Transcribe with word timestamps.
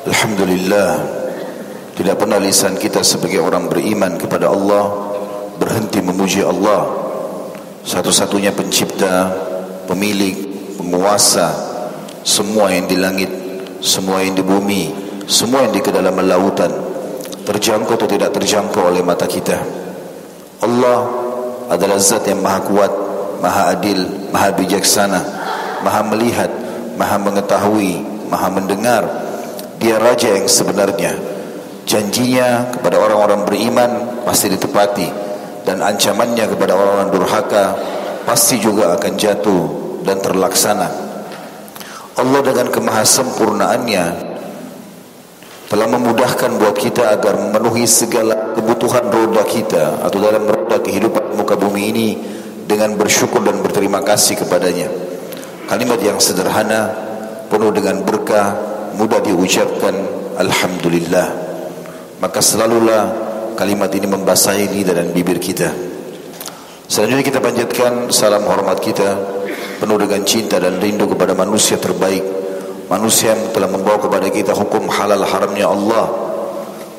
Alhamdulillah 0.00 0.92
Tidak 1.92 2.16
pernah 2.16 2.40
lisan 2.40 2.80
kita 2.80 3.04
sebagai 3.04 3.44
orang 3.44 3.68
beriman 3.68 4.16
kepada 4.16 4.48
Allah 4.48 5.12
Berhenti 5.60 6.00
memuji 6.00 6.40
Allah. 6.40 6.88
Satu-satunya 7.84 8.56
pencipta 8.56 9.28
Pemilik 9.84 10.32
Penguasa 10.80 11.52
Semua 12.24 12.72
yang 12.72 12.88
di 12.88 12.96
langit 12.96 13.28
Semua 13.84 14.24
yang 14.24 14.32
di 14.32 14.40
bumi 14.40 14.82
Semua 15.28 15.68
yang 15.68 15.76
di 15.76 15.84
kedalaman 15.84 16.24
lautan 16.24 16.72
Terjangkau 17.44 18.00
atau 18.00 18.08
tidak 18.08 18.30
terjangkau 18.36 18.94
oleh 18.94 19.02
mata 19.02 19.24
kita. 19.24 19.58
Allah 20.60 21.08
adalah 21.72 21.98
zat 21.98 22.28
yang 22.28 22.40
maha 22.40 22.60
kuat 22.62 22.92
Maha 23.40 23.74
adil 23.76 24.00
Maha 24.32 24.52
bijaksana 24.54 25.20
Maha 25.84 26.00
melihat 26.08 26.52
Maha 27.00 27.16
mengetahui 27.16 28.00
Maha 28.28 28.48
mendengar 28.52 29.29
dia 29.80 29.96
raja 29.96 30.28
yang 30.36 30.44
sebenarnya. 30.44 31.16
Janjinya 31.88 32.70
kepada 32.76 33.00
orang-orang 33.00 33.48
beriman 33.48 33.90
pasti 34.22 34.52
ditepati 34.52 35.08
dan 35.64 35.80
ancamannya 35.80 36.44
kepada 36.46 36.76
orang-orang 36.76 37.08
durhaka 37.10 37.64
pasti 38.28 38.60
juga 38.60 38.94
akan 38.94 39.12
jatuh 39.16 39.64
dan 40.04 40.20
terlaksana. 40.20 40.88
Allah 42.20 42.40
dengan 42.44 42.68
kemahasempurnaannya 42.68 44.04
telah 45.72 45.86
memudahkan 45.88 46.50
buat 46.60 46.76
kita 46.76 47.16
agar 47.16 47.40
memenuhi 47.40 47.88
segala 47.88 48.52
kebutuhan 48.52 49.08
roda 49.08 49.42
kita 49.48 50.04
atau 50.04 50.18
dalam 50.20 50.44
roda 50.44 50.76
kehidupan 50.82 51.40
muka 51.40 51.56
bumi 51.56 51.82
ini 51.88 52.08
dengan 52.68 52.94
bersyukur 53.00 53.40
dan 53.40 53.64
berterima 53.64 54.04
kasih 54.04 54.36
kepadanya. 54.44 54.92
Kalimat 55.66 56.02
yang 56.02 56.18
sederhana 56.18 56.92
penuh 57.50 57.70
dengan 57.70 58.02
berkah 58.02 58.69
mudah 58.96 59.20
diucapkan 59.22 59.92
Alhamdulillah. 60.40 61.28
Maka 62.20 62.40
selalulah 62.40 63.02
kalimat 63.56 63.92
ini 63.92 64.08
membasahi 64.08 64.72
lidah 64.72 64.94
dan 64.96 65.12
bibir 65.12 65.40
kita. 65.40 65.72
Selanjutnya 66.88 67.24
kita 67.24 67.40
panjatkan 67.40 68.10
salam 68.10 68.44
hormat 68.48 68.80
kita 68.82 69.14
penuh 69.80 69.96
dengan 69.96 70.20
cinta 70.26 70.60
dan 70.60 70.76
rindu 70.80 71.08
kepada 71.08 71.32
manusia 71.32 71.80
terbaik. 71.80 72.22
Manusia 72.90 73.32
yang 73.32 73.54
telah 73.54 73.70
membawa 73.70 74.02
kepada 74.02 74.26
kita 74.28 74.52
hukum 74.52 74.90
halal 74.90 75.22
haramnya 75.22 75.70
Allah. 75.70 76.10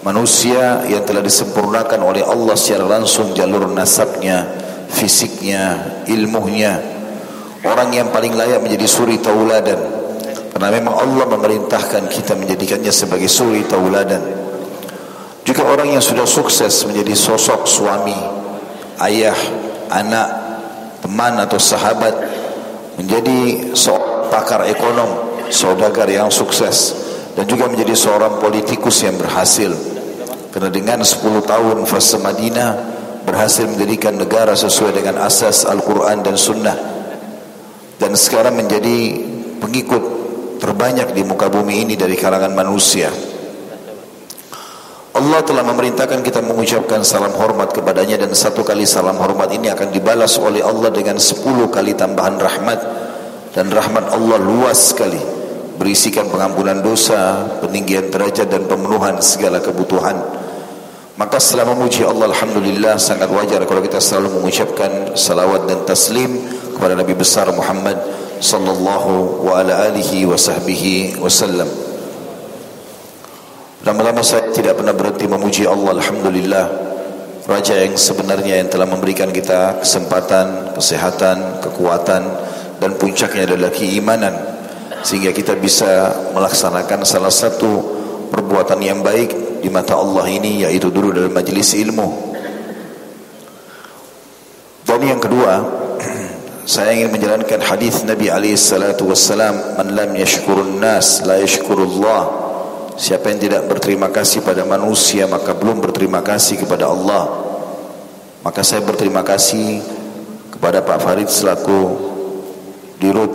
Manusia 0.02 0.82
yang 0.90 1.06
telah 1.06 1.22
disempurnakan 1.22 2.00
oleh 2.02 2.26
Allah 2.26 2.58
secara 2.58 2.90
langsung 2.90 3.38
jalur 3.38 3.70
nasabnya 3.70 4.48
fisiknya 4.90 6.02
ilmunya. 6.10 6.82
Orang 7.62 7.94
yang 7.94 8.10
paling 8.10 8.34
layak 8.34 8.66
menjadi 8.66 8.88
suri 8.90 9.22
tauladan 9.22 10.01
Karena 10.52 10.70
memang 10.72 10.96
Allah 11.00 11.26
memerintahkan 11.32 12.12
kita 12.12 12.36
menjadikannya 12.36 12.92
sebagai 12.92 13.32
suri 13.32 13.64
tauladan. 13.66 14.20
Juga 15.42 15.66
orang 15.66 15.96
yang 15.96 16.04
sudah 16.04 16.28
sukses 16.28 16.86
menjadi 16.86 17.16
sosok 17.18 17.66
suami, 17.66 18.16
ayah, 19.02 19.36
anak, 19.90 20.28
teman 21.02 21.34
atau 21.42 21.58
sahabat 21.58 22.14
menjadi 23.00 23.72
pakar 24.30 24.70
ekonom, 24.70 25.42
saudagar 25.50 26.06
yang 26.08 26.30
sukses 26.30 26.94
dan 27.34 27.48
juga 27.48 27.66
menjadi 27.72 27.96
seorang 27.98 28.38
politikus 28.38 29.02
yang 29.02 29.18
berhasil. 29.18 29.72
Karena 30.52 30.68
dengan 30.68 31.00
10 31.02 31.48
tahun 31.48 31.88
fase 31.88 32.20
Madinah 32.20 32.72
berhasil 33.24 33.66
mendirikan 33.66 34.20
negara 34.20 34.52
sesuai 34.52 35.00
dengan 35.00 35.24
asas 35.24 35.64
Al-Quran 35.64 36.22
dan 36.22 36.36
Sunnah 36.36 36.78
dan 38.02 38.18
sekarang 38.18 38.58
menjadi 38.58 39.14
pengikut 39.62 40.21
terbanyak 40.62 41.18
di 41.18 41.26
muka 41.26 41.50
bumi 41.50 41.82
ini 41.82 41.98
dari 41.98 42.14
kalangan 42.14 42.54
manusia. 42.54 43.10
Allah 45.12 45.44
telah 45.44 45.66
memerintahkan 45.66 46.24
kita 46.24 46.40
mengucapkan 46.40 47.04
salam 47.04 47.36
hormat 47.36 47.74
kepadanya 47.76 48.16
dan 48.22 48.32
satu 48.32 48.64
kali 48.64 48.88
salam 48.88 49.18
hormat 49.20 49.52
ini 49.52 49.68
akan 49.74 49.92
dibalas 49.92 50.40
oleh 50.40 50.64
Allah 50.64 50.88
dengan 50.94 51.20
sepuluh 51.20 51.68
kali 51.68 51.98
tambahan 51.98 52.40
rahmat 52.40 52.80
dan 53.52 53.68
rahmat 53.68 54.08
Allah 54.14 54.40
luas 54.40 54.96
sekali 54.96 55.20
berisikan 55.76 56.30
pengampunan 56.30 56.80
dosa, 56.80 57.44
peninggian 57.60 58.14
derajat 58.14 58.48
dan 58.48 58.70
pemenuhan 58.70 59.18
segala 59.20 59.60
kebutuhan. 59.60 60.14
Maka 61.20 61.42
setelah 61.42 61.76
memuji 61.76 62.08
Allah 62.08 62.32
Alhamdulillah 62.32 62.96
sangat 63.02 63.28
wajar 63.34 63.66
kalau 63.66 63.82
kita 63.84 64.00
selalu 64.00 64.40
mengucapkan 64.40 65.18
salawat 65.18 65.68
dan 65.68 65.84
taslim 65.84 66.38
kepada 66.78 66.96
Nabi 66.96 67.14
besar 67.18 67.52
Muhammad 67.52 68.00
wa 68.42 69.62
ala 69.62 69.86
alihi 69.86 70.26
wa 70.26 70.34
sahbihi 70.34 71.22
wasallam 71.22 71.70
Lama-lama 73.82 74.22
saya 74.22 74.54
tidak 74.54 74.78
pernah 74.78 74.94
berhenti 74.94 75.26
memuji 75.26 75.66
Allah 75.66 75.98
Alhamdulillah. 75.98 76.66
Raja 77.50 77.82
yang 77.82 77.98
sebenarnya 77.98 78.62
yang 78.62 78.70
telah 78.70 78.86
memberikan 78.86 79.34
kita 79.34 79.82
kesempatan, 79.82 80.78
kesehatan, 80.78 81.58
kekuatan 81.66 82.22
Dan 82.78 82.94
puncaknya 83.02 83.50
adalah 83.50 83.74
keimanan. 83.74 84.38
Sehingga 85.02 85.34
kita 85.34 85.58
bisa 85.58 86.14
melaksanakan 86.30 87.02
salah 87.02 87.34
satu 87.34 87.82
perbuatan 88.30 88.78
yang 88.86 89.02
baik 89.02 89.66
di 89.66 89.70
mata 89.74 89.98
Allah 89.98 90.30
ini 90.30 90.62
Yaitu 90.62 90.94
dulu 90.94 91.10
dalam 91.10 91.34
majlis 91.34 91.74
ilmu. 91.82 92.38
Dan 94.86 95.02
yang 95.02 95.18
kedua 95.18 95.81
saya 96.62 96.94
ingin 96.94 97.10
menjalankan 97.10 97.58
hadis 97.58 98.06
Nabi 98.06 98.30
alaihi 98.30 98.54
salatu 98.54 99.10
wassalam 99.10 99.82
man 99.82 99.98
lam 99.98 100.14
yashkurun 100.14 100.78
nas 100.78 101.26
la 101.26 101.42
yashkurullah. 101.42 102.42
Siapa 103.02 103.34
yang 103.34 103.42
tidak 103.42 103.66
berterima 103.66 104.14
kasih 104.14 104.46
pada 104.46 104.62
manusia 104.62 105.26
maka 105.26 105.58
belum 105.58 105.82
berterima 105.82 106.22
kasih 106.22 106.62
kepada 106.62 106.86
Allah. 106.86 107.50
Maka 108.46 108.62
saya 108.62 108.86
berterima 108.86 109.26
kasih 109.26 109.82
kepada 110.54 110.86
Pak 110.86 111.02
Farid 111.02 111.30
selaku 111.34 111.82
dirut 113.02 113.34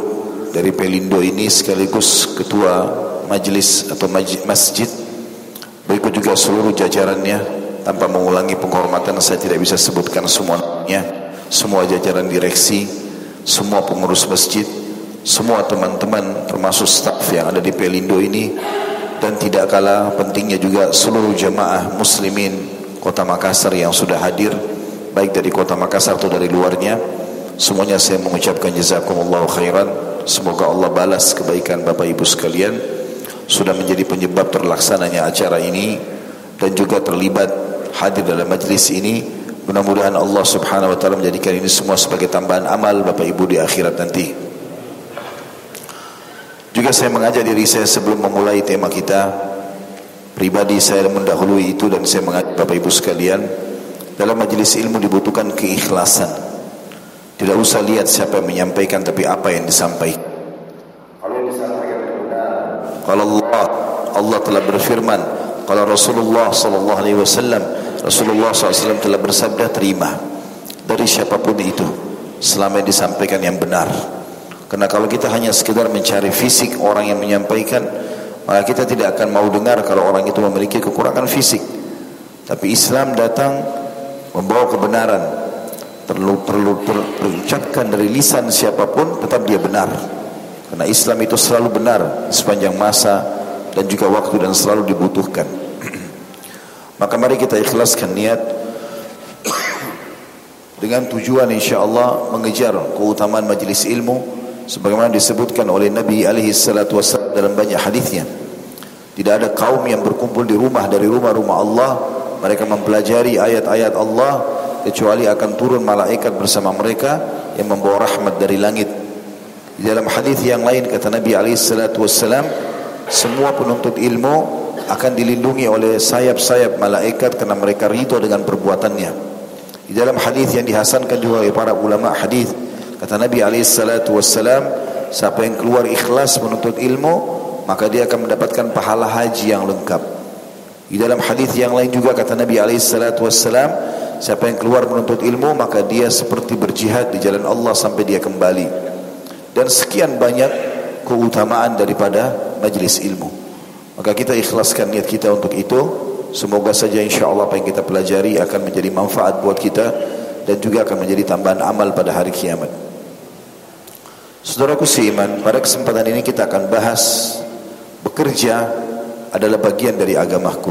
dari 0.55 0.71
Pelindo 0.71 1.19
ini 1.19 1.51
sekaligus 1.51 2.31
ketua 2.39 2.87
majlis 3.27 3.91
atau 3.91 4.07
masjid. 4.47 4.87
Berikut 5.91 6.15
juga 6.15 6.39
seluruh 6.39 6.71
jajarannya. 6.71 7.59
Tanpa 7.87 8.11
mengulangi 8.11 8.59
penghormatan 8.59 9.19
saya 9.23 9.39
tidak 9.39 9.63
bisa 9.63 9.79
sebutkan 9.79 10.27
semuanya. 10.27 11.07
Semua 11.47 11.87
jajaran 11.87 12.27
direksi 12.27 13.06
semua 13.47 13.87
pengurus 13.87 14.27
masjid, 14.27 14.67
semua 15.23 15.63
teman-teman 15.63 16.51
termasuk 16.51 16.91
staf 16.91 17.31
yang 17.31 17.55
ada 17.55 17.63
di 17.63 17.71
Pelindo 17.71 18.19
ini 18.19 18.51
dan 19.23 19.39
tidak 19.39 19.71
kalah 19.71 20.11
pentingnya 20.19 20.59
juga 20.59 20.91
seluruh 20.91 21.33
jemaah 21.33 21.95
muslimin 21.95 22.53
kota 22.99 23.23
Makassar 23.23 23.71
yang 23.71 23.95
sudah 23.95 24.19
hadir 24.19 24.51
baik 25.17 25.33
dari 25.33 25.49
kota 25.49 25.73
Makassar 25.73 26.21
atau 26.21 26.29
dari 26.29 26.51
luarnya. 26.53 27.01
Semuanya 27.57 27.97
saya 27.97 28.21
mengucapkan 28.21 28.69
jazakumullah 28.69 29.49
khairan. 29.49 29.89
Semoga 30.29 30.69
Allah 30.69 30.93
balas 30.93 31.33
kebaikan 31.33 31.81
Bapak 31.89 32.05
Ibu 32.05 32.21
sekalian. 32.29 32.77
Sudah 33.49 33.73
menjadi 33.73 34.05
penyebab 34.05 34.53
terlaksananya 34.53 35.25
acara 35.25 35.57
ini 35.57 35.97
dan 36.61 36.77
juga 36.77 37.01
terlibat 37.01 37.49
hadir 37.97 38.29
dalam 38.29 38.45
majlis 38.51 38.93
ini 38.93 39.36
Mudah-mudahan 39.67 40.15
Allah 40.15 40.47
subhanahu 40.47 40.95
wa 40.95 40.99
ta'ala 40.99 41.19
menjadikan 41.19 41.51
ini 41.59 41.67
semua 41.67 41.99
sebagai 41.99 42.31
tambahan 42.31 42.71
amal 42.71 43.03
Bapak 43.03 43.27
Ibu 43.27 43.51
di 43.51 43.59
akhirat 43.59 43.99
nanti. 43.99 44.31
Juga 46.71 46.95
saya 46.95 47.11
mengajak 47.11 47.43
diri 47.43 47.67
saya 47.67 47.83
sebelum 47.89 48.21
memulai 48.21 48.63
tema 48.63 48.87
kita 48.87 49.33
Pribadi 50.37 50.77
saya 50.77 51.09
mendahului 51.09 51.73
itu 51.73 51.89
dan 51.89 52.05
saya 52.05 52.21
mengajak 52.21 52.53
Bapak 52.53 52.77
Ibu 52.77 52.93
sekalian 52.93 53.41
Dalam 54.15 54.37
majlis 54.37 54.77
ilmu 54.77 55.01
dibutuhkan 55.01 55.51
keikhlasan. 55.57 56.29
Tidak 57.41 57.57
usah 57.57 57.83
lihat 57.83 58.07
siapa 58.07 58.39
yang 58.39 58.47
menyampaikan 58.49 59.03
tapi 59.03 59.27
apa 59.27 59.51
yang 59.51 59.67
disampaikan. 59.67 60.23
Kalau 61.19 61.43
disampaikan 61.43 61.99
Kalau 63.03 63.25
Allah 63.35 63.67
Allah 64.15 64.39
telah 64.47 64.63
berfirman 64.63 65.21
Kalau 65.67 65.83
Rasulullah 65.91 66.55
sallallahu 66.55 66.99
alaihi 67.03 67.19
wasallam 67.19 67.76
Rasulullah 68.03 68.53
SAW 68.53 69.01
telah 69.01 69.21
bersabda 69.21 69.73
terima 69.73 70.13
dari 70.87 71.07
siapa 71.09 71.41
pun 71.41 71.57
itu 71.59 71.87
selama 72.41 72.83
yang 72.83 72.89
disampaikan 72.89 73.41
yang 73.41 73.57
benar. 73.57 73.89
Karena 74.67 74.91
kalau 74.91 75.07
kita 75.07 75.31
hanya 75.31 75.55
sekedar 75.55 75.87
mencari 75.89 76.35
fisik 76.35 76.77
orang 76.83 77.09
yang 77.09 77.19
menyampaikan, 77.23 77.87
maka 78.47 78.67
kita 78.67 78.83
tidak 78.83 79.15
akan 79.15 79.31
mau 79.31 79.47
dengar 79.47 79.83
kalau 79.87 80.11
orang 80.11 80.27
itu 80.27 80.39
memiliki 80.43 80.83
kekurangan 80.83 81.27
fisik. 81.31 81.63
Tapi 82.47 82.75
Islam 82.75 83.15
datang 83.15 83.63
membawa 84.35 84.67
kebenaran. 84.71 85.23
Perlu 86.07 86.47
perlu 86.47 86.87
terucapkan 87.19 87.91
dari 87.91 88.07
lisan 88.07 88.47
siapa 88.47 88.87
pun 88.87 89.19
tetap 89.19 89.43
dia 89.43 89.59
benar. 89.59 89.91
Karena 90.71 90.87
Islam 90.87 91.19
itu 91.27 91.35
selalu 91.35 91.83
benar 91.83 92.31
sepanjang 92.31 92.79
masa 92.79 93.27
dan 93.75 93.87
juga 93.91 94.07
waktu 94.07 94.39
dan 94.39 94.55
selalu 94.55 94.95
dibutuhkan. 94.95 95.66
Maka 96.97 97.15
mari 97.21 97.37
kita 97.37 97.61
ikhlaskan 97.61 98.17
niat 98.17 98.41
dengan 100.81 101.09
tujuan 101.13 101.49
insyaAllah 101.53 102.33
mengejar 102.33 102.73
keutamaan 102.97 103.45
majlis 103.45 103.85
ilmu 103.85 104.17
sebagaimana 104.65 105.13
disebutkan 105.13 105.69
oleh 105.69 105.93
Nabi 105.93 106.25
alaihi 106.25 106.57
salatu 106.57 106.97
wasallam 106.97 107.37
dalam 107.37 107.53
banyak 107.53 107.77
hadisnya. 107.77 108.25
Tidak 109.17 109.33
ada 109.33 109.53
kaum 109.53 109.85
yang 109.89 110.05
berkumpul 110.05 110.45
di 110.45 110.57
rumah 110.57 110.89
dari 110.89 111.09
rumah-rumah 111.09 111.57
Allah 111.57 111.93
mereka 112.41 112.69
mempelajari 112.69 113.41
ayat-ayat 113.41 113.93
Allah 113.97 114.33
kecuali 114.85 115.25
akan 115.25 115.51
turun 115.57 115.85
malaikat 115.85 116.33
bersama 116.37 116.73
mereka 116.77 117.21
yang 117.57 117.73
membawa 117.73 118.05
rahmat 118.05 118.37
dari 118.37 118.61
langit. 118.61 118.89
Di 119.77 119.85
dalam 119.85 120.09
hadis 120.09 120.41
yang 120.45 120.65
lain 120.65 120.89
kata 120.89 121.13
Nabi 121.13 121.37
alaihi 121.37 121.61
salatu 121.61 122.05
wassalam 122.05 122.45
semua 123.09 123.53
penuntut 123.53 124.01
ilmu 124.01 124.66
akan 124.87 125.13
dilindungi 125.19 125.67
oleh 125.67 125.99
sayap-sayap 125.99 126.79
malaikat 126.79 127.35
karena 127.35 127.59
mereka 127.59 127.91
ridho 127.91 128.23
dengan 128.23 128.47
perbuatannya. 128.47 129.11
Di 129.87 129.95
dalam 129.95 130.19
hadis 130.19 130.55
yang 130.55 130.67
dihasankan 130.67 131.19
juga 131.23 131.43
oleh 131.47 131.55
para 131.55 131.71
ulama 131.75 132.11
hadis 132.11 132.51
kata 132.99 133.21
Nabi 133.23 133.39
alaihi 133.45 133.63
wassalam 134.11 134.63
siapa 135.15 135.47
yang 135.47 135.61
keluar 135.63 135.87
ikhlas 135.87 136.43
menuntut 136.43 136.81
ilmu 136.81 137.15
maka 137.67 137.91
dia 137.91 138.07
akan 138.07 138.27
mendapatkan 138.31 138.71
pahala 138.71 139.11
haji 139.11 139.51
yang 139.51 139.67
lengkap. 139.67 140.03
Di 140.87 140.97
dalam 141.03 141.19
hadis 141.19 141.51
yang 141.59 141.75
lain 141.75 141.91
juga 141.91 142.15
kata 142.15 142.39
Nabi 142.39 142.63
alaihi 142.63 142.79
wassalam, 142.79 143.71
siapa 144.23 144.47
yang 144.47 144.59
keluar 144.59 144.87
menuntut 144.87 145.19
ilmu 145.19 145.59
maka 145.59 145.83
dia 145.83 146.07
seperti 146.07 146.55
berjihad 146.55 147.11
di 147.11 147.19
jalan 147.19 147.43
Allah 147.43 147.75
sampai 147.75 148.07
dia 148.07 148.23
kembali. 148.23 148.67
Dan 149.51 149.67
sekian 149.67 150.15
banyak 150.15 150.51
keutamaan 151.03 151.75
daripada 151.75 152.55
majlis 152.63 153.03
ilmu. 153.03 153.46
Maka 153.97 154.13
kita 154.13 154.37
ikhlaskan 154.37 154.93
niat 154.93 155.09
kita 155.09 155.33
untuk 155.33 155.57
itu. 155.57 155.81
Semoga 156.37 156.77
saja 156.77 157.01
insya 157.01 157.33
Allah 157.33 157.49
apa 157.49 157.57
yang 157.57 157.65
kita 157.65 157.81
pelajari 157.81 158.37
akan 158.37 158.69
menjadi 158.69 158.93
manfaat 158.93 159.41
buat 159.41 159.57
kita 159.57 159.87
dan 160.45 160.57
juga 160.61 160.85
akan 160.85 161.01
menjadi 161.01 161.33
tambahan 161.33 161.65
amal 161.65 161.97
pada 161.97 162.13
hari 162.13 162.29
kiamat. 162.29 162.69
Saudaraku 164.45 164.85
seiman, 164.85 165.41
pada 165.41 165.59
kesempatan 165.59 166.07
ini 166.13 166.21
kita 166.21 166.45
akan 166.47 166.69
bahas 166.69 167.35
bekerja 168.05 168.69
adalah 169.33 169.59
bagian 169.59 169.97
dari 169.97 170.15
agamaku. 170.15 170.71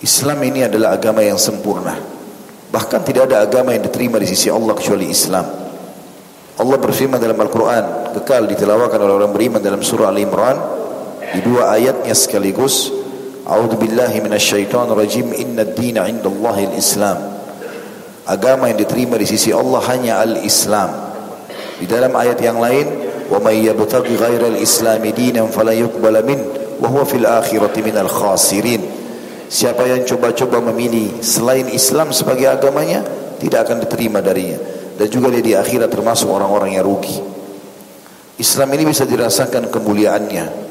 Islam 0.00 0.40
ini 0.48 0.64
adalah 0.64 0.96
agama 0.96 1.20
yang 1.20 1.36
sempurna. 1.36 1.92
Bahkan 2.72 3.00
tidak 3.04 3.28
ada 3.28 3.44
agama 3.44 3.76
yang 3.76 3.84
diterima 3.84 4.16
di 4.16 4.26
sisi 4.26 4.48
Allah 4.48 4.72
kecuali 4.72 5.12
Islam. 5.12 5.44
Allah 6.56 6.76
berfirman 6.80 7.20
dalam 7.20 7.36
Al-Quran, 7.36 8.16
kekal 8.16 8.48
ditelawakan 8.48 8.98
oleh 9.06 9.14
orang 9.20 9.32
beriman 9.32 9.60
dalam 9.60 9.84
surah 9.84 10.08
Al-Imran, 10.08 10.79
di 11.30 11.40
dua 11.42 11.74
ayatnya 11.74 12.14
sekaligus 12.14 13.00
A'udzu 13.50 13.82
billahi 13.82 14.22
minasyaitonir 14.22 14.94
rajim 14.94 15.34
Inna 15.34 15.66
dina 15.66 16.06
'indallahi 16.06 16.70
al-Islam. 16.70 17.18
Agama 18.22 18.70
yang 18.70 18.78
diterima 18.78 19.18
di 19.18 19.26
sisi 19.26 19.50
Allah 19.50 19.82
hanya 19.90 20.22
al-Islam. 20.22 21.10
Di 21.82 21.86
dalam 21.90 22.14
ayat 22.14 22.38
yang 22.38 22.62
lain 22.62 22.86
wa 23.26 23.42
may 23.42 23.66
yabtaghi 23.66 24.14
ghairal 24.14 24.54
islami 24.54 25.10
dinan 25.10 25.50
fala 25.50 25.74
yuqbala 25.74 26.22
min 26.22 26.38
wa 26.78 26.86
huwa 26.86 27.02
fil 27.02 27.26
akhirati 27.26 27.82
minal 27.82 28.06
khasirin. 28.06 28.86
Siapa 29.50 29.82
yang 29.82 30.06
coba-coba 30.06 30.62
memilih 30.70 31.18
selain 31.18 31.66
Islam 31.74 32.14
sebagai 32.14 32.46
agamanya 32.46 33.02
tidak 33.42 33.66
akan 33.66 33.82
diterima 33.82 34.22
darinya. 34.22 34.62
Dan 34.94 35.10
juga 35.10 35.26
dia 35.34 35.42
di 35.42 35.52
akhirat 35.58 35.90
termasuk 35.90 36.30
orang-orang 36.30 36.78
yang 36.78 36.86
rugi. 36.86 37.18
Islam 38.38 38.68
ini 38.78 38.94
bisa 38.94 39.02
dirasakan 39.10 39.74
kemuliaannya. 39.74 40.69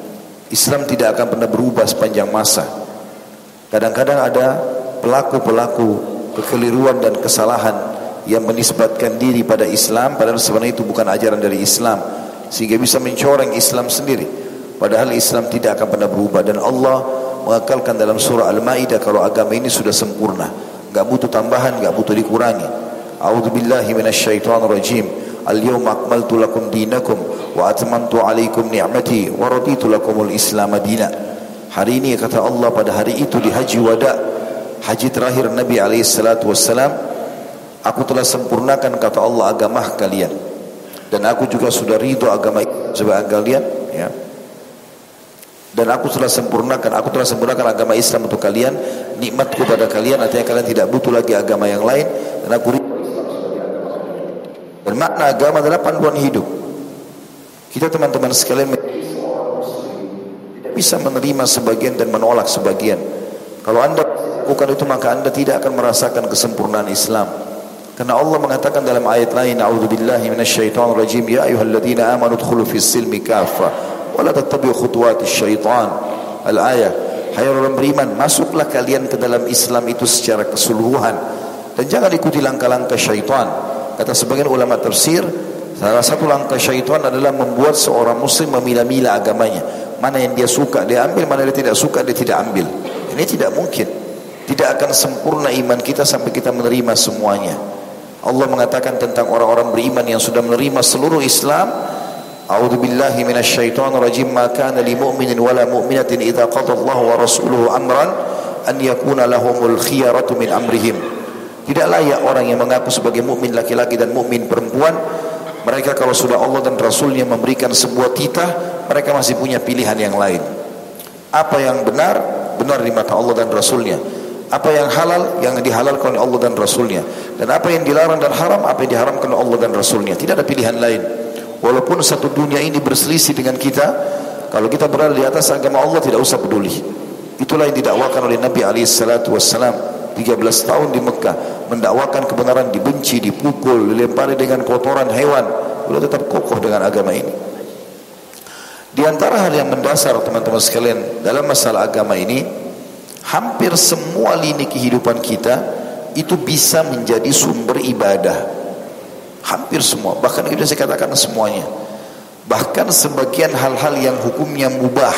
Islam 0.49 0.85
tidak 0.89 1.17
akan 1.17 1.37
pernah 1.37 1.49
berubah 1.49 1.85
sepanjang 1.85 2.29
masa. 2.33 2.65
Kadang-kadang 3.69 4.17
ada 4.17 4.47
pelaku-pelaku 4.97 5.89
kekeliruan 6.33 6.97
dan 6.97 7.13
kesalahan 7.21 7.75
yang 8.25 8.45
menisbatkan 8.45 9.17
diri 9.21 9.45
pada 9.45 9.65
Islam 9.65 10.17
padahal 10.17 10.41
sebenarnya 10.41 10.73
itu 10.73 10.85
bukan 10.85 11.05
ajaran 11.05 11.41
dari 11.41 11.61
Islam 11.61 12.01
sehingga 12.49 12.81
bisa 12.81 12.97
mencoreng 12.97 13.53
Islam 13.53 13.87
sendiri. 13.93 14.25
Padahal 14.81 15.13
Islam 15.13 15.51
tidak 15.51 15.77
akan 15.77 15.87
pernah 15.91 16.09
berubah. 16.09 16.41
Dan 16.41 16.57
Allah 16.57 16.97
mengakalkan 17.45 17.99
dalam 17.99 18.17
surah 18.17 18.49
Al-Maidah 18.49 18.97
kalau 18.97 19.21
agama 19.21 19.53
ini 19.53 19.69
sudah 19.69 19.93
sempurna 19.93 20.49
enggak 20.89 21.05
butuh 21.05 21.29
tambahan 21.29 21.77
enggak 21.77 21.93
butuh 21.93 22.17
dikurangi. 22.17 22.67
A'udzu 23.21 23.51
billahi 23.53 23.91
minasyaitonir 23.93 24.65
rajim 24.65 25.05
Al-yawma 25.47 25.95
akmaltu 25.95 26.35
lakum 26.35 26.67
dinakum 26.67 27.15
wa 27.55 27.71
atmamtu 27.71 28.19
alaikum 28.19 28.67
ni'mati 28.67 29.31
wa 29.31 29.47
raditu 29.47 29.87
Islam 30.31 30.75
madina 30.75 31.07
Hari 31.69 32.01
ini 32.01 32.17
kata 32.17 32.41
Allah 32.41 32.73
pada 32.73 32.97
hari 32.97 33.21
itu 33.21 33.37
di 33.37 33.53
haji 33.53 33.77
wada 33.77 34.17
haji 34.89 35.07
terakhir 35.13 35.53
Nabi 35.53 35.77
alaihi 35.77 36.01
salatu 36.01 36.49
aku 37.85 38.01
telah 38.09 38.25
sempurnakan 38.25 38.97
kata 38.97 39.19
Allah 39.21 39.53
agama 39.53 39.85
kalian. 39.93 40.33
Dan 41.09 41.25
aku 41.25 41.49
juga 41.49 41.73
sudah 41.73 41.97
ridho 41.97 42.29
agama 42.29 42.65
sebagai 42.93 43.29
kalian 43.29 43.63
ya. 43.93 44.09
Dan 45.69 45.87
aku 45.93 46.09
telah 46.09 46.29
sempurnakan 46.29 46.91
aku 46.97 47.13
telah 47.13 47.27
sempurnakan 47.29 47.65
agama 47.69 47.93
Islam 47.93 48.25
untuk 48.25 48.41
kalian 48.41 48.73
nikmatku 49.21 49.61
pada 49.69 49.85
kalian 49.85 50.17
artinya 50.17 50.45
kalian 50.49 50.65
tidak 50.65 50.85
butuh 50.89 51.13
lagi 51.13 51.37
agama 51.37 51.69
yang 51.69 51.85
lain 51.85 52.09
dan 52.41 52.51
aku 52.57 52.73
ridho 54.89 54.91
dan 54.91 54.97
makna 54.97 55.23
agama 55.29 55.61
adalah 55.61 55.79
panduan 55.79 56.17
hidup 56.17 56.45
kita 57.69 57.93
teman-teman 57.93 58.33
sekalian 58.33 58.73
tidak 58.73 60.73
bisa 60.73 60.97
menerima 60.97 61.45
sebagian 61.45 61.93
dan 61.93 62.09
menolak 62.09 62.49
sebagian 62.49 62.97
kalau 63.61 63.85
anda 63.85 64.01
bukan 64.49 64.73
itu 64.73 64.83
maka 64.89 65.13
anda 65.13 65.29
tidak 65.29 65.61
akan 65.61 65.77
merasakan 65.77 66.25
kesempurnaan 66.25 66.89
Islam 66.89 67.49
Karena 67.99 68.15
Allah 68.15 68.39
mengatakan 68.39 68.87
dalam 68.87 69.03
ayat 69.11 69.35
lain, 69.35 69.59
"A'udzubillahi 69.59 70.31
minasyaitonir 70.31 71.03
rajim, 71.03 71.27
ya 71.27 71.51
ayyuhalladzina 71.51 72.15
amanu 72.15 72.39
dkhulu 72.39 72.63
fis 72.63 72.87
silmi 72.87 73.19
kaffa 73.19 73.67
wa 74.15 74.23
la 74.23 74.31
tattabi'u 74.31 74.71
syaitan." 75.27 75.91
Al-ayah, 76.47 76.91
hai 77.35 77.43
orang 77.43 77.75
beriman, 77.75 78.15
masuklah 78.15 78.71
kalian 78.71 79.11
ke 79.11 79.19
dalam 79.19 79.43
Islam 79.51 79.83
itu 79.91 80.07
secara 80.07 80.47
keseluruhan 80.47 81.11
dan 81.75 81.85
jangan 81.91 82.07
ikuti 82.15 82.39
langkah-langkah 82.39 82.95
syaitan. 82.95 83.51
Kata 83.99 84.15
sebagian 84.15 84.47
ulama 84.47 84.79
tafsir, 84.79 85.19
salah 85.75 85.99
satu 85.99 86.23
langkah 86.23 86.55
syaitan 86.55 87.03
adalah 87.03 87.35
membuat 87.35 87.75
seorang 87.75 88.15
muslim 88.15 88.55
memilah-milah 88.55 89.19
agamanya. 89.19 89.59
Mana 89.99 90.23
yang 90.23 90.31
dia 90.39 90.47
suka 90.47 90.87
dia 90.87 91.03
ambil, 91.03 91.27
mana 91.27 91.43
yang 91.43 91.51
dia 91.51 91.67
tidak 91.67 91.75
suka 91.75 91.99
dia 92.07 92.15
tidak 92.15 92.39
ambil. 92.47 92.63
Ini 93.11 93.23
tidak 93.27 93.51
mungkin. 93.51 93.87
Tidak 94.47 94.67
akan 94.79 94.95
sempurna 94.95 95.51
iman 95.51 95.75
kita 95.83 96.07
sampai 96.07 96.31
kita 96.31 96.55
menerima 96.55 96.95
semuanya. 96.95 97.59
Allah 98.23 98.47
mengatakan 98.47 98.95
tentang 98.95 99.27
orang-orang 99.27 99.75
beriman 99.75 100.07
yang 100.07 100.23
sudah 100.23 100.39
menerima 100.39 100.79
seluruh 100.79 101.19
Islam 101.19 101.67
A'udzu 102.49 102.81
billahi 102.81 103.21
minasyaitonir 103.29 104.01
rajim 104.01 104.33
ma 104.33 104.49
kana 104.49 104.81
lil 104.81 104.97
mu'minin 104.97 105.37
wala 105.37 105.69
mu'minatin 105.69 106.17
idza 106.17 106.49
qada 106.49 106.73
Allah 106.73 106.97
wa 106.97 107.13
rasuluhu 107.13 107.69
amran 107.69 108.09
an 108.65 108.73
yakuna 108.81 109.29
lahumul 109.29 109.77
khiyaratu 109.77 110.33
min 110.33 110.49
amrihim 110.49 111.18
Tidak 111.67 111.87
layak 111.87 112.23
orang 112.23 112.47
yang 112.47 112.59
mengaku 112.61 112.93
sebagai 112.93 113.25
mukmin 113.25 113.51
laki-laki 113.51 113.99
dan 113.99 114.13
mukmin 114.15 114.47
perempuan. 114.47 114.95
Mereka 115.67 115.93
kalau 115.93 116.15
sudah 116.15 116.39
Allah 116.39 116.63
dan 116.65 116.79
Rasulnya 116.79 117.27
memberikan 117.27 117.69
sebuah 117.69 118.15
titah 118.15 118.49
mereka 118.89 119.13
masih 119.13 119.37
punya 119.37 119.61
pilihan 119.61 119.93
yang 119.99 120.17
lain. 120.17 120.41
Apa 121.29 121.61
yang 121.61 121.85
benar 121.85 122.17
benar 122.57 122.81
di 122.81 122.89
mata 122.89 123.13
Allah 123.13 123.37
dan 123.37 123.53
Rasulnya. 123.53 124.01
Apa 124.49 124.73
yang 124.73 124.89
halal 124.89 125.45
yang 125.45 125.53
dihalalkan 125.61 126.17
oleh 126.17 126.21
Allah 126.25 126.39
dan 126.41 126.53
Rasulnya. 126.57 127.05
Dan 127.37 127.53
apa 127.53 127.69
yang 127.69 127.85
dilarang 127.85 128.17
dan 128.17 128.33
haram 128.33 128.65
apa 128.65 128.81
yang 128.81 128.97
diharamkan 128.97 129.29
oleh 129.29 129.39
Allah 129.45 129.57
dan 129.61 129.71
Rasulnya. 129.77 130.17
Tidak 130.17 130.33
ada 130.33 130.41
pilihan 130.41 130.73
lain. 130.73 131.01
Walaupun 131.61 132.01
satu 132.01 132.33
dunia 132.33 132.57
ini 132.63 132.81
berselisih 132.81 133.37
dengan 133.37 133.59
kita 133.59 133.93
kalau 134.49 134.65
kita 134.65 134.89
berada 134.89 135.13
di 135.13 135.21
atas 135.21 135.53
agama 135.53 135.85
Allah 135.85 136.01
tidak 136.01 136.17
usah 136.17 136.41
peduli. 136.41 136.73
Itulah 137.37 137.69
yang 137.69 137.77
didakwakan 137.77 138.25
oleh 138.25 138.41
Nabi 138.41 138.65
alaihi 138.65 138.89
salatu 138.89 139.37
wassalam 139.37 139.98
13 140.19 140.35
tahun 140.67 140.91
di 140.91 140.99
Mekah 140.99 141.35
mendakwakan 141.71 142.27
kebenaran 142.27 142.67
dibenci 142.75 143.23
dipukul 143.23 143.95
dilempari 143.95 144.35
dengan 144.35 144.67
kotoran 144.67 145.07
hewan. 145.15 145.47
Beliau 145.87 146.03
tetap 146.03 146.27
kokoh 146.27 146.59
dengan 146.59 146.83
agama 146.83 147.15
ini. 147.15 147.31
Di 148.91 149.07
antara 149.07 149.47
hal 149.47 149.53
yang 149.55 149.71
mendasar 149.71 150.19
teman-teman 150.19 150.59
sekalian 150.59 151.23
dalam 151.23 151.47
masalah 151.47 151.87
agama 151.87 152.19
ini 152.19 152.43
hampir 153.31 153.71
semua 153.79 154.35
lini 154.35 154.67
kehidupan 154.67 155.23
kita 155.23 155.55
itu 156.19 156.35
bisa 156.35 156.83
menjadi 156.83 157.31
sumber 157.31 157.79
ibadah. 157.79 158.59
Hampir 159.45 159.79
semua. 159.79 160.19
Bahkan 160.19 160.51
itu 160.51 160.67
saya 160.67 160.83
katakan 160.83 161.15
semuanya. 161.15 161.63
Bahkan 162.49 162.91
sebagian 162.91 163.55
hal-hal 163.55 163.95
yang 163.95 164.17
hukumnya 164.19 164.67
mubah. 164.67 165.15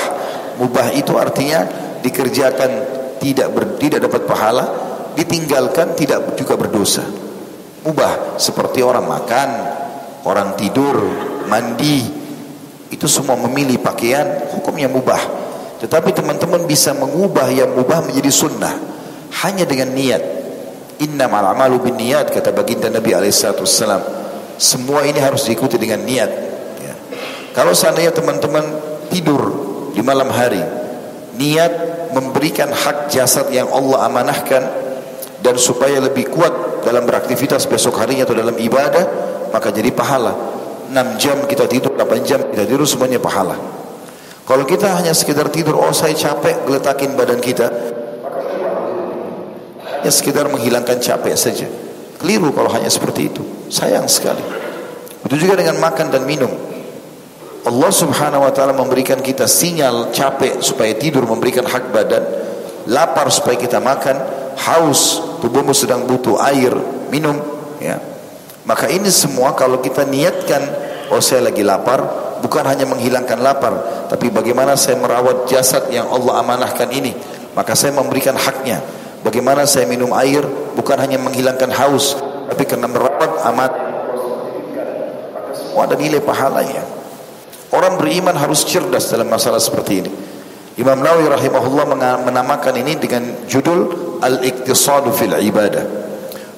Mubah 0.62 0.94
itu 0.94 1.16
artinya 1.18 1.66
dikerjakan 2.06 2.70
tidak 3.18 3.48
ber, 3.50 3.64
tidak 3.80 4.04
dapat 4.04 4.30
pahala 4.30 4.91
ditinggalkan 5.18 5.96
tidak 5.98 6.36
juga 6.40 6.56
berdosa 6.56 7.04
mubah 7.84 8.38
seperti 8.38 8.86
orang 8.86 9.06
makan 9.06 9.50
orang 10.28 10.54
tidur 10.56 10.98
mandi 11.50 12.06
itu 12.92 13.08
semua 13.08 13.40
memilih 13.40 13.82
pakaian 13.82 14.52
hukumnya 14.54 14.92
mubah 14.92 15.42
tetapi 15.82 16.14
teman-teman 16.14 16.70
bisa 16.70 16.94
mengubah 16.94 17.50
yang 17.50 17.74
mubah 17.74 18.06
menjadi 18.06 18.30
sunnah 18.30 18.92
hanya 19.42 19.66
dengan 19.66 19.96
niat. 19.98 20.24
Innamal 21.02 21.42
a'malu 21.42 21.90
bin 21.90 21.98
niat 21.98 22.30
kata 22.30 22.54
baginda 22.54 22.94
Nabi 22.94 23.18
alaihissalam. 23.18 24.22
Semua 24.62 25.02
ini 25.10 25.18
harus 25.18 25.50
diikuti 25.50 25.82
dengan 25.82 26.06
niat. 26.06 26.32
Ya. 26.78 26.94
Kalau 27.58 27.74
seandainya 27.74 28.14
teman-teman 28.14 28.62
tidur 29.10 29.42
di 29.98 30.06
malam 30.06 30.30
hari, 30.30 30.62
niat 31.42 31.74
memberikan 32.14 32.70
hak 32.70 33.10
jasad 33.10 33.50
yang 33.50 33.66
Allah 33.74 34.06
amanahkan 34.06 34.64
dan 35.42 35.58
supaya 35.58 35.98
lebih 35.98 36.30
kuat 36.30 36.86
dalam 36.86 37.06
beraktivitas 37.06 37.66
besok 37.66 37.98
harinya 38.02 38.26
atau 38.26 38.38
dalam 38.38 38.56
ibadah 38.58 39.06
maka 39.52 39.74
jadi 39.74 39.90
pahala. 39.92 40.34
6 40.92 41.22
jam 41.22 41.38
kita 41.48 41.66
tidur 41.68 41.98
8 41.98 42.28
jam 42.28 42.40
kita 42.54 42.64
tidur 42.66 42.86
semuanya 42.86 43.18
pahala. 43.18 43.58
Kalau 44.46 44.64
kita 44.68 44.92
hanya 44.98 45.16
sekedar 45.16 45.48
tidur 45.50 45.80
oh 45.80 45.94
saya 45.96 46.14
capek 46.14 46.68
geletakin 46.68 47.16
badan 47.16 47.40
kita 47.40 47.68
ya 50.02 50.12
sekedar 50.12 50.50
menghilangkan 50.50 50.98
capek 51.02 51.36
saja. 51.38 51.68
Keliru 52.22 52.54
kalau 52.54 52.70
hanya 52.70 52.90
seperti 52.90 53.34
itu. 53.34 53.42
Sayang 53.72 54.06
sekali. 54.06 54.44
Itu 55.26 55.36
juga 55.38 55.58
dengan 55.58 55.82
makan 55.82 56.14
dan 56.14 56.26
minum. 56.26 56.52
Allah 57.62 57.92
subhanahu 57.94 58.42
wa 58.42 58.50
ta'ala 58.50 58.74
memberikan 58.74 59.22
kita 59.22 59.46
sinyal 59.46 60.10
capek 60.10 60.66
supaya 60.66 60.98
tidur 60.98 61.30
memberikan 61.30 61.62
hak 61.62 61.94
badan 61.94 62.24
lapar 62.90 63.30
supaya 63.30 63.54
kita 63.54 63.78
makan 63.78 64.18
haus 64.68 65.22
tubuhmu 65.42 65.74
sedang 65.74 66.06
butuh 66.06 66.38
air 66.42 66.74
minum 67.10 67.38
ya. 67.82 67.98
Maka 68.62 68.88
ini 68.94 69.10
semua 69.10 69.58
kalau 69.58 69.82
kita 69.82 70.06
niatkan 70.06 70.62
oh 71.10 71.20
saya 71.20 71.50
lagi 71.50 71.66
lapar 71.66 72.02
bukan 72.46 72.64
hanya 72.66 72.86
menghilangkan 72.86 73.42
lapar 73.42 73.74
tapi 74.08 74.30
bagaimana 74.30 74.78
saya 74.78 75.02
merawat 75.02 75.50
jasad 75.50 75.90
yang 75.90 76.06
Allah 76.10 76.42
amanahkan 76.46 76.90
ini 76.94 77.12
maka 77.58 77.74
saya 77.74 77.92
memberikan 77.96 78.38
haknya. 78.38 78.80
Bagaimana 79.22 79.70
saya 79.70 79.86
minum 79.86 80.10
air 80.18 80.42
bukan 80.74 80.98
hanya 80.98 81.22
menghilangkan 81.22 81.70
haus 81.74 82.18
tapi 82.50 82.66
karena 82.66 82.90
merawat 82.90 83.46
amat 83.54 83.92
semua 85.82 85.98
ada 85.98 85.98
nilai 85.98 86.22
pahalanya. 86.22 86.86
Orang 87.74 87.98
beriman 87.98 88.38
harus 88.38 88.62
cerdas 88.62 89.10
dalam 89.10 89.26
masalah 89.26 89.58
seperti 89.58 90.06
ini. 90.06 90.12
Imam 90.80 91.04
Nawawi 91.04 91.28
rahimahullah 91.28 91.86
menamakan 92.24 92.74
ini 92.80 92.96
dengan 92.96 93.44
judul 93.44 93.92
Al-Iqtisadu 94.24 95.12
fil 95.12 95.36
Ibadah. 95.36 95.84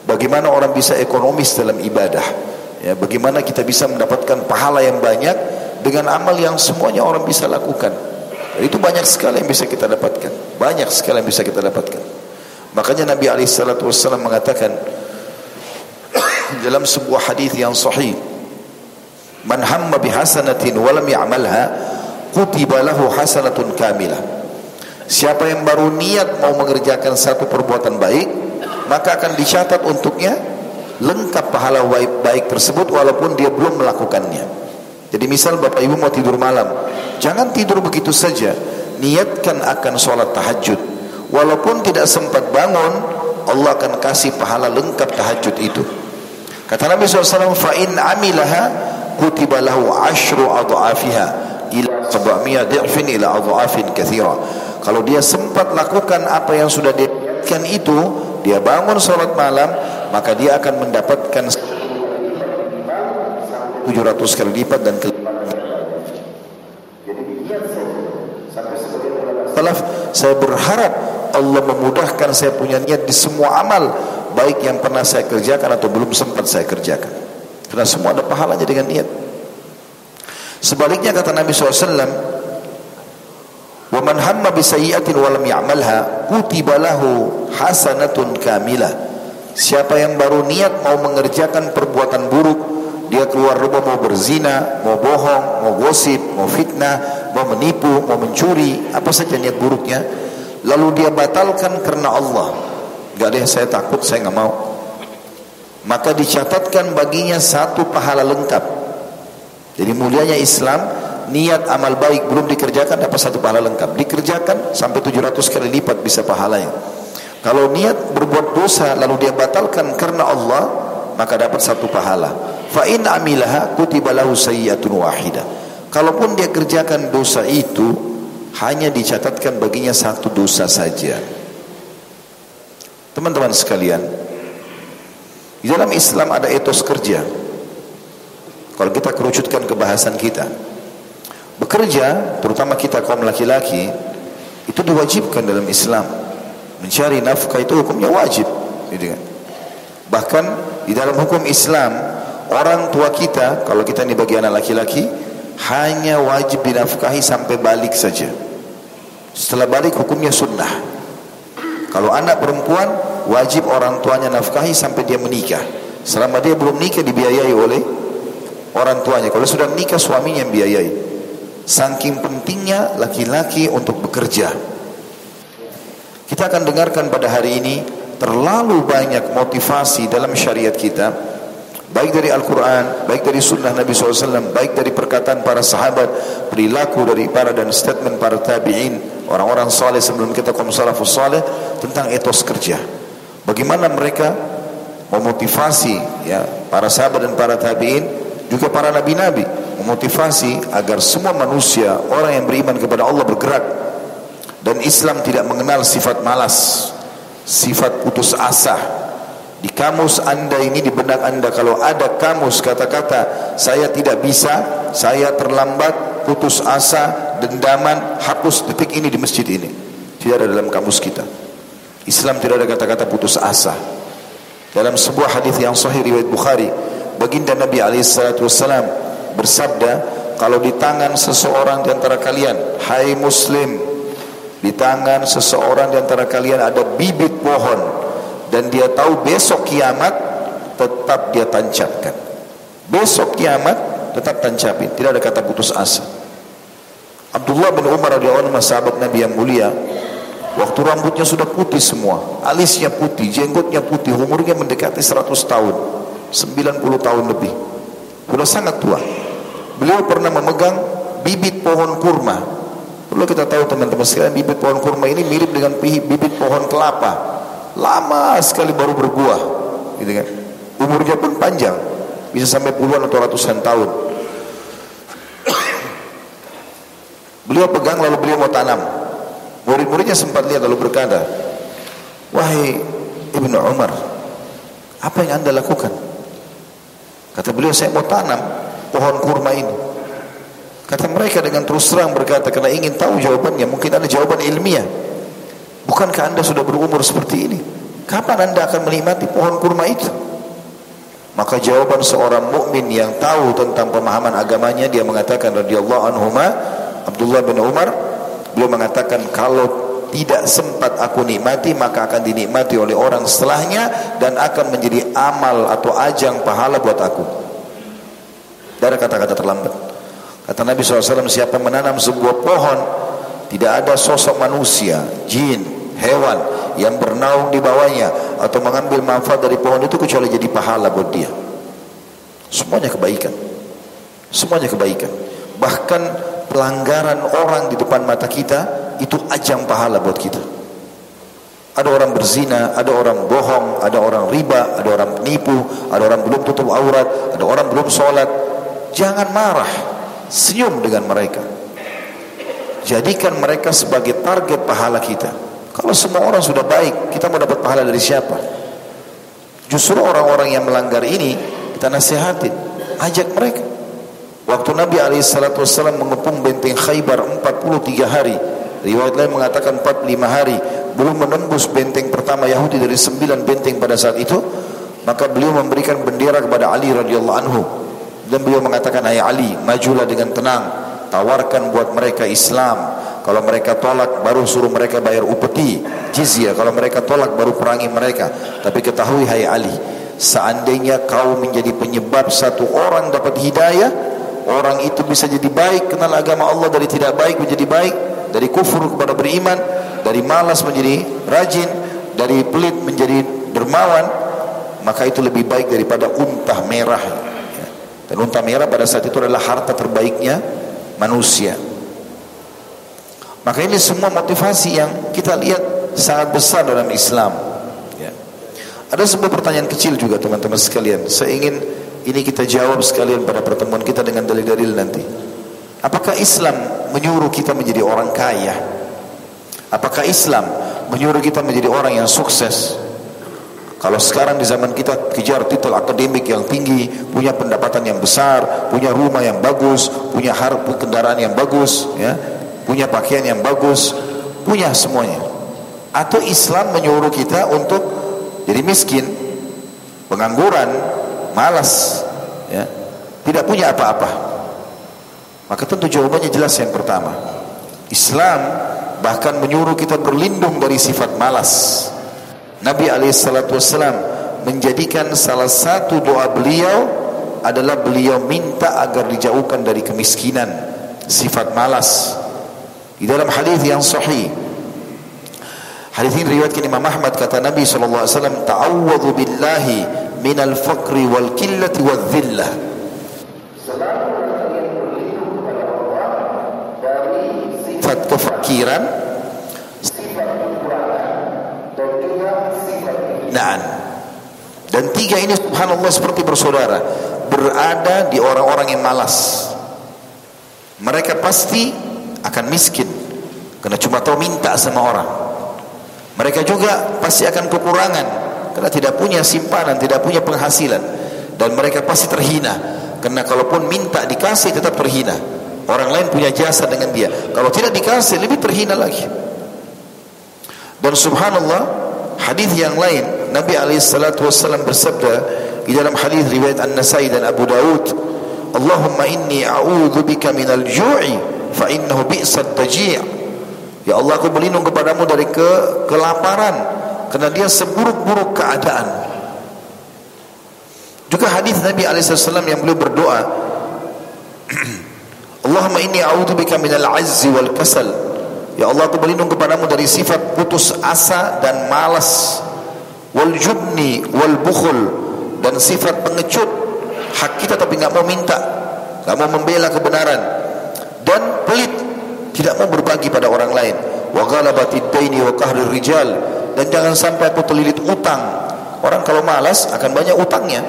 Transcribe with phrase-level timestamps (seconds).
[0.04, 2.22] Bagaimana orang bisa ekonomis dalam ibadah.
[2.84, 5.34] Ya, bagaimana kita bisa mendapatkan pahala yang banyak
[5.82, 8.12] dengan amal yang semuanya orang bisa lakukan.
[8.62, 10.62] itu banyak sekali yang bisa kita dapatkan.
[10.62, 12.02] Banyak sekali yang bisa kita dapatkan.
[12.78, 14.70] Makanya Nabi SAW mengatakan
[16.66, 18.14] dalam sebuah hadis yang sahih
[19.44, 21.64] Man hamma bihasanatin walam ya'malha
[22.33, 24.21] kutiba lahu hasanatun kamilah.
[25.09, 28.29] Siapa yang baru niat mau mengerjakan satu perbuatan baik,
[28.93, 30.37] maka akan dicatat untuknya
[31.01, 34.45] lengkap pahala baik, baik tersebut walaupun dia belum melakukannya.
[35.09, 36.69] Jadi misal Bapak Ibu mau tidur malam,
[37.17, 38.53] jangan tidur begitu saja.
[38.99, 40.77] Niatkan akan sholat tahajud.
[41.33, 42.93] Walaupun tidak sempat bangun,
[43.49, 45.81] Allah akan kasih pahala lengkap tahajud itu.
[46.69, 48.63] Kata Nabi SAW, فَإِنْ عَمِلَهَا
[49.19, 51.27] kutiba lahu ashru adhafiha
[51.74, 54.38] ila sab'amiyah dhi'fin ila adhafin kathira
[54.84, 57.98] kalau dia sempat lakukan apa yang sudah dilakukan itu
[58.46, 59.70] dia bangun salat malam
[60.14, 61.44] maka dia akan mendapatkan
[63.84, 64.96] 700 kali lipat dan
[69.54, 69.80] salaf
[70.14, 70.94] saya berharap
[71.34, 73.90] Allah memudahkan saya punya niat di semua amal
[74.38, 77.24] baik yang pernah saya kerjakan atau belum sempat saya kerjakan
[77.74, 79.23] karena semua ada pahalanya dengan niat.
[80.64, 82.08] Sebaliknya kata Nabi SAW,
[83.92, 88.88] "Waman hamma bisayyi'atin wa ya'malha, kutibalahu hasanatun kamila.
[89.54, 92.60] Siapa yang baru niat mau mengerjakan perbuatan buruk,
[93.12, 98.88] dia keluar rumah mau berzina, mau bohong, mau gosip, mau fitnah, mau menipu, mau mencuri,
[98.96, 100.00] apa saja niat buruknya,
[100.64, 102.56] lalu dia batalkan karena Allah.
[103.20, 104.74] Gak deh, saya takut, saya nggak mau.
[105.84, 108.83] Maka dicatatkan baginya satu pahala lengkap
[109.74, 110.80] jadi mulianya Islam,
[111.34, 113.98] niat amal baik belum dikerjakan dapat satu pahala lengkap.
[113.98, 116.70] Dikerjakan sampai 700 kali lipat bisa pahalanya.
[117.44, 120.64] Kalau niat berbuat dosa lalu dia batalkan karena Allah,
[121.18, 122.32] maka dapat satu pahala.
[122.70, 125.46] Fa in amilaha kutiba lahu sayyi'atun wahidah.
[125.94, 128.14] Kalaupun dia kerjakan dosa itu,
[128.64, 131.18] hanya dicatatkan baginya satu dosa saja.
[133.14, 134.02] Teman-teman sekalian,
[135.62, 137.43] di dalam Islam ada etos kerja.
[138.74, 140.50] Kalau kita kerucutkan ke bahasan kita,
[141.62, 143.90] bekerja, terutama kita kaum laki-laki,
[144.66, 146.06] itu diwajibkan dalam Islam.
[146.82, 148.50] Mencari nafkah itu hukumnya wajib.
[148.90, 149.20] Gitu kan?
[150.10, 150.44] Bahkan
[150.90, 151.96] di dalam hukum Islam,
[152.50, 155.06] orang tua kita, kalau kita ini bagi anak laki-laki,
[155.70, 158.28] hanya wajib dinafkahi sampai balik saja.
[159.34, 160.70] Setelah balik hukumnya sunnah.
[161.94, 162.90] Kalau anak perempuan
[163.30, 165.62] wajib orang tuanya nafkahi sampai dia menikah.
[166.04, 168.03] Selama dia belum nikah dibiayai oleh
[168.78, 169.30] orang tuanya.
[169.34, 170.90] Kalau sudah nikah suaminya yang biayai.
[171.64, 174.52] Saking pentingnya laki-laki untuk bekerja.
[176.28, 177.76] Kita akan dengarkan pada hari ini
[178.20, 181.34] terlalu banyak motivasi dalam syariat kita
[181.94, 186.10] baik dari Al-Quran, baik dari sunnah Nabi SAW, baik dari perkataan para sahabat,
[186.50, 188.98] perilaku dari para dan statement para tabi'in,
[189.30, 191.14] orang-orang saleh sebelum kita kaum salafus
[191.80, 192.82] tentang etos kerja.
[193.46, 194.34] Bagaimana mereka
[195.14, 196.42] memotivasi ya
[196.74, 198.04] para sahabat dan para tabi'in
[198.54, 199.42] juga para nabi-nabi
[199.82, 203.64] memotivasi agar semua manusia orang yang beriman kepada Allah bergerak
[204.62, 206.90] dan Islam tidak mengenal sifat malas,
[207.44, 208.80] sifat putus asa,
[209.60, 215.36] di kamus anda ini, di benak anda, kalau ada kamus kata-kata, saya tidak bisa, saya
[215.36, 219.68] terlambat, putus asa, dendaman, hapus detik ini di masjid ini.
[220.20, 221.28] Tidak ada dalam kamus kita.
[222.08, 223.76] Islam tidak ada kata-kata putus asa.
[224.72, 226.68] Dalam sebuah hadis yang sahih riwayat Bukhari,
[227.24, 228.84] baginda Nabi SAW
[229.40, 229.92] bersabda,
[230.36, 233.80] kalau di tangan seseorang di antara kalian, hai muslim,
[234.60, 237.80] di tangan seseorang di antara kalian ada bibit pohon
[238.52, 240.12] dan dia tahu besok kiamat
[240.76, 242.16] tetap dia tancapkan.
[242.92, 243.76] Besok kiamat
[244.20, 244.92] tetap tancapin.
[244.92, 246.04] Tidak ada kata putus asa.
[247.34, 249.74] Abdullah bin Umar radhiyallahu anhu sahabat Nabi yang mulia
[250.54, 255.76] waktu rambutnya sudah putih semua alisnya putih jenggotnya putih umurnya mendekati 100 tahun
[256.34, 257.54] 90 tahun lebih.
[258.26, 258.98] Sudah sangat tua.
[259.78, 260.74] Beliau pernah memegang
[261.22, 262.42] bibit pohon kurma.
[263.14, 267.14] Perlu kita tahu teman-teman sekalian bibit pohon kurma ini mirip dengan bibit pohon kelapa.
[267.78, 269.42] Lama sekali baru berbuah
[270.02, 270.28] gitu kan?
[270.82, 271.78] Umurnya pun panjang
[272.34, 273.90] bisa sampai puluhan atau ratusan tahun.
[277.46, 278.82] Beliau pegang lalu beliau mau tanam.
[279.70, 281.24] Murid-muridnya sempat lihat lalu berkata
[282.34, 282.82] wahai
[283.32, 283.94] Ibnu Umar
[285.00, 285.94] apa yang anda lakukan
[287.34, 288.40] kata beliau saya mau tanam
[288.94, 289.76] pohon kurma ini.
[290.86, 294.86] Kata mereka dengan terus terang berkata karena ingin tahu jawabannya mungkin ada jawaban ilmiah.
[295.90, 297.60] Bukankah anda sudah berumur seperti ini?
[298.06, 300.08] Kapan anda akan menikmati pohon kurma itu?
[301.34, 306.46] Maka jawaban seorang mukmin yang tahu tentang pemahaman agamanya dia mengatakan radhiyallahu anhuma
[307.10, 307.90] Abdullah bin Umar
[308.54, 309.83] beliau mengatakan kalau
[310.14, 315.90] tidak sempat aku nikmati maka akan dinikmati oleh orang setelahnya dan akan menjadi amal atau
[315.98, 317.26] ajang pahala buat aku.
[318.78, 319.74] Dari kata-kata terlambat.
[320.46, 322.80] Kata Nabi SAW siapa menanam sebuah pohon
[323.50, 325.66] tidak ada sosok manusia, jin,
[325.98, 326.38] hewan
[326.78, 331.30] yang bernaung di bawahnya atau mengambil manfaat dari pohon itu kecuali jadi pahala buat dia.
[332.54, 333.34] Semuanya kebaikan.
[334.30, 335.10] Semuanya kebaikan.
[335.58, 336.02] Bahkan
[336.50, 340.42] pelanggaran orang di depan mata kita itu ajang pahala buat kita.
[341.74, 345.58] Ada orang berzina, ada orang bohong, ada orang riba, ada orang penipu,
[345.90, 348.30] ada orang belum tutup aurat, ada orang belum sholat.
[348.94, 349.72] Jangan marah,
[350.30, 351.42] senyum dengan mereka.
[352.86, 355.34] Jadikan mereka sebagai target pahala kita.
[355.74, 358.38] Kalau semua orang sudah baik, kita mau dapat pahala dari siapa?
[359.66, 361.34] Justru orang-orang yang melanggar ini
[361.74, 362.54] kita nasihatin,
[363.02, 363.73] ajak mereka.
[364.44, 368.36] Waktu Nabi SAW mengepung benteng Khaybar 43 hari,
[368.84, 370.58] riwayat lain mengatakan 45 hari,
[371.00, 374.36] belum menembus benteng pertama Yahudi dari 9 benteng pada saat itu,
[375.08, 377.62] maka beliau memberikan bendera kepada Ali radhiyallahu anhu
[378.28, 380.64] dan beliau mengatakan, "Hai Ali, majulah dengan tenang,
[381.12, 385.80] tawarkan buat mereka Islam." Kalau mereka tolak baru suruh mereka bayar upeti
[386.12, 386.52] jizya.
[386.60, 388.28] Kalau mereka tolak baru perangi mereka.
[388.60, 389.72] Tapi ketahui hai Ali,
[390.20, 394.13] seandainya kau menjadi penyebab satu orang dapat hidayah,
[394.48, 397.96] orang itu bisa jadi baik, kenal agama Allah dari tidak baik menjadi baik,
[398.34, 399.56] dari kufur kepada beriman,
[400.04, 401.70] dari malas menjadi rajin,
[402.18, 404.06] dari pelit menjadi dermawan,
[404.84, 407.04] maka itu lebih baik daripada unta merah.
[408.10, 410.38] Dan unta merah pada saat itu adalah harta terbaiknya
[411.00, 411.56] manusia.
[413.44, 417.32] Maka ini semua motivasi yang kita lihat sangat besar dalam Islam.
[418.00, 418.12] Ya.
[418.92, 421.12] Ada sebuah pertanyaan kecil juga teman-teman sekalian.
[421.12, 421.60] Saya ingin
[422.04, 425.04] ini kita jawab sekalian pada pertemuan kita dengan dalil-dalil nanti.
[425.84, 426.56] Apakah Islam
[426.96, 428.56] menyuruh kita menjadi orang kaya?
[429.68, 430.48] Apakah Islam
[430.92, 432.80] menyuruh kita menjadi orang yang sukses?
[433.84, 438.96] Kalau sekarang di zaman kita kejar titel akademik yang tinggi, punya pendapatan yang besar, punya
[438.96, 442.16] rumah yang bagus, punya harta kendaraan yang bagus, ya,
[442.64, 443.92] punya pakaian yang bagus,
[444.48, 445.20] punya semuanya.
[445.92, 447.84] Atau Islam menyuruh kita untuk
[448.48, 449.04] jadi miskin,
[450.08, 451.03] pengangguran,
[451.34, 452.02] malas,
[452.50, 452.66] ya,
[453.28, 454.10] tidak punya apa-apa.
[455.50, 457.14] Maka tentu jawabannya jelas yang pertama.
[457.92, 458.40] Islam
[459.04, 461.86] bahkan menyuruh kita berlindung dari sifat malas.
[462.64, 463.96] Nabi alaihissalatu wassalam
[464.48, 467.04] menjadikan salah satu doa beliau
[467.44, 470.48] adalah beliau minta agar dijauhkan dari kemiskinan,
[471.06, 472.16] sifat malas.
[472.96, 474.32] Di dalam hadis yang sahih
[475.94, 479.80] Hadis ini riwayatkan Imam Ahmad kata Nabi sallallahu alaihi wasallam ta'awwadhu billahi
[480.24, 482.52] minal faqri wal qillati wal dhillah.
[487.84, 488.82] sifat kefakiran
[493.36, 493.60] dan
[494.72, 496.80] dan tiga ini subhanallah seperti bersaudara
[497.28, 499.52] berada di orang-orang yang malas.
[500.80, 501.76] Mereka pasti
[502.24, 502.88] akan miskin
[503.60, 505.10] karena cuma tahu minta sama orang.
[506.16, 508.08] Mereka juga pasti akan kekurangan
[508.54, 510.82] karena tidak punya simpanan, tidak punya penghasilan
[511.36, 512.54] dan mereka pasti terhina
[513.04, 515.18] karena kalaupun minta dikasih tetap terhina.
[515.64, 517.08] Orang lain punya jasa dengan dia.
[517.32, 519.08] Kalau tidak dikasih lebih terhina lagi.
[520.84, 521.62] Dan subhanallah
[522.20, 525.14] hadis yang lain Nabi alaihi wasallam bersabda
[525.64, 527.96] di dalam hadis riwayat An-Nasai dan Abu Daud,
[528.52, 531.16] "Allahumma inni a'udzubika minal ju'i
[531.56, 533.24] fa innahu bi'sat taji'
[533.84, 535.50] Ya Allah aku berlindung kepadamu dari ke
[535.92, 536.83] kelaparan
[537.14, 538.90] karena dia seburuk-buruk keadaan.
[541.14, 543.22] Juga hadis Nabi alaihissalam yang beliau berdoa,
[545.46, 547.86] Allahumma inni a'udzubika minal azzi wal kasal.
[548.58, 552.42] Ya Allah aku berlindung kepadamu dari sifat putus asa dan malas.
[553.14, 554.80] Wal jubni wal bukhul
[555.46, 556.50] dan sifat pengecut.
[557.14, 558.42] Hak kita tapi enggak mau minta,
[559.06, 560.22] enggak mau membela kebenaran.
[561.06, 561.74] Dan pelit
[562.34, 563.76] tidak mau berbagi pada orang lain.
[564.18, 568.22] Wa ghalabatid daini wa qahrir rijal dan jangan sampai aku terlilit utang
[568.84, 570.62] orang kalau malas akan banyak utangnya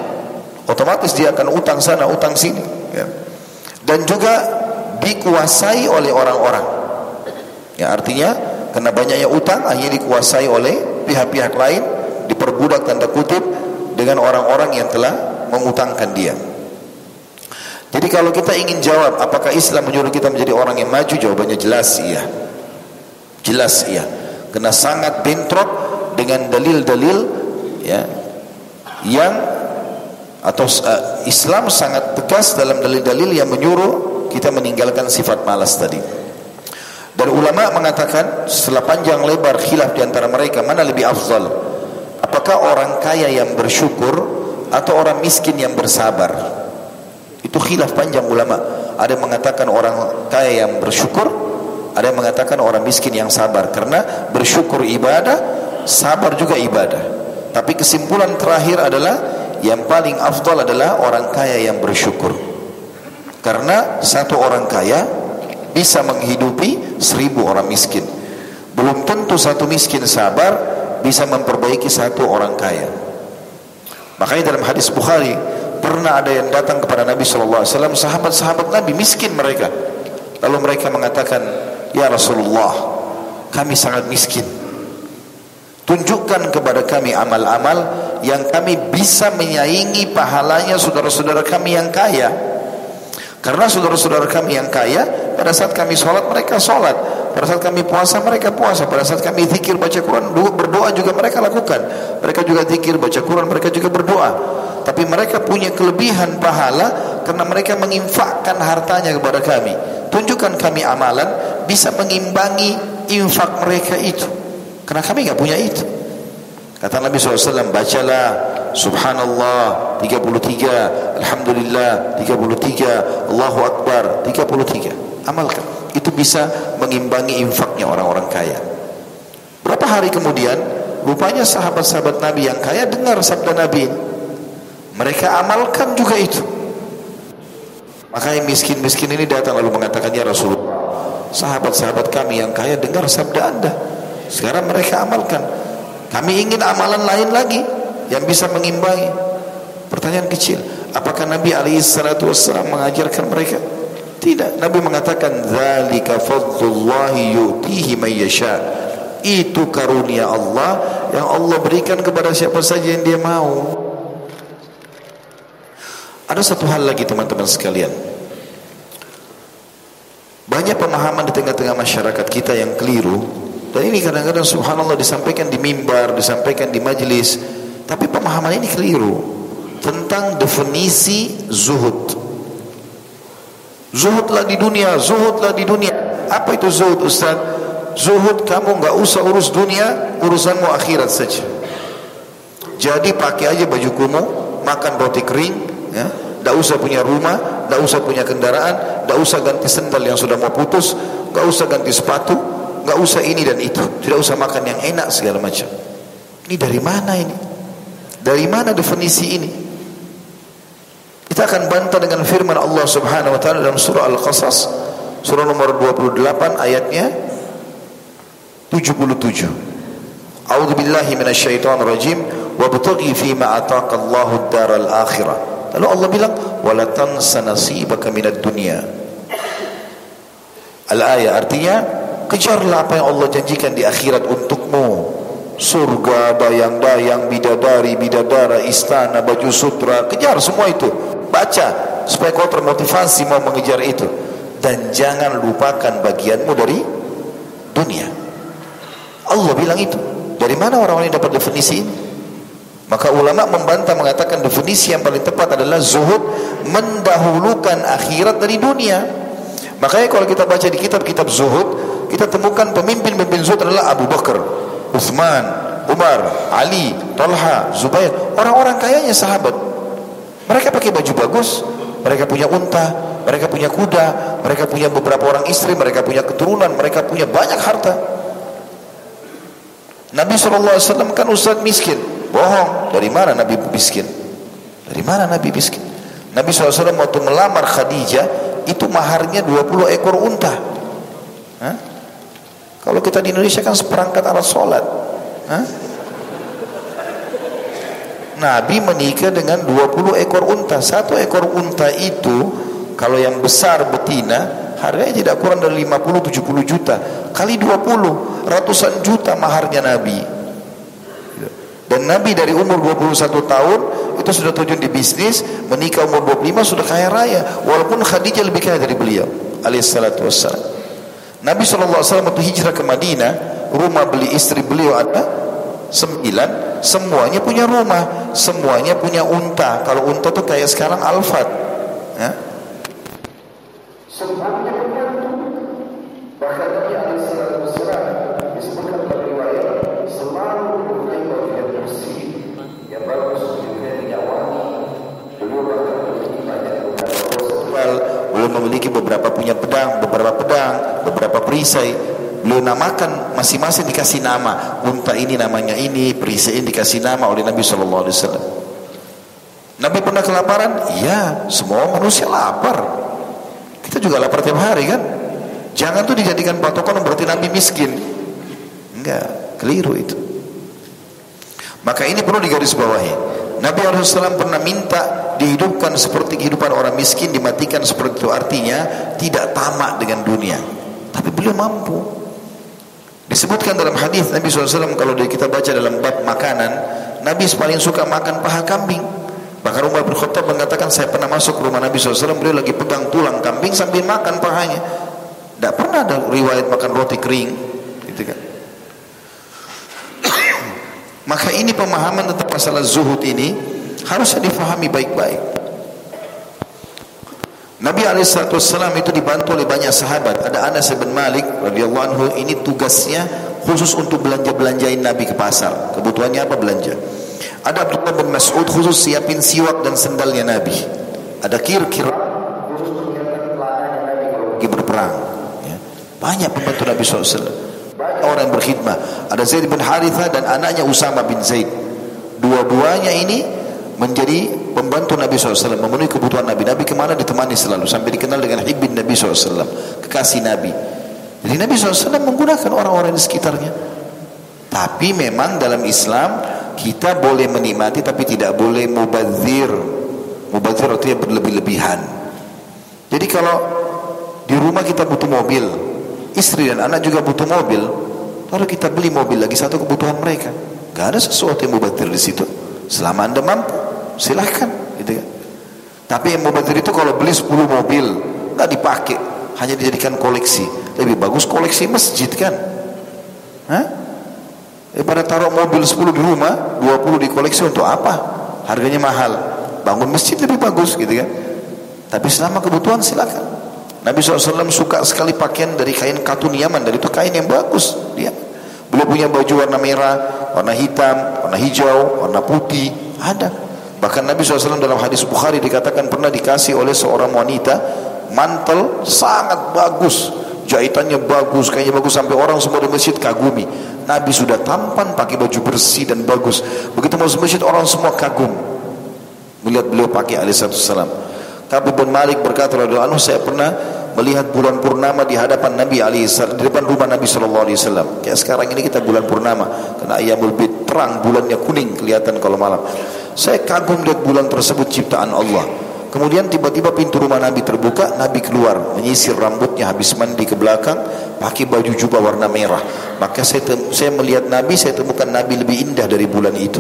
[0.69, 2.63] otomatis dia akan utang sana utang sini
[2.95, 3.07] ya.
[3.85, 4.33] dan juga
[5.01, 6.65] dikuasai oleh orang-orang
[7.77, 8.33] ya artinya
[8.73, 11.83] karena banyaknya utang akhirnya dikuasai oleh pihak-pihak lain
[12.31, 13.43] diperbudak tanda kutip
[13.95, 16.35] dengan orang-orang yang telah mengutangkan dia
[17.95, 22.03] jadi kalau kita ingin jawab apakah Islam menyuruh kita menjadi orang yang maju jawabannya jelas
[22.03, 22.27] iya.
[23.47, 24.03] Jelas iya.
[24.55, 25.67] Karena sangat bentrok
[26.15, 27.19] dengan dalil-dalil
[27.83, 28.07] ya
[29.03, 29.35] yang
[30.47, 35.99] atau uh, Islam sangat tegas dalam dalil-dalil yang menyuruh kita meninggalkan sifat malas tadi.
[37.19, 41.51] Dan ulama mengatakan setelah panjang lebar khilaf di antara mereka mana lebih afdal?
[42.23, 44.15] Apakah orang kaya yang bersyukur
[44.71, 46.31] atau orang miskin yang bersabar?
[47.43, 48.59] Itu khilaf panjang ulama.
[48.99, 51.44] Ada yang mengatakan orang kaya yang bersyukur,
[51.95, 53.71] ada yang mengatakan orang miskin yang sabar.
[53.71, 55.39] Karena bersyukur ibadah,
[55.87, 57.03] sabar juga ibadah.
[57.55, 59.17] Tapi kesimpulan terakhir adalah
[59.63, 62.35] yang paling afdal adalah orang kaya yang bersyukur.
[63.41, 65.07] Karena satu orang kaya
[65.71, 68.03] bisa menghidupi seribu orang miskin.
[68.75, 70.59] Belum tentu satu miskin sabar
[71.01, 72.91] bisa memperbaiki satu orang kaya.
[74.19, 75.35] Makanya dalam hadis Bukhari
[75.83, 79.69] pernah ada yang datang kepada Nabi sallallahu alaihi wasallam sahabat-sahabat Nabi miskin mereka.
[80.41, 81.41] Lalu mereka mengatakan,
[81.95, 82.75] "Ya Rasulullah,
[83.55, 84.45] kami sangat miskin.
[85.85, 87.79] Tunjukkan kepada kami amal-amal
[88.25, 92.29] yang kami bisa menyaingi pahalanya saudara-saudara kami yang kaya."
[93.45, 95.05] Karena saudara-saudara kami yang kaya,
[95.37, 96.97] pada saat kami sholat mereka sholat,
[97.37, 101.45] pada saat kami puasa mereka puasa, pada saat kami zikir baca Quran berdoa juga mereka
[101.45, 101.81] lakukan.
[102.25, 104.31] Mereka juga zikir baca Quran mereka juga berdoa
[104.85, 109.73] tapi mereka punya kelebihan pahala karena mereka menginfakkan hartanya kepada kami.
[110.15, 111.27] Tunjukkan kami amalan
[111.67, 112.79] bisa mengimbangi
[113.11, 114.31] infak mereka itu.
[114.87, 115.83] Karena kami enggak punya itu.
[116.79, 118.27] Kata Nabi SAW, bacalah
[118.79, 125.27] Subhanallah 33, Alhamdulillah 33, Allahu Akbar 33.
[125.27, 125.65] Amalkan.
[125.99, 126.47] Itu bisa
[126.79, 128.59] mengimbangi infaknya orang-orang kaya.
[129.67, 130.61] Berapa hari kemudian,
[131.03, 133.91] rupanya sahabat-sahabat Nabi yang kaya dengar sabda Nabi.
[134.95, 136.54] Mereka amalkan juga itu.
[138.15, 143.41] Maka yang miskin-miskin ini datang lalu mengatakan ya Rasulullah, sahabat-sahabat kami yang kaya dengar sabda
[143.43, 143.73] Anda.
[144.31, 145.43] Sekarang mereka amalkan.
[146.15, 147.59] Kami ingin amalan lain lagi
[148.07, 149.11] yang bisa mengimbangi.
[149.91, 150.63] Pertanyaan kecil,
[150.95, 153.59] apakah Nabi alaihi salatu wasallam mengajarkan mereka?
[154.23, 154.63] Tidak.
[154.63, 158.63] Nabi mengatakan zalika fadlullahi yu'tihi may yasha.
[159.27, 163.85] Itu karunia Allah yang Allah berikan kepada siapa saja yang dia mau.
[166.35, 167.95] Ada satu hal lagi teman-teman sekalian.
[170.51, 173.23] Banyak pemahaman di tengah-tengah masyarakat kita yang keliru
[173.71, 177.39] dan ini kadang-kadang subhanallah disampaikan di mimbar, disampaikan di majelis,
[177.87, 179.15] tapi pemahaman ini keliru
[179.79, 182.19] tentang definisi zuhud.
[183.95, 186.27] Zuhudlah di dunia, zuhudlah di dunia.
[186.35, 187.39] Apa itu zuhud Ustaz?
[187.95, 191.47] Zuhud kamu enggak usah urus dunia, urusanmu akhirat saja.
[192.75, 194.27] Jadi pakai aja baju kumuh,
[194.67, 195.55] makan roti kering,
[195.95, 200.37] ya, tidak usah punya rumah, tidak usah punya kendaraan, tidak usah ganti sendal yang sudah
[200.37, 200.93] mau putus,
[201.33, 202.37] tidak usah ganti sepatu,
[202.85, 205.65] tidak usah ini dan itu, tidak usah makan yang enak segala macam.
[206.45, 207.37] Ini dari mana ini?
[208.21, 209.51] Dari mana definisi ini?
[211.25, 214.69] Kita akan bantah dengan firman Allah Subhanahu wa taala dalam surah Al-Qasas
[215.25, 216.21] surah nomor 28
[216.61, 217.09] ayatnya
[218.69, 219.49] 77.
[220.45, 222.21] A'udzu billahi minasyaitonir rajim
[222.61, 225.54] wabtaghi fima ataaqa Allahu ad-daral akhirah.
[225.75, 226.33] Lalu Allah bilang,
[226.63, 228.79] "Wala tansa nasibaka minad dunya."
[230.95, 231.77] Al-ayat artinya,
[232.31, 235.11] kejarlah apa yang Allah janjikan di akhirat untukmu.
[235.55, 240.91] Surga, dayang-dayang, bidadari, bidadara, istana, baju sutra, kejar semua itu.
[241.31, 241.67] Baca
[242.07, 244.07] supaya kau termotivasi mau mengejar itu.
[244.63, 246.79] Dan jangan lupakan bagianmu dari
[247.75, 248.07] dunia.
[249.31, 249.99] Allah bilang itu.
[250.39, 252.04] Dari mana orang-orang yang dapat definisi ini?
[252.85, 256.21] Maka ulama membantah mengatakan definisi yang paling tepat adalah zuhud
[256.69, 259.01] mendahulukan akhirat dari dunia.
[259.81, 261.69] Makanya kalau kita baca di kitab-kitab zuhud,
[262.13, 264.37] kita temukan pemimpin-pemimpin zuhud adalah Abu Bakar,
[264.93, 265.45] Uthman,
[265.89, 266.21] Umar,
[266.53, 269.53] Ali, Talha, Zubair, orang-orang kayanya sahabat.
[270.45, 271.65] Mereka pakai baju bagus,
[272.05, 272.93] mereka punya unta,
[273.25, 274.07] mereka punya kuda,
[274.45, 277.93] mereka punya beberapa orang istri, mereka punya keturunan, mereka punya banyak harta.
[280.15, 282.14] Nabi SAW kan ustaz miskin.
[282.35, 282.91] Bohong.
[282.91, 284.03] Dari mana Nabi miskin?
[284.91, 285.79] Dari mana Nabi miskin?
[286.35, 288.27] Nabi SAW waktu melamar Khadijah,
[288.67, 290.51] itu maharnya 20 ekor unta.
[291.63, 291.77] Hah?
[292.83, 294.85] Kalau kita di Indonesia kan seperangkat alat sholat.
[295.47, 295.65] Hah?
[298.35, 300.83] Nabi menikah dengan 20 ekor unta.
[300.83, 302.51] Satu ekor unta itu
[302.99, 306.97] kalau yang besar betina harganya tidak kurang dari 50 70 juta.
[307.31, 310.34] Kali 20 ratusan juta maharnya Nabi.
[311.85, 313.81] Dan Nabi dari umur 21 tahun
[314.17, 317.41] itu sudah terjun di bisnis, menikah umur 25 sudah kaya raya.
[317.65, 319.29] Walaupun Khadijah lebih kaya dari beliau
[319.65, 320.65] alaihissalatu wassalam.
[321.45, 323.33] Nabi SAW waktu hijrah ke Madinah,
[323.77, 325.45] rumah beli istri beliau ada
[325.93, 331.47] sembilan semuanya punya rumah semuanya punya unta kalau unta tuh kayak sekarang alfat
[332.19, 332.31] ya.
[334.11, 334.84] semuanya
[348.55, 352.15] memiliki beberapa punya pedang beberapa pedang beberapa perisai
[352.45, 354.85] Beliau namakan masing-masing dikasih nama.
[354.85, 358.45] Unta ini namanya ini, perisai ini dikasih nama oleh Nabi Shallallahu Alaihi Wasallam.
[359.81, 360.71] Nabi pernah kelaparan?
[361.01, 362.85] Iya, semua manusia lapar.
[363.81, 365.01] Kita juga lapar tiap hari kan?
[365.73, 367.97] Jangan tuh dijadikan patokan berarti Nabi miskin.
[368.93, 370.15] Enggak, keliru itu.
[371.81, 373.34] Maka ini perlu digarisbawahi.
[373.63, 378.29] Nabi SAW pernah minta dihidupkan seperti kehidupan orang miskin, dimatikan seperti itu.
[378.31, 378.79] Artinya
[379.19, 380.59] tidak tamak dengan dunia.
[381.15, 382.03] Tapi beliau mampu.
[383.25, 386.71] Disebutkan dalam hadis Nabi SAW kalau kita baca dalam bab makanan,
[387.25, 389.03] Nabi paling suka makan paha kambing.
[389.65, 393.41] Bahkan Umar bin Khattab mengatakan saya pernah masuk rumah Nabi SAW, beliau lagi pegang tulang
[393.41, 394.77] kambing sambil makan pahanya.
[395.57, 397.51] Tidak pernah ada riwayat makan roti kering,
[398.13, 398.44] gitu kan.
[401.25, 403.57] Maka ini pemahaman tentang masalah zuhud ini
[404.05, 405.41] harusnya difahami baik-baik.
[407.85, 410.41] Nabi Alaihissalam itu dibantu oleh banyak sahabat.
[410.41, 413.25] Ada Anas bin Malik radhiyallahu anhu ini tugasnya
[413.65, 415.93] khusus untuk belanja belanjain Nabi ke pasar.
[415.97, 416.97] Kebutuhannya apa belanja?
[417.65, 420.77] Ada Abdullah bin Mas'ud khusus siapin siwak dan sendalnya Nabi.
[421.45, 422.89] Ada kir-kir khusus
[424.65, 425.15] pergi berperang.
[425.69, 425.77] Ya.
[426.21, 427.74] Banyak pembantu Nabi SAW.
[428.25, 428.97] Orang yang berkhidmah.
[429.33, 431.67] Ada Zaid bin Haritha dan anaknya Usama bin Zaid.
[432.41, 433.65] Dua-duanya ini
[433.99, 438.67] menjadi pembantu Nabi SAW memenuhi kebutuhan Nabi Nabi ke mana ditemani selalu sampai dikenal dengan
[438.67, 440.71] Ibn Nabi SAW kekasih Nabi
[441.47, 443.71] jadi Nabi SAW menggunakan orang-orang di sekitarnya
[444.67, 446.43] tapi memang dalam Islam
[446.75, 449.71] kita boleh menikmati tapi tidak boleh mubazir
[450.51, 452.01] mubazir artinya berlebih-lebihan
[453.15, 453.57] jadi kalau
[454.51, 455.65] di rumah kita butuh mobil
[456.35, 457.83] istri dan anak juga butuh mobil
[458.51, 460.51] lalu kita beli mobil lagi satu kebutuhan mereka.
[460.95, 462.47] Gak ada sesuatu yang mubazir di situ.
[462.87, 463.75] Selama anda mampu
[464.15, 464.71] silahkan
[465.03, 465.27] gitu kan.
[466.07, 468.05] Tapi yang mubazir itu kalau beli 10 mobil
[468.55, 469.19] nggak dipakai
[469.59, 470.63] hanya dijadikan koleksi.
[470.95, 472.55] Lebih bagus koleksi masjid kan?
[473.67, 473.87] Hah?
[474.95, 478.15] daripada taruh mobil 10 di rumah 20 di koleksi untuk apa?
[478.71, 479.35] Harganya mahal.
[479.83, 481.27] Bangun masjid lebih bagus gitu kan.
[482.15, 483.54] Tapi selama kebutuhan silakan
[484.05, 488.31] Nabi SAW suka sekali pakaian dari kain katun Yaman dari itu kain yang bagus dia
[488.93, 490.17] beliau punya baju warna merah
[490.53, 493.65] warna hitam warna hijau warna putih ada
[494.05, 497.81] Bahkan Nabi SAW dalam hadis Bukhari dikatakan pernah dikasih oleh seorang wanita
[498.37, 500.29] mantel sangat bagus.
[500.69, 503.65] Jahitannya bagus, kayaknya bagus sampai orang semua di masjid kagumi.
[504.05, 506.61] Nabi sudah tampan pakai baju bersih dan bagus.
[506.93, 508.53] Begitu masuk masjid orang semua kagum.
[509.65, 511.24] Melihat beliau pakai alaihissalam.
[511.75, 513.67] Kabu bin Malik berkata radhiyallahu anhu saya pernah
[514.15, 518.07] melihat bulan purnama di hadapan Nabi alaihissalam di depan rumah Nabi sallallahu alaihi wasallam.
[518.23, 519.67] Kayak sekarang ini kita bulan purnama
[519.99, 522.79] karena ayamul bid terang bulannya kuning kelihatan kalau malam.
[523.35, 525.67] Saya kagum lihat bulan tersebut ciptaan Allah.
[526.15, 530.95] Kemudian tiba-tiba pintu rumah Nabi terbuka, Nabi keluar, menyisir rambutnya habis mandi ke belakang,
[531.43, 532.79] pakai baju jubah warna merah.
[533.19, 536.79] Maka saya, saya melihat Nabi, saya temukan Nabi lebih indah dari bulan itu.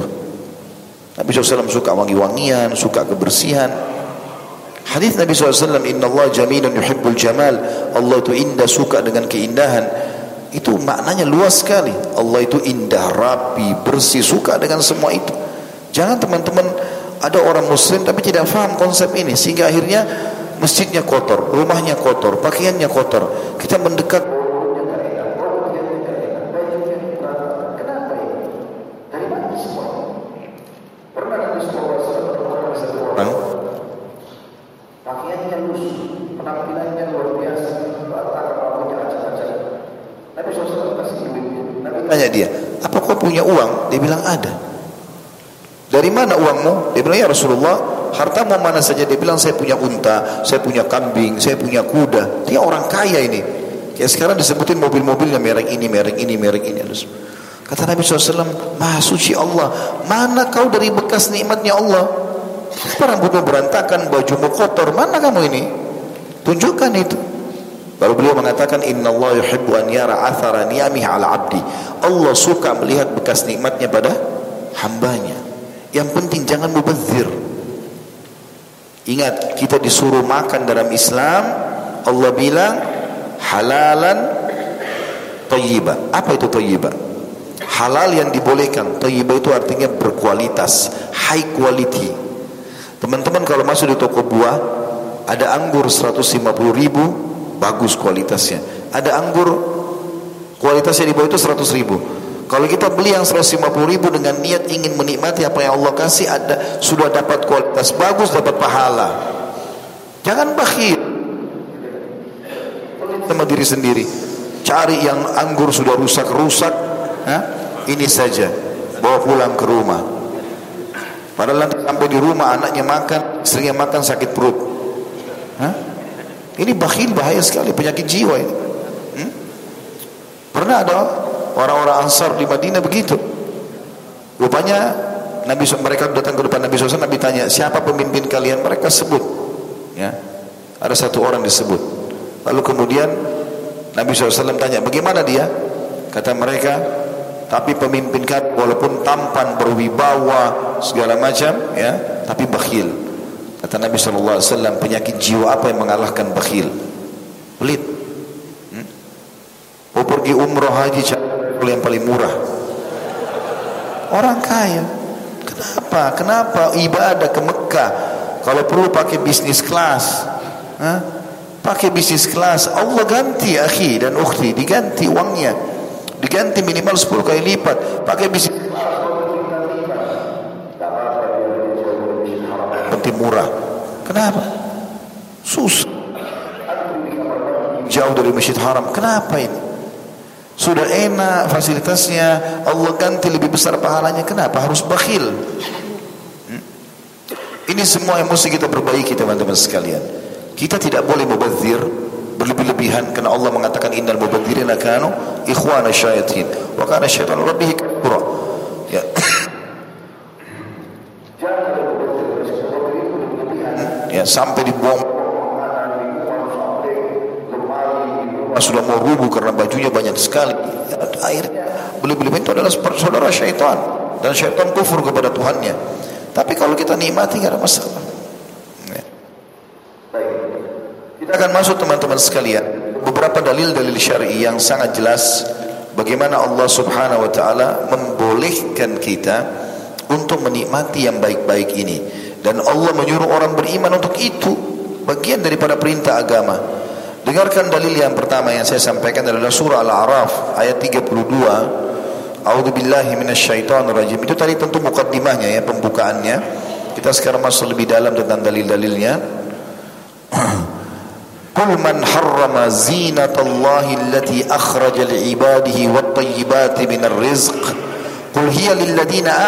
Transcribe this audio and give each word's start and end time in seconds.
Nabi 1.19 1.35
SAW 1.35 1.67
suka 1.67 1.91
wangi-wangian, 1.99 2.79
suka 2.79 3.03
kebersihan. 3.03 3.75
Hadis 4.85 5.17
Nabi 5.17 5.33
SAW, 5.33 5.81
Inna 5.89 6.07
Allah 6.07 6.29
jamilun 6.29 6.77
yuhibbul 6.77 7.17
jamal. 7.17 7.57
Allah 7.97 8.17
itu 8.21 8.37
indah, 8.37 8.69
suka 8.69 9.01
dengan 9.01 9.25
keindahan. 9.25 9.85
Itu 10.53 10.77
maknanya 10.79 11.25
luas 11.25 11.65
sekali. 11.65 11.91
Allah 12.15 12.41
itu 12.45 12.61
indah, 12.63 13.11
rapi, 13.11 13.83
bersih, 13.83 14.23
suka 14.23 14.61
dengan 14.61 14.85
semua 14.85 15.11
itu. 15.11 15.33
Jangan 15.95 16.21
teman-teman 16.21 16.67
ada 17.25 17.39
orang 17.41 17.65
muslim 17.65 18.05
tapi 18.05 18.21
tidak 18.21 18.45
faham 18.45 18.77
konsep 18.77 19.09
ini 19.17 19.33
sehingga 19.33 19.73
akhirnya 19.73 20.05
masjidnya 20.61 21.01
kotor, 21.07 21.55
rumahnya 21.55 21.97
kotor, 21.97 22.39
pakaiannya 22.45 22.87
kotor. 22.91 23.57
Kita 23.57 23.81
mendekat 23.81 24.35
tanya 42.15 42.29
dia, 42.31 42.49
apa 43.15 43.23
kau 43.23 43.31
punya 43.31 43.47
uang? 43.47 43.95
Dia 43.95 44.01
bilang 44.03 44.23
ada. 44.27 44.51
Dari 45.87 46.11
mana 46.11 46.35
uangmu? 46.35 46.99
Dia 46.99 47.07
bilang 47.07 47.19
ya 47.23 47.29
Rasulullah, 47.31 48.11
hartamu 48.11 48.59
mana 48.59 48.83
saja? 48.83 49.07
Dia 49.07 49.15
bilang 49.15 49.39
saya 49.39 49.55
punya 49.55 49.79
unta, 49.79 50.43
saya 50.43 50.59
punya 50.59 50.83
kambing, 50.91 51.39
saya 51.39 51.55
punya 51.55 51.87
kuda. 51.87 52.51
Dia 52.51 52.59
orang 52.59 52.91
kaya 52.91 53.23
ini. 53.23 53.39
Kayak 53.95 54.11
sekarang 54.11 54.35
disebutin 54.35 54.83
mobil-mobilnya 54.83 55.39
merek 55.39 55.71
ini, 55.71 55.87
merek 55.87 56.19
ini, 56.19 56.35
merek 56.35 56.67
ini. 56.67 56.83
Kata 57.63 57.87
Nabi 57.87 58.03
SAW, 58.03 58.75
Maha 58.75 58.99
suci 58.99 59.39
Allah, 59.39 59.71
mana 60.11 60.51
kau 60.51 60.67
dari 60.67 60.91
bekas 60.91 61.31
nikmatnya 61.31 61.79
Allah? 61.79 62.11
Rambutmu 62.99 63.47
berantakan, 63.47 64.11
bajumu 64.11 64.51
kotor, 64.51 64.91
mana 64.91 65.23
kamu 65.23 65.41
ini? 65.47 65.63
Tunjukkan 66.43 66.91
itu. 66.99 67.34
Lalu 68.03 68.13
beliau 68.19 68.35
mengatakan 68.35 68.83
Inna 68.83 69.15
Allah 69.15 69.39
yuhibbu 69.39 69.71
an 69.79 69.87
yara 69.87 70.27
athara 70.27 70.67
niyamih 70.67 71.07
ala 71.07 71.31
abdi. 71.31 71.61
Allah 72.03 72.35
suka 72.35 72.75
melihat 72.75 73.15
bekas 73.15 73.47
nikmatnya 73.47 73.87
pada 73.87 74.11
hambanya. 74.83 75.39
Yang 75.95 76.09
penting 76.19 76.43
jangan 76.43 76.75
mubazir. 76.75 77.31
Ingat 79.05 79.61
kita 79.61 79.79
disuruh 79.79 80.25
makan 80.25 80.65
dalam 80.65 80.89
Islam 80.91 81.43
Allah 82.03 82.31
bilang 82.35 82.75
halalan 83.39 84.19
tayyiba. 85.47 86.11
Apa 86.11 86.35
itu 86.35 86.51
tayyiba? 86.51 86.91
Halal 87.65 88.11
yang 88.17 88.29
dibolehkan. 88.35 88.99
Tayyiba 88.99 89.39
itu 89.39 89.51
artinya 89.51 89.89
berkualitas 89.89 90.91
High 91.15 91.55
quality. 91.57 92.11
Teman-teman 92.99 93.45
kalau 93.47 93.65
masuk 93.67 93.93
di 93.93 93.97
toko 94.01 94.25
buah 94.25 94.57
Ada 95.25 95.57
anggur 95.57 95.89
150 95.89 96.41
ribu 96.73 97.34
bagus 97.59 97.95
kualitasnya. 97.99 98.91
Ada 98.95 99.19
anggur 99.19 99.49
kualitasnya 100.59 101.11
di 101.11 101.15
bawah 101.15 101.29
itu 101.29 101.39
100 101.39 101.79
ribu. 101.79 101.97
Kalau 102.45 102.69
kita 102.69 102.93
beli 102.93 103.17
yang 103.17 103.25
150 103.25 103.59
ribu 103.89 104.13
dengan 104.13 104.37
niat 104.39 104.69
ingin 104.69 105.01
menikmati 105.01 105.49
apa 105.49 105.65
yang 105.65 105.81
Allah 105.81 105.93
kasih, 105.97 106.29
ada 106.29 106.79
sudah 106.79 107.09
dapat 107.09 107.49
kualitas 107.49 107.97
bagus, 107.97 108.31
dapat 108.31 108.55
pahala. 108.61 109.09
Jangan 110.23 110.53
bakhil. 110.53 111.01
Sama 113.25 113.49
diri 113.49 113.65
sendiri. 113.65 114.05
Cari 114.65 115.05
yang 115.05 115.25
anggur 115.37 115.73
sudah 115.73 115.97
rusak-rusak, 115.97 116.73
ini 117.89 118.07
saja. 118.09 118.49
Bawa 119.01 119.21
pulang 119.21 119.53
ke 119.57 119.65
rumah. 119.65 120.01
Padahal 121.35 121.67
nanti 121.67 121.77
sampai 121.81 122.07
di 122.09 122.19
rumah 122.21 122.57
anaknya 122.57 122.85
makan, 122.85 123.41
istrinya 123.45 123.75
makan 123.85 124.01
sakit 124.05 124.31
perut. 124.37 124.57
Ini 126.55 126.73
bakhil 126.79 127.11
bahaya 127.15 127.43
sekali 127.43 127.75
penyakit 127.75 128.07
jiwa 128.07 128.35
ini. 128.39 128.55
Hmm? 129.19 129.31
Pernah 130.55 130.77
ada 130.87 130.99
orang-orang 131.59 132.07
Ansar 132.07 132.39
di 132.39 132.47
Madinah 132.47 132.79
begitu. 132.79 133.19
Rupanya 134.39 134.95
Nabi 135.45 135.65
mereka 135.85 136.09
datang 136.09 136.35
ke 136.35 136.43
depan 136.49 136.61
Nabi 136.65 136.75
SAW 136.75 137.05
Nabi 137.05 137.21
tanya 137.21 137.45
siapa 137.53 137.85
pemimpin 137.85 138.25
kalian 138.25 138.65
mereka 138.65 138.89
sebut 138.89 139.21
ya 139.93 140.11
ada 140.81 140.95
satu 140.97 141.21
orang 141.21 141.45
disebut 141.45 141.81
lalu 142.49 142.61
kemudian 142.65 143.09
Nabi 143.95 144.11
SAW 144.17 144.57
tanya 144.57 144.81
bagaimana 144.81 145.21
dia 145.21 145.45
kata 146.11 146.33
mereka 146.33 146.75
tapi 147.53 147.77
pemimpin 147.77 148.25
kalian 148.25 148.57
walaupun 148.57 149.05
tampan 149.05 149.61
berwibawa 149.61 150.81
segala 150.81 151.21
macam 151.21 151.77
ya 151.77 152.25
tapi 152.25 152.49
bakhil 152.49 153.04
Kata 153.65 153.81
Nabi 153.81 153.97
SAW, 153.97 154.77
penyakit 154.77 155.17
jiwa 155.17 155.57
apa 155.57 155.73
yang 155.73 155.81
mengalahkan 155.81 156.37
bakhil? 156.37 156.69
Pelit. 157.57 157.81
Hmm? 158.77 158.87
Oh 159.97 160.05
pergi 160.05 160.37
umroh 160.37 160.69
haji 160.69 161.01
yang 161.65 161.81
paling 161.81 162.05
murah. 162.05 162.35
Orang 164.13 164.45
kaya. 164.45 164.85
Kenapa? 165.49 166.13
Kenapa 166.13 166.63
ibadah 166.77 167.33
ke 167.33 167.41
Mekah? 167.41 167.91
Kalau 168.45 168.69
perlu 168.69 168.93
pakai 168.93 169.17
bisnis 169.25 169.65
kelas. 169.65 170.29
Pakai 171.65 171.89
bisnis 171.89 172.29
kelas. 172.29 172.69
Allah 172.69 173.01
ganti 173.09 173.57
akhi 173.57 173.97
dan 173.97 174.13
ukhti. 174.21 174.53
Diganti 174.53 175.09
uangnya. 175.09 175.57
Diganti 176.21 176.61
minimal 176.61 177.01
10 177.01 177.25
kali 177.25 177.41
lipat. 177.57 178.05
Pakai 178.05 178.29
bisnis 178.29 178.54
seperti 183.05 183.21
murah. 183.21 183.49
Kenapa? 184.09 184.43
Susah. 185.45 185.93
Jauh 187.85 188.17
dari 188.17 188.33
Masjid 188.33 188.57
Haram. 188.57 188.89
Kenapa 188.97 189.37
ini? 189.37 189.61
Sudah 190.57 190.89
enak 190.89 191.53
fasilitasnya, 191.53 192.65
Allah 192.65 192.97
ganti 192.97 193.29
lebih 193.29 193.53
besar 193.53 193.77
pahalanya. 193.77 194.25
Kenapa 194.25 194.65
harus 194.65 194.81
bakhil? 194.81 195.21
Hmm? 196.49 196.63
Ini 197.69 197.85
semua 197.85 198.17
yang 198.25 198.33
mesti 198.33 198.49
kita 198.49 198.73
perbaiki 198.73 199.13
teman-teman 199.13 199.53
sekalian. 199.53 200.01
Kita 200.57 200.81
tidak 200.81 201.05
boleh 201.05 201.29
mubazir 201.29 201.77
berlebih-lebihan 202.41 203.13
karena 203.13 203.31
Allah 203.37 203.51
mengatakan 203.53 203.93
innal 203.93 204.17
mubadzirina 204.17 204.81
kanu 204.81 205.13
ikhwana 205.45 205.93
syayatin 205.93 206.49
wa 206.79 206.89
kana 206.89 207.05
syaitanu 207.05 207.45
rabbih 207.45 207.77
kafura. 207.77 208.21
Ya. 208.89 209.03
Sampai 214.25 214.67
dibuang. 214.67 215.01
Sudah 218.65 218.81
mau 218.81 218.97
rubuh 218.97 219.29
karena 219.29 219.53
bajunya 219.53 219.93
banyak 219.93 220.17
sekali. 220.17 220.57
Air. 221.29 221.45
Beli-beli 222.01 222.33
itu 222.33 222.49
adalah 222.49 222.73
saudara 222.73 223.29
syaitan. 223.29 223.77
Dan 224.25 224.33
syaitan 224.33 224.73
kufur 224.73 225.05
kepada 225.05 225.29
Tuhannya. 225.29 225.77
Tapi 226.33 226.57
kalau 226.57 226.73
kita 226.73 226.97
nikmati 226.97 227.39
tidak 227.39 227.55
ada 227.55 227.61
masalah. 227.61 228.01
Ya. 228.89 229.05
kita 231.21 231.33
akan 231.37 231.51
masuk 231.53 231.77
teman-teman 231.77 232.17
sekalian. 232.17 232.65
Beberapa 233.05 233.45
dalil-dalil 233.45 233.95
syar'i 234.01 234.41
yang 234.41 234.57
sangat 234.57 234.97
jelas 234.97 235.45
bagaimana 235.93 236.41
Allah 236.41 236.65
Subhanahu 236.65 237.29
wa 237.29 237.31
taala 237.31 237.69
membolehkan 237.93 238.97
kita 238.97 239.45
untuk 240.09 240.41
menikmati 240.41 241.05
yang 241.05 241.21
baik-baik 241.21 241.77
ini 241.77 242.24
dan 242.45 242.61
Allah 242.61 242.93
menyuruh 242.93 243.25
orang 243.25 243.57
beriman 243.57 243.97
untuk 243.97 244.13
itu. 244.21 244.53
Bagian 245.09 245.41
daripada 245.41 245.81
perintah 245.81 246.21
agama. 246.21 246.61
Dengarkan 247.25 247.73
dalil 247.73 247.97
yang 247.97 248.13
pertama 248.13 248.53
yang 248.53 248.69
saya 248.69 248.85
sampaikan 248.85 249.25
adalah 249.25 249.49
surah 249.49 249.81
Al-A'raf 249.81 250.61
ayat 250.61 250.77
32 250.77 251.09
A'udzu 252.45 252.77
billahi 252.77 253.17
minasyaitonir 253.17 253.97
rajim 253.97 254.21
itu 254.21 254.37
tadi 254.37 254.53
tentu 254.61 254.77
mukaddimahnya 254.77 255.49
ya 255.49 255.65
pembukaannya. 255.65 256.37
Kita 256.93 257.09
sekarang 257.17 257.41
masuk 257.41 257.73
lebih 257.73 257.89
dalam 257.89 258.13
tentang 258.13 258.45
dalil-dalilnya. 258.45 259.13
Qul 261.57 261.71
man 261.81 262.05
harrama 262.05 262.69
zinatallahi 262.69 263.93
allati 263.97 264.45
akhraja 264.45 265.09
li'ibadihi 265.09 265.89
wat-tayyibati 265.89 266.85
minar 266.85 267.17
rizq 267.17 267.57
Qul 268.35 268.51
hiya 268.51 268.75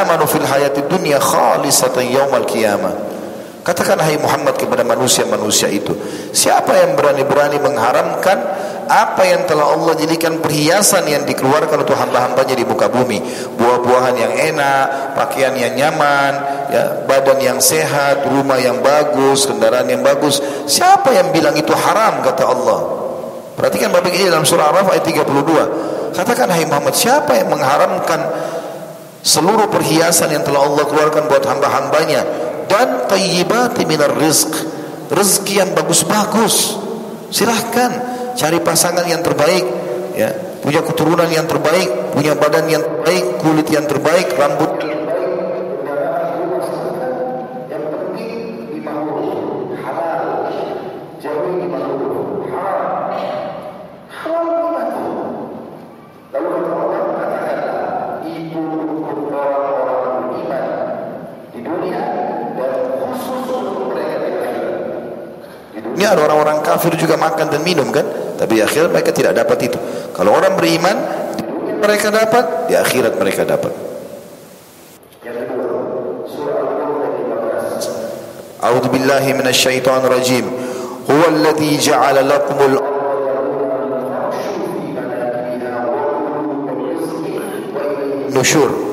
amanu 0.07 0.31
fil 0.31 0.47
hayati 0.47 0.87
dunya 0.87 1.19
khalisatan 1.19 2.07
yaumal 2.07 2.47
qiyamah. 2.47 2.95
Katakan 3.67 3.99
hai 3.99 4.15
Muhammad 4.15 4.55
kepada 4.55 4.87
manusia-manusia 4.87 5.67
itu, 5.67 5.91
siapa 6.31 6.71
yang 6.71 6.95
berani-berani 6.95 7.59
mengharamkan 7.59 8.39
apa 8.87 9.27
yang 9.27 9.43
telah 9.51 9.75
Allah 9.75 9.99
jadikan 9.99 10.39
perhiasan 10.39 11.03
yang 11.11 11.27
dikeluarkan 11.27 11.83
untuk 11.83 11.99
hamba-hambanya 11.99 12.55
di 12.55 12.63
muka 12.63 12.87
bumi, 12.87 13.19
buah-buahan 13.59 14.15
yang 14.15 14.33
enak, 14.55 15.19
pakaian 15.19 15.51
yang 15.59 15.75
nyaman, 15.75 16.33
ya, 16.71 17.03
badan 17.11 17.43
yang 17.43 17.59
sehat, 17.59 18.23
rumah 18.31 18.63
yang 18.63 18.79
bagus, 18.87 19.51
kendaraan 19.51 19.91
yang 19.91 20.07
bagus. 20.07 20.39
Siapa 20.71 21.11
yang 21.11 21.35
bilang 21.35 21.59
itu 21.59 21.75
haram 21.75 22.23
kata 22.23 22.47
Allah? 22.47 22.81
Perhatikan 23.59 23.91
Bapak 23.91 24.15
ini 24.15 24.31
dalam 24.31 24.47
surah 24.47 24.71
Al-Araf 24.71 24.95
ayat 24.95 25.03
32. 25.11 26.15
Katakan 26.15 26.55
hai 26.55 26.63
Muhammad, 26.71 26.95
siapa 26.95 27.35
yang 27.35 27.51
mengharamkan 27.51 28.21
seluruh 29.27 29.67
perhiasan 29.67 30.31
yang 30.31 30.47
telah 30.47 30.63
Allah 30.63 30.87
keluarkan 30.87 31.27
buat 31.27 31.43
hamba-hambanya. 31.43 32.23
Dan 32.71 33.11
tayyibati 33.11 33.83
minar 33.83 34.15
rizq. 34.15 34.55
Rezeki 35.11 35.55
yang 35.67 35.71
bagus-bagus. 35.75 36.79
Silahkan 37.35 37.91
cari 38.39 38.63
pasangan 38.63 39.07
yang 39.07 39.23
terbaik 39.27 39.67
ya. 40.15 40.31
Punya 40.63 40.83
keturunan 40.83 41.31
yang 41.31 41.47
terbaik 41.47 42.07
punya 42.17 42.33
badan 42.33 42.65
yang 42.67 42.81
terbaik 42.81 43.39
kulit 43.45 43.69
yang 43.69 43.85
terbaik 43.85 44.33
rambut 44.35 44.73
yang 44.81 44.96
kafir 66.77 66.93
juga 67.01 67.17
makan 67.17 67.49
dan 67.49 67.65
minum 67.65 67.89
kan? 67.89 68.05
Tapi 68.37 68.61
akhirnya 68.61 68.93
mereka 68.93 69.11
tidak 69.17 69.33
dapat 69.33 69.73
itu. 69.73 69.81
Kalau 70.13 70.37
orang 70.37 70.53
beriman, 70.61 70.97
mereka 71.81 72.13
dapat, 72.13 72.69
di 72.69 72.77
akhirat 72.77 73.17
mereka 73.17 73.49
dapat. 73.49 73.73
A'udzu 78.61 78.89
billahi 78.93 79.33
minasyaitonir 79.33 80.13
rajim. 80.13 80.45
Huwa 81.09 81.27
alladhi 81.33 81.81
ja'ala 81.81 82.21
lakumul 82.21 82.77
nusyur. 88.37 88.87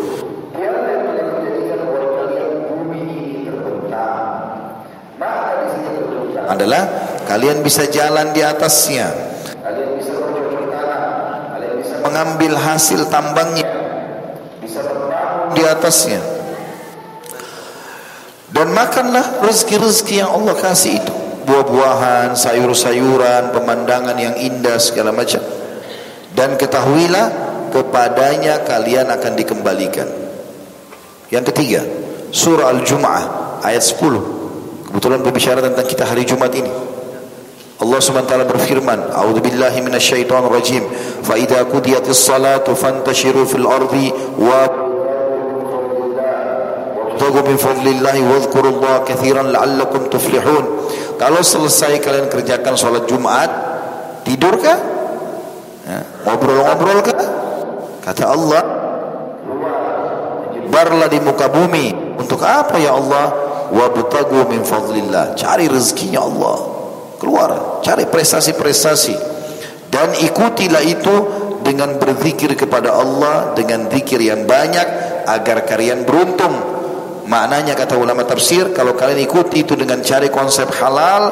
adalah 6.53 7.02
kalian 7.27 7.63
bisa 7.65 7.87
jalan 7.89 8.31
di 8.31 8.41
atasnya. 8.43 9.11
Mengambil 12.03 12.53
hasil 12.59 13.07
tambangnya. 13.07 13.67
di 15.53 15.61
atasnya. 15.61 16.17
Dan 18.49 18.73
makanlah 18.73 19.45
rezeki-rezeki 19.45 20.25
yang 20.25 20.33
Allah 20.33 20.57
kasih 20.57 20.97
itu. 20.97 21.13
Buah-buahan, 21.45 22.33
sayur-sayuran, 22.33 23.53
pemandangan 23.53 24.17
yang 24.17 24.33
indah 24.33 24.81
segala 24.81 25.13
macam. 25.13 25.45
Dan 26.33 26.57
ketahuilah 26.57 27.29
kepadanya 27.69 28.65
kalian 28.65 29.13
akan 29.13 29.33
dikembalikan. 29.37 30.09
Yang 31.29 31.53
ketiga 31.53 31.81
surah 32.33 32.73
Al-Jum'ah 32.73 33.21
ayat 33.61 33.85
10 33.85 34.89
kebetulan 34.89 35.21
berbicara 35.21 35.61
tentang 35.61 35.85
kita 35.85 36.05
hari 36.05 36.25
Jumat 36.25 36.49
ini 36.53 36.69
Allah 37.83 37.99
SWT 37.99 38.33
berfirman 38.47 39.11
A'udhu 39.11 39.43
billahi 39.43 39.83
minasyaitan 39.83 40.47
rajim 40.47 40.87
Fa 41.19 41.35
idha 41.35 41.67
kudiyatis 41.67 42.15
salatu 42.15 42.71
fantashiru 42.79 43.43
fil 43.43 43.67
ardi 43.67 44.07
Wa 44.39 44.71
Tagu 47.19 47.39
min 47.43 47.59
fadlillahi 47.59 48.23
Wadhkurullaha 48.23 49.03
kathiran 49.03 49.51
la'allakum 49.51 50.07
tuflihun 50.07 50.65
Kalau 51.19 51.43
selesai 51.43 51.99
kalian 51.99 52.31
kerjakan 52.31 52.79
salat 52.79 53.03
Jumat 53.05 53.51
Tidur 54.23 54.55
kah? 54.63 54.79
Ya. 55.83 55.99
Ngobrol-ngobrol 56.23 57.03
kah? 57.03 57.27
Kata 57.99 58.23
Allah 58.31 58.63
Barlah 60.71 61.11
di 61.11 61.19
muka 61.19 61.51
bumi 61.51 62.15
Untuk 62.15 62.39
apa 62.39 62.79
ya 62.79 62.95
Allah? 62.95 63.29
Wabtagu 63.75 64.47
min 64.47 64.63
fadlillah 64.63 65.35
Cari 65.35 65.67
rezekinya 65.67 66.23
Allah 66.23 66.72
keluar 67.23 67.79
cari 67.79 68.03
prestasi-prestasi. 68.03 69.15
Dan 69.87 70.11
ikutilah 70.19 70.83
itu 70.83 71.15
dengan 71.63 71.95
berzikir 71.95 72.59
kepada 72.59 72.91
Allah 72.91 73.55
dengan 73.55 73.87
zikir 73.87 74.19
yang 74.19 74.43
banyak 74.43 74.87
agar 75.23 75.63
kalian 75.63 76.03
beruntung. 76.03 76.51
Maknanya 77.23 77.79
kata 77.79 77.95
ulama 77.95 78.27
tafsir 78.27 78.75
kalau 78.75 78.99
kalian 78.99 79.23
ikuti 79.23 79.63
itu 79.63 79.79
dengan 79.79 80.03
cari 80.03 80.27
konsep 80.27 80.67
halal 80.75 81.31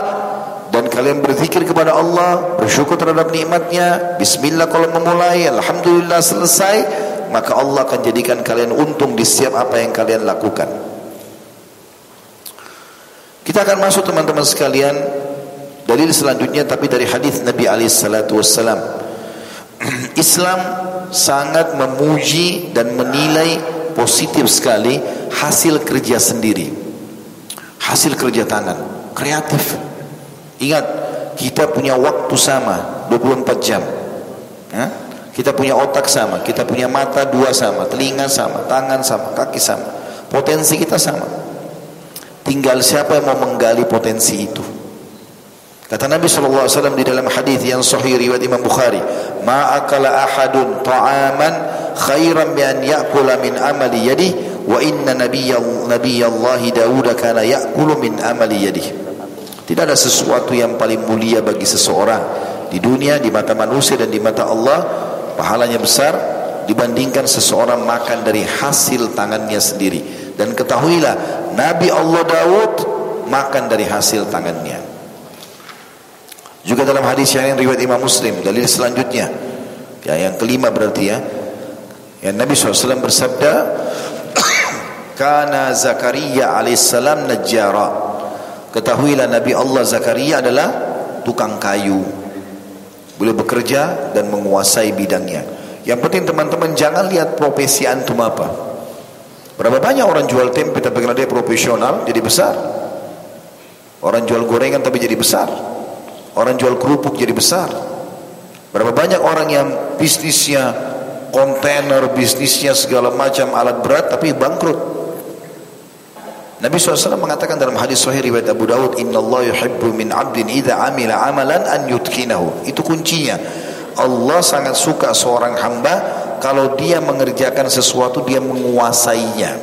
dan 0.72 0.88
kalian 0.88 1.20
berzikir 1.20 1.68
kepada 1.68 1.92
Allah 2.00 2.56
bersyukur 2.56 2.96
terhadap 2.96 3.28
nikmatnya 3.28 4.16
bismillah 4.16 4.72
kalau 4.72 4.88
memulai 4.88 5.52
alhamdulillah 5.52 6.24
selesai 6.24 6.76
maka 7.28 7.60
Allah 7.60 7.84
akan 7.84 8.00
jadikan 8.08 8.40
kalian 8.40 8.72
untung 8.72 9.20
di 9.20 9.28
setiap 9.28 9.60
apa 9.68 9.84
yang 9.84 9.92
kalian 9.92 10.24
lakukan. 10.24 10.68
Kita 13.44 13.68
akan 13.68 13.78
masuk 13.84 14.08
teman-teman 14.08 14.48
sekalian 14.48 14.96
Dalil 15.92 16.08
selanjutnya 16.16 16.64
tapi 16.64 16.88
dari 16.88 17.04
hadis 17.04 17.44
Nabi 17.44 17.68
alaihi 17.68 17.92
salatu 17.92 18.40
wassalam. 18.40 18.80
Islam 20.24 20.60
sangat 21.12 21.76
memuji 21.76 22.72
dan 22.72 22.96
menilai 22.96 23.60
positif 23.92 24.48
sekali 24.48 25.04
hasil 25.36 25.84
kerja 25.84 26.16
sendiri. 26.16 26.72
Hasil 27.84 28.16
kerja 28.16 28.48
tangan, 28.48 29.12
kreatif. 29.12 29.76
Ingat, 30.64 30.86
kita 31.36 31.68
punya 31.76 32.00
waktu 32.00 32.40
sama 32.40 33.12
24 33.12 33.60
jam. 33.60 33.84
Ya? 34.72 34.88
Kita 35.36 35.52
punya 35.52 35.76
otak 35.76 36.08
sama, 36.08 36.40
kita 36.40 36.64
punya 36.64 36.88
mata 36.88 37.28
dua 37.28 37.52
sama, 37.52 37.84
telinga 37.92 38.32
sama, 38.32 38.64
tangan 38.64 39.04
sama, 39.04 39.36
kaki 39.36 39.60
sama. 39.60 39.92
Potensi 40.32 40.80
kita 40.80 40.96
sama. 40.96 41.28
Tinggal 42.48 42.80
siapa 42.80 43.20
yang 43.20 43.28
mau 43.28 43.44
menggali 43.44 43.84
potensi 43.84 44.40
itu. 44.40 44.81
Kata 45.92 46.08
Nabi 46.08 46.24
SAW 46.32 46.96
di 46.96 47.04
dalam 47.04 47.28
hadis 47.28 47.60
yang 47.68 47.84
sahih 47.84 48.16
riwayat 48.16 48.40
Imam 48.40 48.64
Bukhari, 48.64 49.04
"Ma 49.44 49.76
akala 49.76 50.24
ahadun 50.24 50.80
ta'aman 50.88 51.54
khairan 52.00 52.56
bi 52.56 52.64
an 52.64 52.80
ya'kula 52.80 53.36
min 53.44 53.60
amali 53.60 54.08
yadi 54.08 54.32
wa 54.72 54.80
inna 54.80 55.12
nabiyya 55.12 55.60
nabiyallahi 55.92 56.72
Daud 56.72 57.12
kana 57.20 57.44
ya'kulu 57.44 58.00
min 58.00 58.24
amali 58.24 58.64
yadi." 58.64 58.88
Tidak 59.68 59.84
ada 59.84 59.92
sesuatu 59.92 60.56
yang 60.56 60.80
paling 60.80 61.04
mulia 61.04 61.44
bagi 61.44 61.68
seseorang 61.68 62.24
di 62.72 62.80
dunia, 62.80 63.20
di 63.20 63.28
mata 63.28 63.52
manusia 63.52 64.00
dan 64.00 64.08
di 64.08 64.24
mata 64.24 64.48
Allah, 64.48 64.80
pahalanya 65.36 65.76
besar 65.76 66.16
dibandingkan 66.72 67.28
seseorang 67.28 67.84
makan 67.84 68.24
dari 68.24 68.48
hasil 68.48 69.12
tangannya 69.12 69.60
sendiri. 69.60 70.32
Dan 70.40 70.56
ketahuilah, 70.56 71.52
Nabi 71.52 71.92
Allah 71.92 72.24
Daud 72.24 72.74
makan 73.28 73.68
dari 73.68 73.84
hasil 73.84 74.32
tangannya. 74.32 74.91
Juga 76.62 76.86
dalam 76.86 77.02
hadis 77.02 77.34
yang 77.34 77.58
riwayat 77.58 77.82
Imam 77.82 77.98
Muslim 77.98 78.38
dalil 78.46 78.66
selanjutnya. 78.70 79.34
Ya 80.06 80.14
yang 80.18 80.38
kelima 80.38 80.70
berarti 80.70 81.04
ya. 81.10 81.18
Yang 82.22 82.36
Nabi 82.38 82.54
SAW 82.54 83.02
bersabda 83.02 83.54
Kana 85.20 85.74
Zakaria 85.74 86.54
alaihissalam 86.54 87.26
najjara. 87.26 88.14
Ketahuilah 88.70 89.26
Nabi 89.26 89.58
Allah 89.58 89.82
Zakaria 89.82 90.38
adalah 90.38 90.70
tukang 91.26 91.58
kayu. 91.58 92.06
Boleh 93.18 93.34
bekerja 93.34 94.14
dan 94.14 94.30
menguasai 94.30 94.94
bidangnya. 94.94 95.42
Yang 95.82 96.00
penting 96.06 96.30
teman-teman 96.30 96.78
jangan 96.78 97.10
lihat 97.10 97.42
profesi 97.42 97.90
antum 97.90 98.22
apa. 98.22 98.70
Berapa 99.58 99.82
banyak 99.82 100.06
orang 100.06 100.30
jual 100.30 100.54
tempe 100.54 100.78
tapi 100.78 101.02
karena 101.02 101.18
dia 101.18 101.26
profesional 101.26 102.06
jadi 102.06 102.22
besar. 102.22 102.54
Orang 104.02 104.30
jual 104.30 104.46
gorengan 104.46 104.82
tapi 104.82 104.98
jadi 105.02 105.14
besar 105.14 105.72
Orang 106.36 106.56
jual 106.56 106.80
kerupuk 106.80 107.20
jadi 107.20 107.36
besar. 107.36 107.68
Berapa 108.72 108.96
banyak 108.96 109.20
orang 109.20 109.48
yang 109.52 109.68
bisnisnya 110.00 110.72
kontainer, 111.36 112.08
bisnisnya 112.16 112.72
segala 112.72 113.12
macam 113.12 113.52
alat 113.52 113.84
berat 113.84 114.06
tapi 114.12 114.32
bangkrut. 114.32 114.80
Nabi 116.62 116.78
SAW 116.78 117.18
mengatakan 117.18 117.58
dalam 117.58 117.74
hadis 117.74 118.06
sahih 118.06 118.22
riwayat 118.22 118.46
Abu 118.54 118.70
Dawud, 118.70 119.02
Inna 119.02 119.18
Allah 119.18 119.50
yuhibbu 119.50 119.98
min 119.98 120.14
abdin 120.14 120.46
idha 120.46 120.78
amila 120.78 121.26
amalan 121.26 121.66
an 121.66 121.90
yutkinahu. 121.90 122.70
Itu 122.70 122.86
kuncinya. 122.86 123.34
Allah 123.98 124.40
sangat 124.46 124.78
suka 124.78 125.12
seorang 125.12 125.58
hamba 125.58 125.96
kalau 126.38 126.78
dia 126.78 127.02
mengerjakan 127.02 127.66
sesuatu 127.66 128.22
dia 128.24 128.38
menguasainya. 128.40 129.58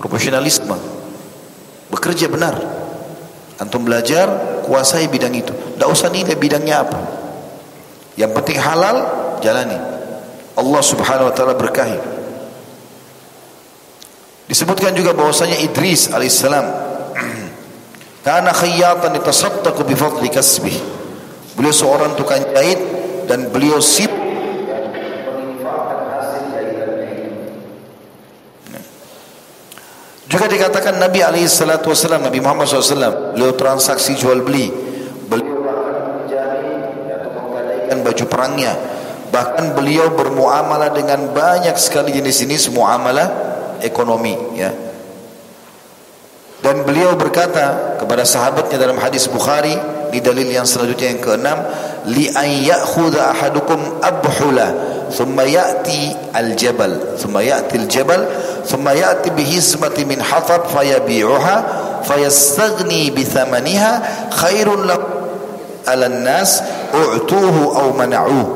Profesionalisme. 0.00 0.74
Bekerja 1.92 2.26
benar. 2.32 2.56
Antum 3.60 3.84
belajar 3.84 4.57
kuasai 4.68 5.08
bidang 5.08 5.32
itu. 5.32 5.50
Tidak 5.50 5.88
usah 5.88 6.12
nilai 6.12 6.36
bidangnya 6.36 6.84
apa. 6.84 6.98
Yang 8.20 8.36
penting 8.36 8.58
halal, 8.60 8.96
jalani. 9.40 9.78
Allah 10.58 10.82
subhanahu 10.84 11.30
wa 11.30 11.34
ta'ala 11.34 11.54
berkahi. 11.56 11.98
Disebutkan 14.48 14.92
juga 14.92 15.12
bahwasanya 15.12 15.60
Idris 15.60 16.08
alaihissalam 16.08 16.66
karena 18.26 18.50
khayyatan 18.52 19.16
yatasaddaqu 19.16 19.86
bi 19.86 19.94
fadli 19.94 20.28
kasbih. 20.32 20.76
Beliau 21.54 21.72
seorang 21.72 22.16
tukang 22.18 22.42
jahit 22.42 22.80
dan 23.28 23.48
beliau 23.54 23.78
sip 23.78 24.10
Juga 30.28 30.44
dikatakan 30.44 31.00
Nabi 31.00 31.24
wasallam 31.88 32.20
Nabi 32.28 32.38
Muhammad 32.44 32.68
SAW 32.68 33.32
beliau 33.32 33.56
transaksi 33.56 34.12
jual 34.12 34.44
beli. 34.44 34.68
Beliau 35.24 35.64
bahkan 37.88 37.98
baju 38.04 38.24
perangnya. 38.28 38.76
Bahkan 39.28 39.72
beliau 39.72 40.12
bermuamalah 40.12 40.92
dengan 40.92 41.32
banyak 41.32 41.76
sekali 41.80 42.12
jenis-jenis 42.12 42.72
muamalah 42.76 43.28
ekonomi 43.80 44.36
ya. 44.56 44.68
Dan 46.60 46.84
beliau 46.84 47.16
berkata 47.16 47.96
kepada 47.96 48.28
sahabatnya 48.28 48.76
dalam 48.76 49.00
hadis 49.00 49.24
Bukhari 49.30 49.72
di 50.10 50.18
dalil 50.24 50.48
yang 50.48 50.64
selanjutnya 50.64 51.14
yang 51.16 51.20
keenam 51.22 51.58
li 52.08 52.28
an 52.32 52.48
ahadukum 53.34 54.00
abhula 54.00 54.68
thumma 55.12 55.44
ya'ti 55.44 56.32
al-jabal 56.36 57.16
thumma 57.16 57.40
ya'ti 57.44 57.80
al-jabal 57.80 58.22
thumma 58.64 58.92
ya'ti 58.92 59.32
bi 59.32 59.44
hizmati 59.44 60.04
min 60.04 60.20
hatab 60.20 60.68
fayabi'uha 60.68 61.56
fayastaghni 62.04 63.12
bi 63.12 63.24
thamaniha 63.24 63.92
khairun 64.32 64.84
lak 64.84 65.02
ala 65.88 66.08
nas 66.12 66.60
u'tuhu 66.92 67.72
aw 67.72 67.88
mana'uhu 67.96 68.46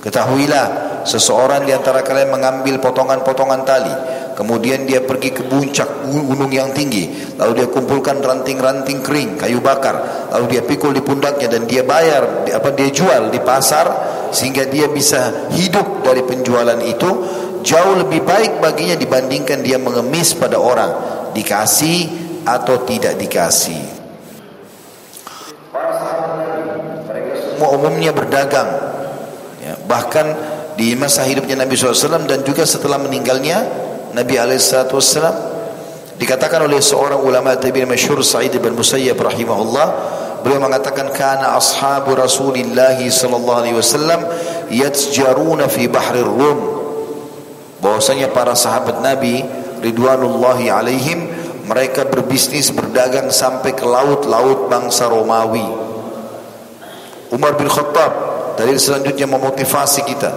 ketahuilah 0.00 0.90
seseorang 1.04 1.64
di 1.64 1.72
antara 1.72 2.04
kalian 2.04 2.32
mengambil 2.32 2.80
potongan-potongan 2.80 3.62
tali 3.64 3.94
kemudian 4.40 4.88
dia 4.88 5.04
pergi 5.04 5.36
ke 5.36 5.44
puncak 5.44 6.08
gunung 6.08 6.48
yang 6.48 6.72
tinggi, 6.72 7.36
lalu 7.36 7.60
dia 7.60 7.68
kumpulkan 7.68 8.24
ranting-ranting 8.24 9.04
kering, 9.04 9.36
kayu 9.36 9.60
bakar, 9.60 10.00
lalu 10.32 10.56
dia 10.56 10.64
pikul 10.64 10.96
di 10.96 11.04
pundaknya 11.04 11.52
dan 11.52 11.68
dia 11.68 11.84
bayar, 11.84 12.48
apa 12.48 12.72
dia 12.72 12.88
jual 12.88 13.28
di 13.28 13.36
pasar 13.44 13.92
sehingga 14.32 14.64
dia 14.64 14.88
bisa 14.88 15.52
hidup 15.52 16.00
dari 16.00 16.24
penjualan 16.24 16.80
itu, 16.80 17.10
jauh 17.60 17.94
lebih 18.00 18.24
baik 18.24 18.64
baginya 18.64 18.96
dibandingkan 18.96 19.60
dia 19.60 19.76
mengemis 19.76 20.32
pada 20.32 20.56
orang, 20.56 20.88
dikasih 21.36 22.08
atau 22.48 22.80
tidak 22.88 23.20
dikasih. 23.20 24.00
semua 27.60 27.76
umumnya 27.76 28.16
berdagang. 28.16 28.72
Ya, 29.60 29.76
bahkan 29.84 30.32
di 30.80 30.96
masa 30.96 31.28
hidupnya 31.28 31.60
Nabi 31.60 31.76
SAW 31.76 32.24
dan 32.24 32.40
juga 32.40 32.64
setelah 32.64 32.96
meninggalnya 32.96 33.68
Nabi 34.10 34.34
SAW 34.58 35.34
dikatakan 36.20 36.66
oleh 36.66 36.82
seorang 36.82 37.22
ulama 37.22 37.56
tabi'in 37.56 37.88
masyhur 37.88 38.20
Sa'id 38.20 38.52
bin 38.58 38.76
Musayyab 38.76 39.16
rahimahullah 39.16 39.86
beliau 40.44 40.60
mengatakan 40.60 41.08
kana 41.14 41.56
ashabu 41.56 42.12
Rasulillah 42.16 42.96
sallallahu 42.96 43.60
alaihi 43.64 43.76
wasallam 43.76 44.20
yatjaruna 44.68 45.70
fi 45.70 45.88
bahrir 45.88 46.26
Rum. 46.26 46.58
Bahwasanya 47.80 48.28
para 48.36 48.52
sahabat 48.52 49.00
Nabi 49.00 49.40
ridwanullahi 49.80 50.68
alaihim 50.68 51.24
mereka 51.64 52.04
berbisnis 52.04 52.68
berdagang 52.74 53.30
sampai 53.30 53.72
ke 53.72 53.86
laut-laut 53.86 54.68
bangsa 54.68 55.06
Romawi. 55.08 55.64
Umar 57.30 57.54
bin 57.54 57.70
Khattab 57.70 58.12
dari 58.58 58.74
selanjutnya 58.76 59.24
memotivasi 59.30 60.02
kita 60.04 60.34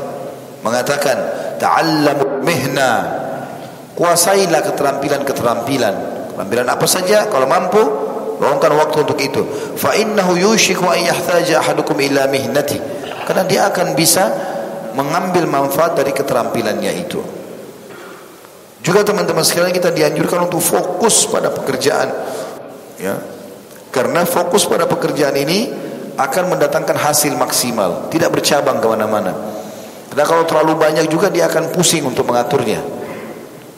mengatakan 0.64 1.18
ta'allamu 1.58 2.46
mihna 2.46 2.92
kuasailah 3.98 4.62
keterampilan-keterampilan. 4.74 5.96
Keterampilan 6.34 6.68
apa 6.70 6.86
saja 6.90 7.30
kalau 7.30 7.46
mampu 7.46 7.82
luangkan 8.42 8.74
waktu 8.76 8.98
untuk 9.06 9.20
itu. 9.22 9.42
Fa 9.78 9.94
innahu 9.94 10.36
yushiku 10.38 10.90
an 10.90 11.00
yahtaja 11.00 11.62
ahadukum 11.62 11.98
ila 12.02 12.28
mihnati. 12.28 12.78
Karena 13.24 13.44
dia 13.48 13.62
akan 13.72 13.96
bisa 13.96 14.30
mengambil 14.94 15.48
manfaat 15.48 15.98
dari 15.98 16.12
keterampilannya 16.12 16.92
itu. 17.00 17.22
Juga 18.84 19.00
teman-teman 19.08 19.48
sekalian 19.48 19.72
kita 19.72 19.96
dianjurkan 19.96 20.52
untuk 20.52 20.60
fokus 20.60 21.24
pada 21.32 21.48
pekerjaan. 21.56 22.12
Ya. 23.00 23.16
Karena 23.94 24.28
fokus 24.28 24.68
pada 24.68 24.90
pekerjaan 24.90 25.38
ini 25.40 25.72
akan 26.20 26.58
mendatangkan 26.58 26.98
hasil 26.98 27.34
maksimal, 27.40 28.12
tidak 28.12 28.36
bercabang 28.36 28.78
ke 28.84 28.88
mana-mana. 28.90 29.34
Karena 30.12 30.26
kalau 30.30 30.44
terlalu 30.46 30.78
banyak 30.78 31.06
juga 31.10 31.32
dia 31.32 31.50
akan 31.50 31.74
pusing 31.74 32.06
untuk 32.06 32.28
mengaturnya. 32.28 33.03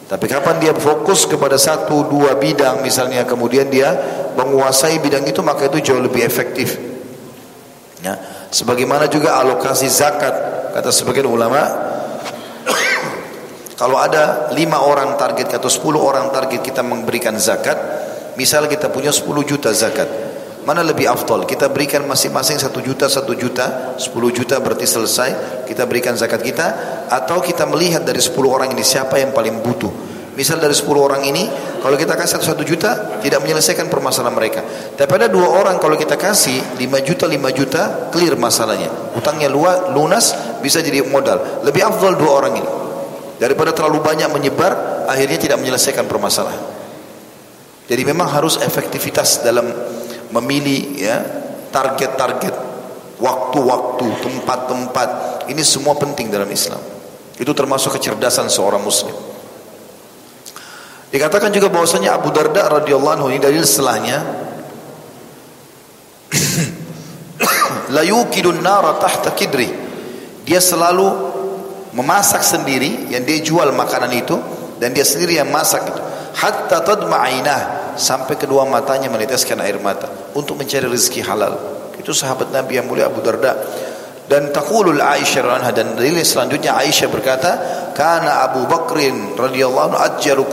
Tapi 0.06 0.30
kapan 0.30 0.62
dia 0.62 0.70
fokus 0.70 1.26
kepada 1.26 1.58
satu 1.58 2.06
dua 2.06 2.38
bidang 2.38 2.78
misalnya 2.78 3.26
kemudian 3.26 3.66
dia 3.66 3.90
menguasai 4.38 5.02
bidang 5.02 5.26
itu 5.26 5.42
maka 5.42 5.66
itu 5.66 5.90
jauh 5.90 5.98
lebih 5.98 6.22
efektif. 6.22 6.78
Ya, 8.06 8.14
sebagaimana 8.54 9.10
juga 9.10 9.34
alokasi 9.42 9.90
zakat 9.90 10.34
kata 10.78 10.94
sebagian 10.94 11.26
ulama 11.26 11.58
kalau 13.80 13.98
ada 13.98 14.54
lima 14.54 14.78
orang 14.78 15.18
target 15.18 15.58
atau 15.58 15.66
sepuluh 15.66 15.98
orang 15.98 16.30
target 16.30 16.62
kita 16.62 16.86
memberikan 16.86 17.34
zakat, 17.34 17.74
misal 18.38 18.70
kita 18.70 18.92
punya 18.92 19.10
10 19.10 19.26
juta 19.42 19.74
zakat, 19.74 20.06
Mana 20.66 20.82
lebih 20.82 21.06
afdol? 21.06 21.46
Kita 21.46 21.70
berikan 21.70 22.02
masing-masing 22.10 22.58
satu 22.58 22.82
juta, 22.82 23.06
satu 23.06 23.38
juta, 23.38 23.94
sepuluh 24.02 24.34
juta 24.34 24.58
berarti 24.58 24.82
selesai. 24.82 25.62
Kita 25.62 25.86
berikan 25.86 26.18
zakat 26.18 26.42
kita. 26.42 26.66
Atau 27.06 27.38
kita 27.38 27.70
melihat 27.70 28.02
dari 28.02 28.18
sepuluh 28.18 28.50
orang 28.50 28.74
ini 28.74 28.82
siapa 28.82 29.14
yang 29.22 29.30
paling 29.30 29.62
butuh. 29.62 29.94
Misal 30.34 30.58
dari 30.58 30.74
sepuluh 30.74 31.06
orang 31.06 31.22
ini, 31.22 31.46
kalau 31.80 31.94
kita 31.94 32.18
kasih 32.18 32.42
satu 32.42 32.66
juta, 32.66 33.22
tidak 33.22 33.46
menyelesaikan 33.46 33.86
permasalahan 33.86 34.34
mereka. 34.34 34.60
Tapi 34.98 35.12
ada 35.16 35.30
dua 35.30 35.48
orang 35.54 35.78
kalau 35.78 35.94
kita 35.94 36.18
kasih 36.18 36.76
lima 36.82 36.98
juta, 36.98 37.30
lima 37.30 37.54
juta, 37.54 38.10
clear 38.10 38.34
masalahnya. 38.34 38.90
Utangnya 39.14 39.46
luas, 39.46 39.94
lunas, 39.94 40.34
bisa 40.58 40.82
jadi 40.82 41.06
modal. 41.06 41.62
Lebih 41.62 41.86
afdol 41.86 42.18
dua 42.18 42.42
orang 42.42 42.52
ini. 42.58 42.70
Daripada 43.38 43.70
terlalu 43.70 44.02
banyak 44.02 44.28
menyebar, 44.34 45.06
akhirnya 45.06 45.38
tidak 45.38 45.62
menyelesaikan 45.62 46.10
permasalahan. 46.10 46.74
Jadi 47.86 48.02
memang 48.02 48.26
harus 48.26 48.58
efektivitas 48.58 49.46
dalam 49.46 49.70
memilih 50.30 50.80
ya 50.96 51.16
target-target 51.70 52.54
waktu-waktu 53.20 54.06
tempat-tempat. 54.22 55.08
Ini 55.50 55.62
semua 55.62 55.94
penting 55.96 56.32
dalam 56.32 56.48
Islam. 56.50 56.80
Itu 57.36 57.52
termasuk 57.52 58.00
kecerdasan 58.00 58.48
seorang 58.48 58.80
muslim. 58.80 59.12
Dikatakan 61.12 61.54
juga 61.54 61.70
bahwasanya 61.70 62.18
Abu 62.18 62.34
Darda 62.34 62.82
radhiyallahu 62.82 63.14
anhu 63.14 63.28
ini 63.30 63.38
dalil 63.38 63.62
setelahnya 63.62 64.18
la 67.94 68.02
nara 68.58 68.98
tahta 68.98 69.30
kidri. 69.36 69.70
Dia 70.46 70.58
selalu 70.62 71.06
memasak 71.94 72.42
sendiri 72.42 73.10
yang 73.10 73.22
dia 73.22 73.38
jual 73.40 73.70
makanan 73.72 74.12
itu 74.12 74.36
dan 74.82 74.92
dia 74.92 75.06
sendiri 75.06 75.38
yang 75.40 75.48
masak 75.48 75.88
itu. 75.88 76.00
Hatta 76.36 76.84
tadma'inah 76.84 77.60
sampai 77.96 78.36
kedua 78.38 78.68
matanya 78.68 79.10
meneteskan 79.10 79.60
air 79.64 79.80
mata 79.80 80.08
untuk 80.36 80.60
mencari 80.60 80.86
rezeki 80.86 81.20
halal. 81.24 81.56
Itu 81.96 82.12
sahabat 82.12 82.52
Nabi 82.52 82.78
yang 82.78 82.86
mulia 82.86 83.10
Abu 83.10 83.24
Darda. 83.24 83.56
Dan 84.26 84.50
taqulul 84.50 84.98
Aisyah 84.98 85.42
radhiyallahu 85.42 85.70
dan 85.70 85.94
dalil 85.94 86.18
selanjutnya 86.22 86.74
Aisyah 86.74 87.08
berkata, 87.10 87.50
"Kana 87.94 88.46
Abu 88.46 88.66
Bakrin 88.66 89.38
radhiyallahu 89.38 89.94
anhu 89.94 89.98
ajjaru 90.02 90.44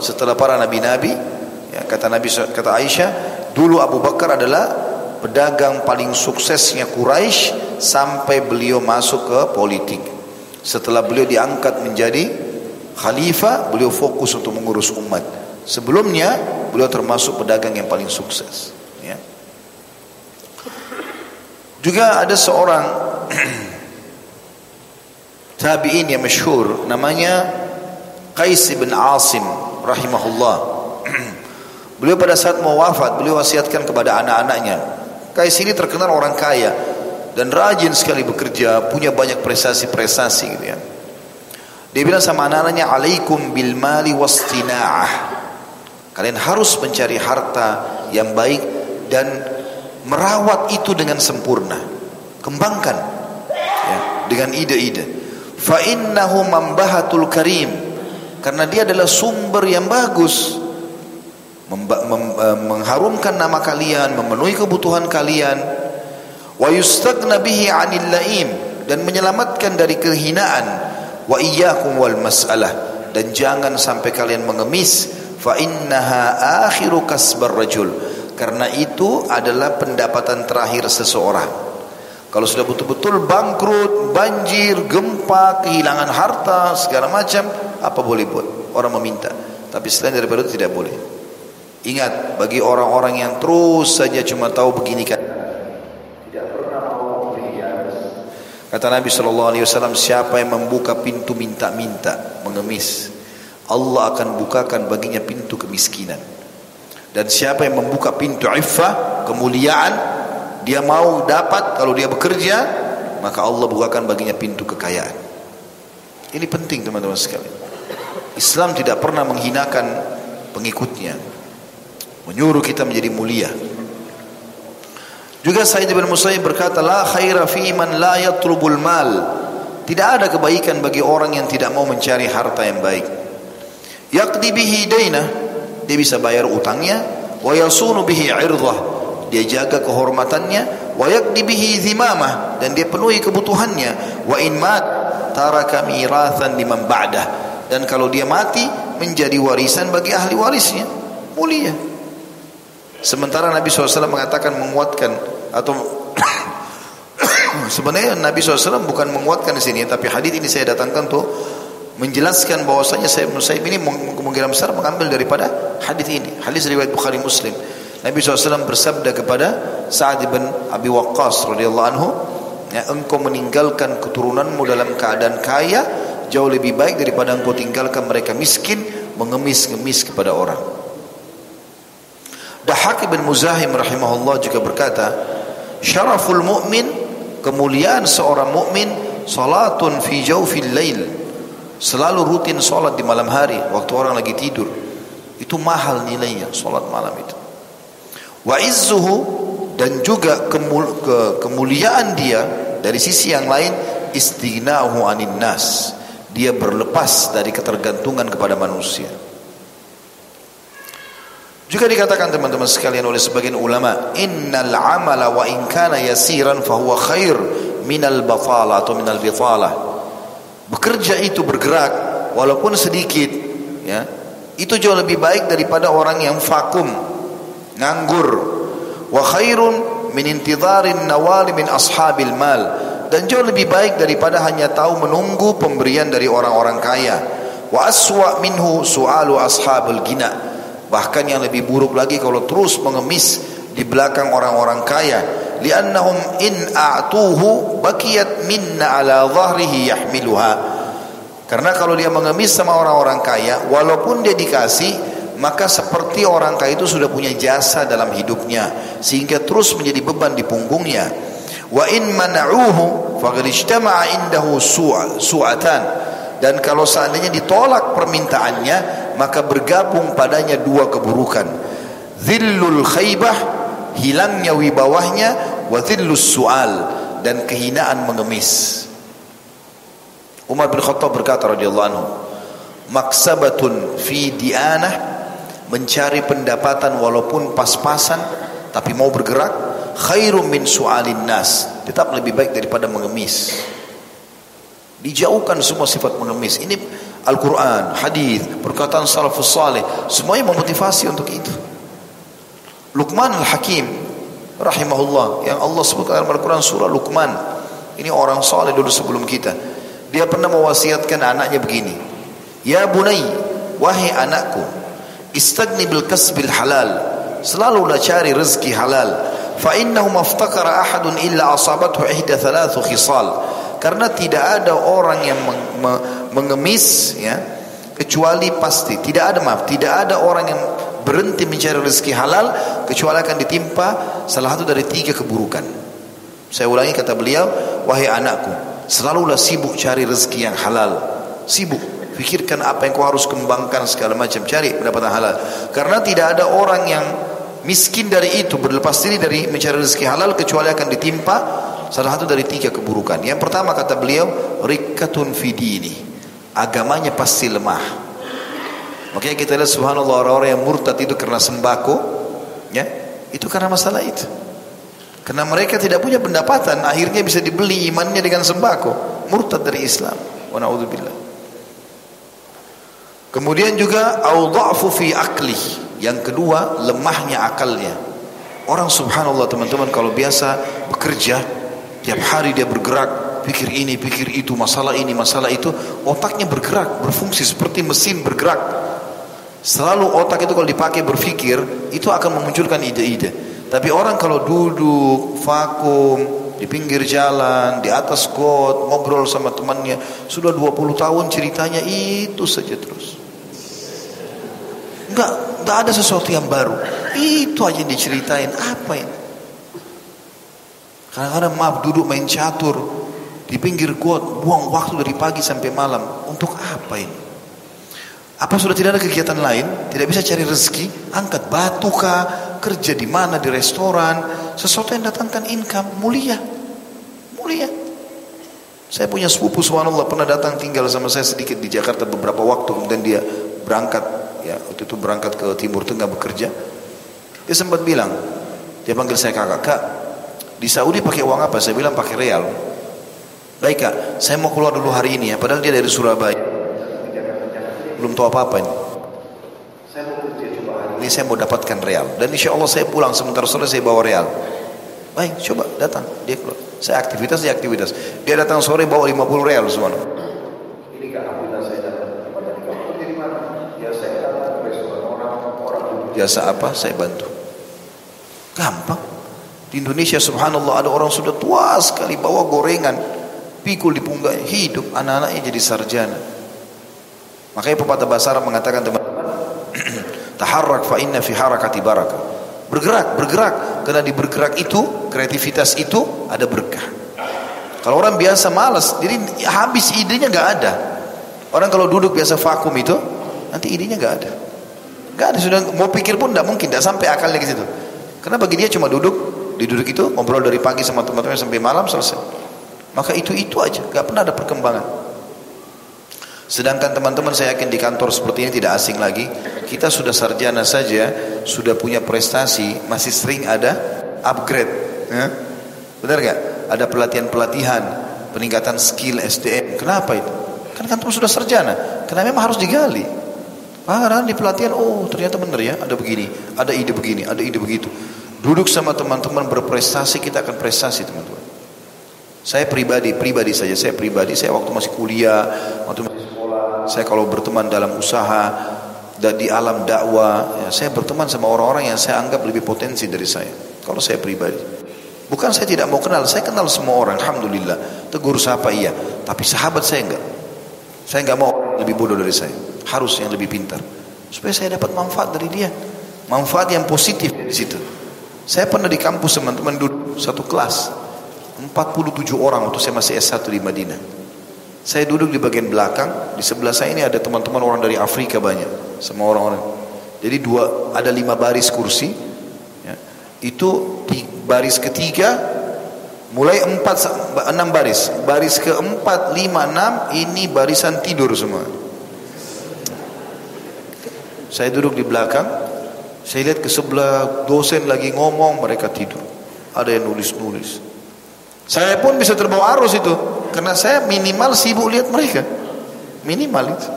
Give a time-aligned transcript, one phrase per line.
[0.00, 1.12] Setelah para nabi-nabi,
[1.76, 3.10] ya, kata Nabi kata Aisyah,
[3.52, 4.79] dulu Abu Bakar adalah
[5.20, 10.00] pedagang paling suksesnya Quraisy sampai beliau masuk ke politik.
[10.60, 12.28] Setelah beliau diangkat menjadi
[13.00, 15.24] khalifah, beliau fokus untuk mengurus umat.
[15.64, 16.36] Sebelumnya
[16.72, 18.76] beliau termasuk pedagang yang paling sukses.
[19.00, 19.16] Ya.
[21.80, 22.84] Juga ada seorang
[25.62, 27.48] tabi'in yang masyhur namanya
[28.36, 29.44] Qais bin Asim
[29.80, 30.56] rahimahullah.
[32.00, 34.99] beliau pada saat mau wafat, beliau wasiatkan kepada anak-anaknya,
[35.30, 36.74] Kais ini terkenal orang kaya
[37.38, 40.78] dan rajin sekali bekerja, punya banyak prestasi-prestasi gitu ya.
[41.90, 45.38] Dia bilang sama anak-anaknya, "Alaikum bil mali wastina'ah."
[46.14, 47.68] Kalian harus mencari harta
[48.10, 48.62] yang baik
[49.10, 49.26] dan
[50.06, 51.78] merawat itu dengan sempurna.
[52.42, 52.96] Kembangkan
[53.50, 55.04] ya, dengan ide-ide.
[55.58, 57.70] Fa innahu mambahatul karim.
[58.40, 60.56] Karena dia adalah sumber yang bagus
[61.70, 65.58] mengharumkan nama kalian, memenuhi kebutuhan kalian,
[66.58, 68.48] wa yustagna bihi 'anil laim
[68.90, 70.66] dan menyelamatkan dari kehinaan,
[71.30, 77.90] wa iyyakum wal mas'alah dan jangan sampai kalian mengemis fa innaha akhiru kasbar rajul
[78.34, 81.70] karena itu adalah pendapatan terakhir seseorang.
[82.30, 87.42] Kalau sudah betul-betul bangkrut, banjir, gempa, kehilangan harta, segala macam,
[87.82, 88.46] apa boleh buat?
[88.70, 89.34] Orang meminta.
[89.66, 91.19] Tapi selain daripada itu tidak boleh.
[91.80, 95.20] Ingat bagi orang-orang yang terus saja cuma tahu begini kan.
[96.28, 97.32] Tidak pernah mau
[98.70, 103.10] Kata Nabi Shallallahu Alaihi Wasallam siapa yang membuka pintu minta-minta mengemis
[103.66, 106.18] Allah akan bukakan baginya pintu kemiskinan
[107.10, 109.92] Dan siapa yang membuka pintu iffah, kemuliaan,
[110.62, 112.56] dia mau dapat kalau dia bekerja,
[113.18, 115.18] maka Allah bukakan baginya pintu kekayaan.
[116.30, 117.50] Ini penting teman-teman sekalian.
[118.38, 119.86] Islam tidak pernah menghinakan
[120.54, 121.18] pengikutnya.
[122.30, 123.50] Menyuruh kita menjadi mulia.
[125.42, 129.10] Juga Said bin Musayyib berkata, La khaira fi man la yatlubul mal.
[129.82, 133.02] Tidak ada kebaikan bagi orang yang tidak mau mencari harta yang baik.
[134.14, 135.26] Yaqdi bihi dainah,
[135.90, 137.02] dia bisa bayar utangnya,
[137.42, 138.78] wa yasunu bihi irdah,
[139.34, 144.84] dia jaga kehormatannya, wa yaqdi bihi zimamah dan dia penuhi kebutuhannya, wa in mat
[145.34, 147.26] taraka mirathan liman ba'dah.
[147.66, 148.62] Dan kalau dia mati
[149.02, 150.86] menjadi warisan bagi ahli warisnya,
[151.34, 151.89] mulia.
[153.00, 155.10] Sementara Nabi SAW mengatakan menguatkan
[155.56, 155.72] atau
[157.76, 161.24] sebenarnya Nabi SAW bukan menguatkan di sini, tapi hadis ini saya datangkan tuh
[161.96, 163.80] menjelaskan bahwasanya saya Musaib ini
[164.16, 166.40] kemungkinan besar mengambil daripada hadis ini.
[166.44, 167.52] Hadis riwayat Bukhari Muslim.
[168.00, 169.48] Nabi SAW bersabda kepada
[169.92, 170.40] Sa'ad bin
[170.72, 172.08] Abi Waqqas radhiyallahu anhu,
[172.72, 175.84] ya, engkau meninggalkan keturunanmu dalam keadaan kaya
[176.32, 178.80] jauh lebih baik daripada engkau tinggalkan mereka miskin
[179.20, 180.79] mengemis-ngemis kepada orang.
[182.70, 185.10] Dahak bin Muzahim rahimahullah juga berkata,
[185.82, 186.86] syaraful mu'min
[187.42, 188.86] kemuliaan seorang mukmin
[189.26, 191.02] salatun fi jawfil lail
[191.80, 194.68] Selalu rutin sholat di malam hari waktu orang lagi tidur.
[195.40, 197.32] Itu mahal nilainya sholat malam itu.
[198.44, 199.16] Wa izzuhu
[199.80, 202.44] dan juga kemul ke kemuliaan dia
[202.84, 203.72] dari sisi yang lain
[204.12, 205.96] istighnahu anin nas.
[206.28, 209.08] Dia berlepas dari ketergantungan kepada manusia.
[211.70, 217.38] Juga dikatakan teman-teman sekalian oleh sebagian ulama, innal amala wa in kana yasiran fahuwa khair
[217.86, 219.90] minal batala atau minal bitala
[220.70, 221.92] bekerja itu bergerak
[222.38, 223.30] walaupun sedikit
[223.84, 224.02] ya.
[224.60, 226.86] Itu jauh lebih baik daripada orang yang vakum
[227.80, 228.28] nganggur.
[229.08, 229.74] Wa khairun
[230.12, 232.88] min intidharin nawali min ashabil mal.
[233.08, 237.16] Dan jauh lebih baik daripada hanya tahu menunggu pemberian dari orang-orang kaya.
[237.72, 240.49] Wa aswa minhu su'alu ashabul gina
[240.90, 243.40] bahkan yang lebih buruk lagi kalau terus mengemis
[243.72, 245.20] di belakang orang-orang kaya.
[245.62, 250.52] Li'annahum in a'tuhu bakiyat minna ala dhahrihi yahmiluha.
[251.46, 255.10] Karena kalau dia mengemis sama orang-orang kaya walaupun dia dikasih
[255.40, 260.44] maka seperti orang kaya itu sudah punya jasa dalam hidupnya sehingga terus menjadi beban di
[260.44, 261.10] punggungnya.
[261.70, 264.58] Wa in mana'uhu faqad indahu
[265.18, 265.82] su'atan.
[266.40, 268.76] Dan kalau seandainya ditolak permintaannya
[269.20, 271.44] maka bergabung padanya dua keburukan.
[272.24, 273.36] Dhillul khaybah
[274.00, 275.28] hilangnya wibawahnya
[275.68, 275.84] wa
[276.16, 276.72] su'al
[277.20, 278.80] dan kehinaan mengemis.
[280.48, 282.04] Umar bin Khattab berkata radhiyallahu anhu,
[282.96, 285.12] maksabatun fi dianah
[285.68, 288.18] mencari pendapatan walaupun pas-pasan
[288.74, 289.52] tapi mau bergerak
[290.00, 293.52] khairum min su'alin nas tetap lebih baik daripada mengemis.
[295.00, 296.60] Dijauhkan semua sifat mengemis.
[296.60, 296.76] Ini
[297.20, 301.52] Al-Quran, hadis, perkataan salafus salih semuanya memotivasi untuk itu.
[302.96, 303.84] Luqman al-Hakim
[304.56, 307.32] rahimahullah yang Allah sebutkan dalam Al-Quran surah Luqman.
[308.00, 309.52] Ini orang soleh dulu sebelum kita.
[310.08, 311.94] Dia pernah mewasiatkan anaknya begini.
[312.64, 313.20] Ya bunai
[313.76, 314.80] wahai anakku
[315.32, 316.90] istagni bil kasbil halal.
[317.40, 319.10] Selalulah cari rezeki halal.
[319.60, 323.44] Fa innahu maftakara ahadun illa asabathu ihda thalathu khisal.
[323.80, 325.40] Karena tidak ada orang yang
[326.32, 327.36] mengemis ya
[327.94, 330.60] kecuali pasti tidak ada maaf tidak ada orang yang
[331.02, 332.46] berhenti mencari rezeki halal
[332.84, 333.88] kecuali akan ditimpa
[334.28, 335.64] salah satu dari tiga keburukan.
[336.50, 337.46] Saya ulangi kata beliau,
[337.86, 338.50] wahai anakku,
[338.90, 340.98] selalulah sibuk cari rezeki yang halal.
[341.46, 341.80] Sibuk,
[342.18, 345.34] pikirkan apa yang kau harus kembangkan segala macam, cari pendapatan halal.
[345.70, 347.04] Karena tidak ada orang yang
[347.62, 351.36] miskin dari itu berlepas diri dari mencari rezeki halal kecuali akan ditimpa
[351.90, 353.22] salah satu dari tiga keburukan.
[353.22, 354.26] Yang pertama kata beliau,
[354.66, 356.09] rikatun fidini.
[356.54, 358.10] Agamanya pasti lemah.
[359.14, 361.96] Makanya kita lihat subhanallah orang-orang yang murtad itu karena sembako,
[362.70, 362.86] ya,
[363.34, 364.22] itu karena masalah itu.
[365.26, 370.14] Karena mereka tidak punya pendapatan, akhirnya bisa dibeli imannya dengan sembako, murtad dari Islam.
[370.50, 370.58] Wa.
[373.30, 375.54] Kemudian juga audhafu fi akli.
[376.02, 377.94] Yang kedua, lemahnya akalnya.
[378.66, 380.58] Orang subhanallah teman-teman kalau biasa
[380.90, 381.38] bekerja,
[382.02, 385.72] tiap hari dia bergerak, pikir ini, pikir itu, masalah ini, masalah itu,
[386.04, 388.60] otaknya bergerak, berfungsi seperti mesin bergerak.
[389.60, 391.60] Selalu otak itu kalau dipakai berpikir
[391.92, 393.28] itu akan memunculkan ide-ide.
[393.68, 396.18] Tapi orang kalau duduk vakum
[396.56, 402.76] di pinggir jalan, di atas got, ngobrol sama temannya, sudah 20 tahun ceritanya itu saja
[402.76, 403.20] terus.
[405.12, 405.30] Enggak,
[405.64, 406.76] enggak ada sesuatu yang baru.
[407.16, 408.52] Itu aja yang diceritain.
[408.52, 409.14] Apa ini?
[411.10, 412.99] Kadang-kadang maaf duduk main catur
[413.50, 416.30] di pinggir got, buang waktu dari pagi sampai malam.
[416.30, 417.16] Untuk apa ini?
[418.38, 419.90] Apa sudah tidak ada kegiatan lain?
[419.90, 421.12] Tidak bisa cari rezeki?
[421.18, 422.54] Angkat batu kah?
[422.62, 423.42] Kerja di mana?
[423.42, 424.22] Di restoran?
[424.54, 426.38] Sesuatu yang datangkan income mulia.
[427.34, 427.66] Mulia.
[428.86, 433.02] Saya punya sepupu subhanallah pernah datang tinggal sama saya sedikit di Jakarta beberapa waktu kemudian
[433.02, 433.20] dia
[433.66, 434.02] berangkat
[434.46, 436.48] ya waktu itu berangkat ke Timur Tengah bekerja.
[437.50, 438.14] Dia sempat bilang,
[438.86, 439.80] dia panggil saya kakak, kak
[440.60, 441.56] di Saudi pakai uang apa?
[441.58, 442.69] Saya bilang pakai real.
[443.60, 443.94] Baik kak,
[444.24, 446.50] saya mau keluar dulu hari ini ya, padahal dia dari Surabaya
[448.00, 448.72] belum tahu apa-apa ini.
[451.00, 454.24] Ini saya mau dapatkan real dan insya Allah saya pulang sebentar sore saya bawa real.
[455.12, 456.56] Baik, coba datang dia keluar.
[456.80, 457.92] Saya aktivitas dia aktivitas.
[458.24, 459.92] Dia datang sore bawa 50 real semua.
[460.96, 461.28] Ini kan
[461.60, 461.92] saya
[463.12, 463.38] mana?
[463.76, 466.16] Ya saya datang restoran orang orang.
[466.16, 466.72] Jasa apa?
[466.72, 467.28] Saya bantu.
[468.56, 469.00] Gampang.
[469.68, 472.96] Di Indonesia subhanallah ada orang sudah tua sekali bawa gorengan,
[473.60, 476.18] pikul di punggungnya, hidup anak-anaknya jadi sarjana.
[477.54, 479.26] Makanya pepatah bahasa mengatakan teman-teman,
[480.40, 481.20] taharrak fa inna.
[482.70, 483.54] Bergerak, bergerak.
[483.82, 486.82] Karena di bergerak itu, kreativitas itu ada berkah.
[487.82, 490.72] Kalau orang biasa malas, jadi habis idenya nggak ada.
[491.50, 492.94] Orang kalau duduk biasa vakum itu,
[493.50, 494.30] nanti idenya nggak ada.
[495.18, 497.64] Nggak ada sudah mau pikir pun nggak mungkin, nggak sampai akalnya ke situ.
[498.22, 499.14] Karena bagi dia cuma duduk,
[499.58, 502.39] di duduk itu ngobrol dari pagi sama teman-teman sampai malam selesai.
[502.94, 504.86] Maka itu itu aja, nggak pernah ada perkembangan.
[506.50, 509.30] Sedangkan teman-teman saya yakin di kantor seperti ini tidak asing lagi.
[509.70, 511.06] Kita sudah sarjana saja,
[511.46, 513.78] sudah punya prestasi, masih sering ada
[514.26, 514.72] upgrade.
[515.06, 515.30] Ya?
[516.02, 516.38] Benar gak?
[516.74, 517.82] Ada pelatihan-pelatihan,
[518.34, 519.78] peningkatan skill SDM.
[519.78, 520.32] Kenapa itu?
[520.74, 521.74] Kan kantor sudah sarjana.
[522.10, 523.06] Karena memang harus digali.
[523.86, 526.26] Karena di pelatihan, oh ternyata benar ya, ada begini,
[526.58, 527.86] ada ide begini, ada ide begitu.
[528.38, 531.39] Duduk sama teman-teman berprestasi, kita akan prestasi teman-teman.
[532.40, 535.44] Saya pribadi, pribadi saja, saya pribadi, saya waktu masih kuliah,
[535.84, 536.20] waktu masih
[536.88, 538.50] saya kalau berteman dalam usaha
[539.20, 543.28] dan di alam dakwah, ya, saya berteman sama orang-orang yang saya anggap lebih potensi dari
[543.28, 543.52] saya.
[543.84, 544.56] Kalau saya pribadi.
[545.28, 548.08] Bukan saya tidak mau kenal, saya kenal semua orang, Alhamdulillah.
[548.10, 548.90] Tegur siapa iya,
[549.22, 550.24] tapi sahabat saya enggak.
[551.04, 552.50] Saya enggak mau lebih bodoh dari saya.
[552.88, 553.78] Harus yang lebih pintar.
[554.32, 555.70] Supaya saya dapat manfaat dari dia.
[556.26, 557.78] Manfaat yang positif di situ.
[558.48, 560.90] Saya pernah di kampus teman-teman duduk satu kelas.
[561.68, 564.00] 47 orang waktu saya masih S1 di Madinah.
[564.80, 569.00] Saya duduk di bagian belakang, di sebelah saya ini ada teman-teman orang dari Afrika banyak,
[569.04, 569.60] sama orang-orang.
[570.24, 572.08] Jadi dua ada lima baris kursi,
[572.84, 572.96] ya.
[573.44, 575.36] itu di baris ketiga
[576.32, 576.96] mulai empat
[577.52, 581.64] enam baris, baris keempat lima enam ini barisan tidur semua.
[584.50, 585.46] Saya duduk di belakang,
[586.26, 589.22] saya lihat ke sebelah dosen lagi ngomong, mereka tidur.
[589.70, 590.89] Ada yang nulis-nulis.
[591.70, 593.14] Saya pun bisa terbawa arus itu.
[593.54, 595.46] Karena saya minimal sibuk lihat mereka.
[596.26, 596.88] Minimal itu.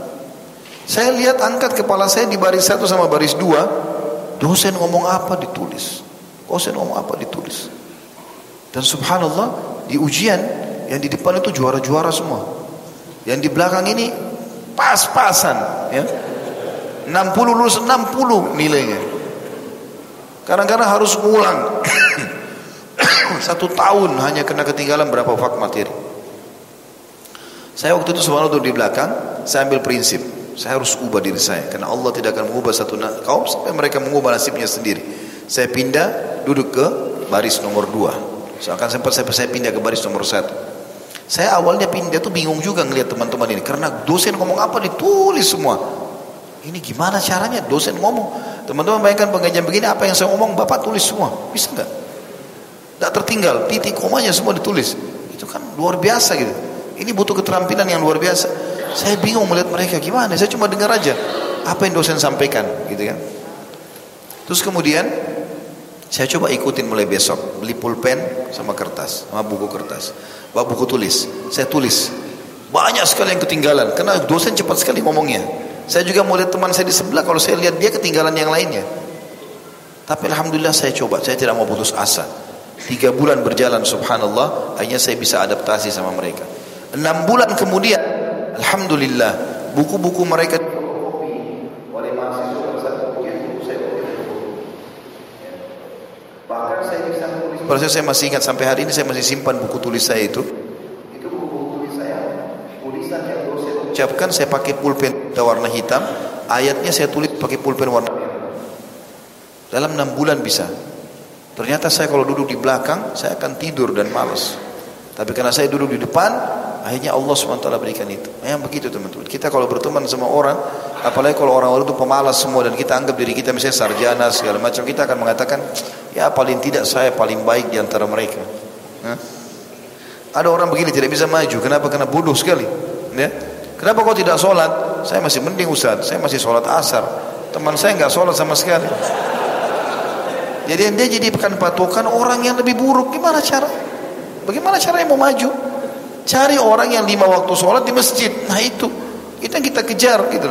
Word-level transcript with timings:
Saya 0.89 1.13
lihat 1.13 1.37
angkat 1.37 1.77
kepala 1.77 2.09
saya 2.09 2.25
di 2.25 2.41
baris 2.41 2.65
satu 2.65 2.89
sama 2.89 3.05
baris 3.05 3.37
dua. 3.37 3.69
Dosen 4.41 4.73
ngomong 4.73 5.05
apa 5.05 5.37
ditulis. 5.37 6.01
Dosen 6.49 6.73
ngomong 6.73 6.97
apa 6.97 7.13
ditulis. 7.21 7.69
Dan 8.73 8.81
subhanallah 8.81 9.53
di 9.85 10.01
ujian 10.01 10.41
yang 10.89 10.97
di 10.97 11.05
depan 11.05 11.37
itu 11.37 11.53
juara-juara 11.53 12.09
semua. 12.09 12.41
Yang 13.29 13.45
di 13.45 13.49
belakang 13.53 13.85
ini 13.85 14.09
pas-pasan. 14.73 15.57
Ya. 15.93 16.03
60 17.13 17.13
lulus 17.45 17.77
60 17.77 18.57
nilainya. 18.57 18.99
Kadang-kadang 20.49 20.89
harus 20.97 21.13
ngulang. 21.21 21.85
Satu 23.47 23.69
tahun 23.71 24.17
hanya 24.21 24.43
kena 24.43 24.65
ketinggalan 24.65 25.09
berapa 25.09 25.33
fak 25.35 25.57
materi. 25.59 25.91
Saya 27.73 27.97
waktu 27.97 28.13
itu 28.13 28.21
subhanallah 28.21 28.61
di 28.61 28.69
belakang, 28.69 29.09
saya 29.49 29.65
ambil 29.65 29.81
prinsip, 29.81 30.21
saya 30.53 30.77
harus 30.77 30.93
ubah 31.01 31.17
diri 31.17 31.41
saya 31.41 31.65
karena 31.73 31.89
Allah 31.89 32.13
tidak 32.13 32.37
akan 32.37 32.53
mengubah 32.53 32.69
satu 32.69 32.93
kaum 33.25 33.49
sampai 33.49 33.73
mereka 33.73 33.97
mengubah 33.97 34.37
nasibnya 34.37 34.69
sendiri. 34.69 35.01
Saya 35.49 35.73
pindah 35.73 36.07
duduk 36.45 36.69
ke 36.69 36.85
baris 37.33 37.57
nomor 37.65 37.89
dua. 37.89 38.13
Saya 38.61 38.77
akan 38.77 38.89
sempat 38.93 39.11
saya, 39.17 39.25
saya 39.33 39.49
pindah 39.49 39.73
ke 39.73 39.81
baris 39.81 40.05
nomor 40.05 40.21
satu. 40.21 40.53
Saya 41.25 41.57
awalnya 41.57 41.89
pindah 41.89 42.21
tuh 42.21 42.29
bingung 42.29 42.61
juga 42.61 42.85
ngelihat 42.85 43.09
teman-teman 43.09 43.49
ini 43.49 43.65
karena 43.65 43.89
dosen 44.05 44.37
ngomong 44.37 44.61
apa 44.61 44.77
ditulis 44.77 45.49
semua. 45.49 45.81
Ini 46.63 46.77
gimana 46.79 47.17
caranya 47.19 47.59
dosen 47.65 47.97
ngomong? 47.97 48.39
Teman-teman 48.69 49.01
bayangkan 49.01 49.33
pengajian 49.33 49.65
begini 49.65 49.89
apa 49.89 50.07
yang 50.07 50.15
saya 50.15 50.31
ngomong 50.31 50.55
Bapak 50.55 50.85
tulis 50.85 51.03
semua. 51.03 51.33
Bisa 51.51 51.73
nggak? 51.73 52.02
Tidak 52.97 53.11
tertinggal, 53.11 53.67
titik 53.67 53.97
komanya 53.97 54.31
semua 54.31 54.53
ditulis. 54.55 54.95
Itu 55.33 55.49
kan 55.49 55.61
luar 55.75 55.97
biasa 55.99 56.37
gitu. 56.37 56.53
Ini 56.99 57.11
butuh 57.11 57.33
keterampilan 57.41 57.89
yang 57.89 57.99
luar 57.99 58.21
biasa. 58.21 58.47
Saya 58.93 59.17
bingung 59.17 59.49
melihat 59.49 59.73
mereka 59.73 59.97
gimana. 59.97 60.37
Saya 60.37 60.47
cuma 60.53 60.69
dengar 60.69 60.93
aja 60.93 61.17
apa 61.63 61.87
yang 61.87 61.95
dosen 61.97 62.19
sampaikan, 62.19 62.63
gitu 62.91 63.07
kan. 63.07 63.17
Terus 64.43 64.59
kemudian 64.59 65.07
saya 66.13 66.29
coba 66.29 66.51
ikutin 66.53 66.85
mulai 66.85 67.09
besok, 67.09 67.63
beli 67.63 67.73
pulpen 67.73 68.51
sama 68.53 68.77
kertas, 68.77 69.25
sama 69.25 69.41
buku 69.41 69.65
kertas. 69.71 70.13
Bawa 70.53 70.69
buku 70.69 70.85
tulis, 70.85 71.25
saya 71.49 71.65
tulis. 71.65 72.13
Banyak 72.69 73.05
sekali 73.09 73.33
yang 73.33 73.41
ketinggalan 73.41 73.97
karena 73.97 74.21
dosen 74.21 74.53
cepat 74.53 74.77
sekali 74.77 75.01
ngomongnya. 75.01 75.41
Saya 75.89 76.05
juga 76.05 76.21
mau 76.21 76.37
lihat 76.37 76.53
teman 76.53 76.69
saya 76.69 76.85
di 76.85 76.95
sebelah 76.95 77.25
kalau 77.25 77.41
saya 77.41 77.57
lihat 77.57 77.81
dia 77.81 77.89
ketinggalan 77.89 78.33
yang 78.37 78.53
lainnya. 78.53 78.85
Tapi 80.03 80.29
alhamdulillah 80.29 80.75
saya 80.75 80.91
coba, 80.93 81.23
saya 81.23 81.39
tidak 81.39 81.55
mau 81.57 81.65
putus 81.65 81.95
asa. 81.95 82.27
Tiga 82.77 83.13
bulan 83.13 83.45
berjalan 83.45 83.85
subhanallah, 83.85 84.75
akhirnya 84.75 84.99
saya 84.99 85.15
bisa 85.15 85.39
adaptasi 85.45 85.93
sama 85.93 86.11
mereka. 86.13 86.43
Enam 86.93 87.25
bulan 87.29 87.53
kemudian, 87.55 88.01
Alhamdulillah, 88.59 89.31
buku-buku 89.73 90.23
mereka 90.27 90.57
Bahkan 96.43 97.79
saya 97.79 97.89
saya 97.89 98.05
masih 98.05 98.29
ingat 98.29 98.43
sampai 98.45 98.67
hari 98.67 98.85
ini 98.85 98.91
saya 98.93 99.07
masih 99.09 99.25
simpan 99.25 99.57
buku 99.57 99.81
tulis 99.81 100.03
saya 100.05 100.21
itu. 100.21 100.45
Itu 101.15 101.25
buku 101.31 101.79
tulis 101.79 101.97
saya, 101.97 102.19
tulisan 102.83 103.25
yang 103.25 103.49
dosen 103.49 103.73
ucapkan 103.89 104.29
saya 104.29 104.45
pakai 104.51 104.77
pulpen 104.77 105.33
warna 105.33 105.65
hitam, 105.71 106.03
ayatnya 106.49 106.93
saya 106.93 107.09
tulis 107.09 107.33
pakai 107.33 107.57
pulpen 107.57 107.89
warna 107.89 108.13
dalam 109.73 109.97
enam 109.97 110.13
bulan 110.13 110.37
bisa 110.45 110.69
ternyata 111.53 111.87
saya 111.89 112.09
kalau 112.09 112.25
duduk 112.25 112.49
di 112.49 112.57
belakang 112.57 113.13
saya 113.13 113.37
akan 113.37 113.57
tidur 113.57 113.93
dan 113.93 114.09
malas 114.09 114.57
tapi 115.13 115.29
karena 115.31 115.53
saya 115.53 115.69
duduk 115.69 115.93
di 115.93 115.99
depan 116.01 116.31
akhirnya 116.83 117.15
Allah 117.15 117.35
SWT 117.37 117.69
berikan 117.79 118.09
itu. 118.11 118.27
Yang 118.43 118.61
begitu 118.65 118.87
teman-teman. 118.91 119.23
Kita 119.29 119.47
kalau 119.47 119.69
berteman 119.69 120.03
sama 120.09 120.27
orang 120.27 120.57
apalagi 121.05 121.37
kalau 121.37 121.55
orang-orang 121.55 121.85
itu 121.85 121.95
pemalas 121.95 122.41
semua 122.41 122.65
dan 122.65 122.75
kita 122.75 122.97
anggap 122.97 123.15
diri 123.15 123.31
kita 123.37 123.55
misalnya 123.55 123.77
sarjana 123.77 124.27
segala 124.33 124.59
macam 124.59 124.83
kita 124.83 125.07
akan 125.07 125.17
mengatakan 125.21 125.61
ya 126.11 126.33
paling 126.33 126.59
tidak 126.59 126.83
saya 126.89 127.15
paling 127.15 127.45
baik 127.45 127.71
di 127.71 127.77
antara 127.77 128.03
mereka. 128.09 128.41
Hah? 129.05 129.17
ada 130.33 130.49
orang 130.49 130.73
begini 130.73 130.89
tidak 130.89 131.13
bisa 131.13 131.29
maju. 131.29 131.57
Kenapa? 131.61 131.85
Karena 131.93 132.09
bodoh 132.09 132.33
sekali. 132.33 132.65
Ya? 133.13 133.29
Kenapa 133.77 134.01
kau 134.01 134.17
tidak 134.17 134.41
sholat? 134.41 135.05
Saya 135.05 135.21
masih 135.21 135.45
mending 135.45 135.69
Ustaz, 135.69 136.09
saya 136.09 136.17
masih 136.17 136.41
sholat 136.41 136.65
asar. 136.73 137.05
Teman 137.53 137.77
saya 137.77 137.93
nggak 137.93 138.09
sholat 138.09 138.33
sama 138.33 138.57
sekali. 138.57 138.89
Jadi 140.63 140.95
dia 140.95 141.07
jadikan 141.19 141.59
patokan 141.59 142.07
orang 142.07 142.39
yang 142.43 142.55
lebih 142.55 142.79
buruk. 142.79 143.11
Gimana 143.11 143.43
cara? 143.43 143.67
Bagaimana 144.47 144.79
cara 144.79 145.03
yang 145.03 145.11
mau 145.11 145.19
maju? 145.19 145.49
Cari 146.23 146.55
orang 146.55 146.87
yang 146.87 147.03
lima 147.03 147.27
waktu 147.27 147.51
sholat 147.51 147.83
di 147.83 147.91
masjid. 147.91 148.31
Nah 148.47 148.59
itu, 148.63 148.87
itu 149.43 149.51
yang 149.51 149.65
kita 149.65 149.83
kejar 149.83 150.19
gitu 150.31 150.47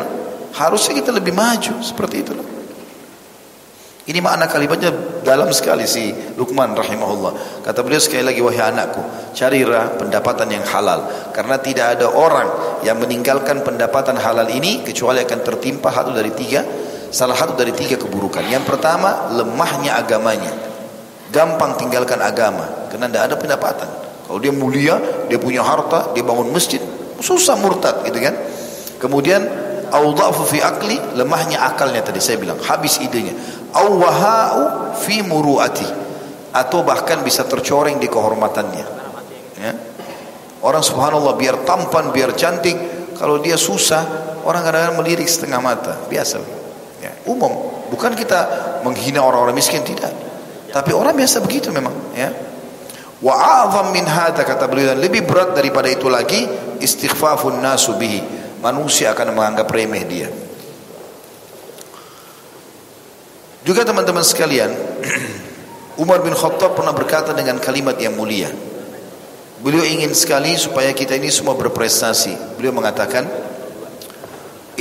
Harusnya 0.53 1.01
kita 1.01 1.17
lebih 1.17 1.33
maju 1.33 1.81
seperti 1.81 2.17
itu 2.21 2.33
Ini 4.03 4.21
makna 4.21 4.51
kalimatnya 4.51 4.93
dalam 5.23 5.49
sekali 5.55 5.87
si 5.87 6.11
Luqman 6.35 6.75
rahimahullah. 6.75 7.63
Kata 7.63 7.87
beliau 7.87 8.03
sekali 8.03 8.27
lagi 8.27 8.43
wahai 8.43 8.75
anakku, 8.75 8.99
carilah 9.31 9.95
pendapatan 9.95 10.51
yang 10.51 10.67
halal 10.67 11.31
karena 11.31 11.63
tidak 11.63 11.87
ada 11.97 12.11
orang 12.11 12.83
yang 12.83 12.99
meninggalkan 12.99 13.63
pendapatan 13.63 14.19
halal 14.19 14.51
ini 14.51 14.83
kecuali 14.83 15.23
akan 15.23 15.41
tertimpa 15.47 15.95
satu 15.95 16.11
dari 16.11 16.35
tiga 16.35 16.67
salah 17.13 17.37
satu 17.37 17.55
dari 17.55 17.71
tiga 17.77 18.01
keburukan. 18.01 18.43
Yang 18.49 18.65
pertama 18.67 19.31
lemahnya 19.37 20.01
agamanya, 20.01 20.51
gampang 21.29 21.77
tinggalkan 21.77 22.19
agama 22.19 22.89
karena 22.89 23.07
tidak 23.13 23.23
ada 23.31 23.37
pendapatan. 23.37 23.89
Kalau 24.27 24.39
dia 24.41 24.51
mulia, 24.51 24.97
dia 25.29 25.37
punya 25.37 25.61
harta, 25.61 26.11
dia 26.17 26.25
bangun 26.25 26.49
masjid, 26.51 26.81
susah 27.21 27.55
murtad 27.61 28.03
gitu 28.09 28.17
kan. 28.17 28.35
Kemudian 28.97 29.45
audhafu 29.93 30.49
fi 30.49 30.65
akli, 30.65 30.97
lemahnya 31.13 31.61
akalnya 31.61 32.01
tadi 32.01 32.19
saya 32.19 32.41
bilang, 32.41 32.57
habis 32.65 32.97
idenya 32.99 33.37
awwahau 33.77 34.93
fi 34.97 35.21
muruati 35.21 35.89
atau 36.53 36.85
bahkan 36.85 37.25
bisa 37.25 37.49
tercoreng 37.49 37.97
di 37.97 38.13
kehormatannya 38.13 38.85
ya. 39.57 39.73
orang 40.61 40.85
subhanallah 40.85 41.33
biar 41.41 41.65
tampan 41.65 42.13
biar 42.13 42.37
cantik 42.37 42.77
kalau 43.17 43.41
dia 43.41 43.57
susah 43.57 44.05
orang 44.45 44.61
kadang-kadang 44.61 44.97
melirik 45.01 45.29
setengah 45.29 45.61
mata 45.63 45.97
biasa. 46.13 46.62
Umum. 47.29 47.87
Bukan 47.93 48.17
kita 48.17 48.41
menghina 48.87 49.23
orang-orang 49.23 49.57
miskin 49.57 49.85
tidak. 49.85 50.11
Tapi 50.73 50.91
orang 50.97 51.13
biasa 51.13 51.45
begitu 51.45 51.69
memang 51.69 51.93
ya. 52.17 52.33
Wa 53.23 53.35
a'zam 53.69 53.95
min 53.95 54.03
hada 54.03 54.43
kata 54.43 54.67
beliau 54.67 54.97
dan 54.97 54.99
lebih 54.99 55.23
berat 55.29 55.55
daripada 55.55 55.87
itu 55.87 56.11
lagi 56.11 56.49
istighfafun 56.81 57.63
nasu 57.63 57.95
bihi. 57.95 58.19
Manusia 58.65 59.15
akan 59.15 59.37
menganggap 59.37 59.69
remeh 59.71 60.05
dia. 60.07 60.29
Juga 63.63 63.87
teman-teman 63.87 64.27
sekalian, 64.27 64.75
Umar 66.03 66.19
bin 66.27 66.35
Khattab 66.35 66.75
pernah 66.75 66.91
berkata 66.91 67.31
dengan 67.31 67.63
kalimat 67.63 67.95
yang 67.95 68.19
mulia. 68.19 68.51
Beliau 69.63 69.87
ingin 69.87 70.11
sekali 70.19 70.59
supaya 70.59 70.91
kita 70.91 71.15
ini 71.15 71.31
semua 71.31 71.55
berprestasi. 71.55 72.59
Beliau 72.59 72.75
mengatakan, 72.75 73.23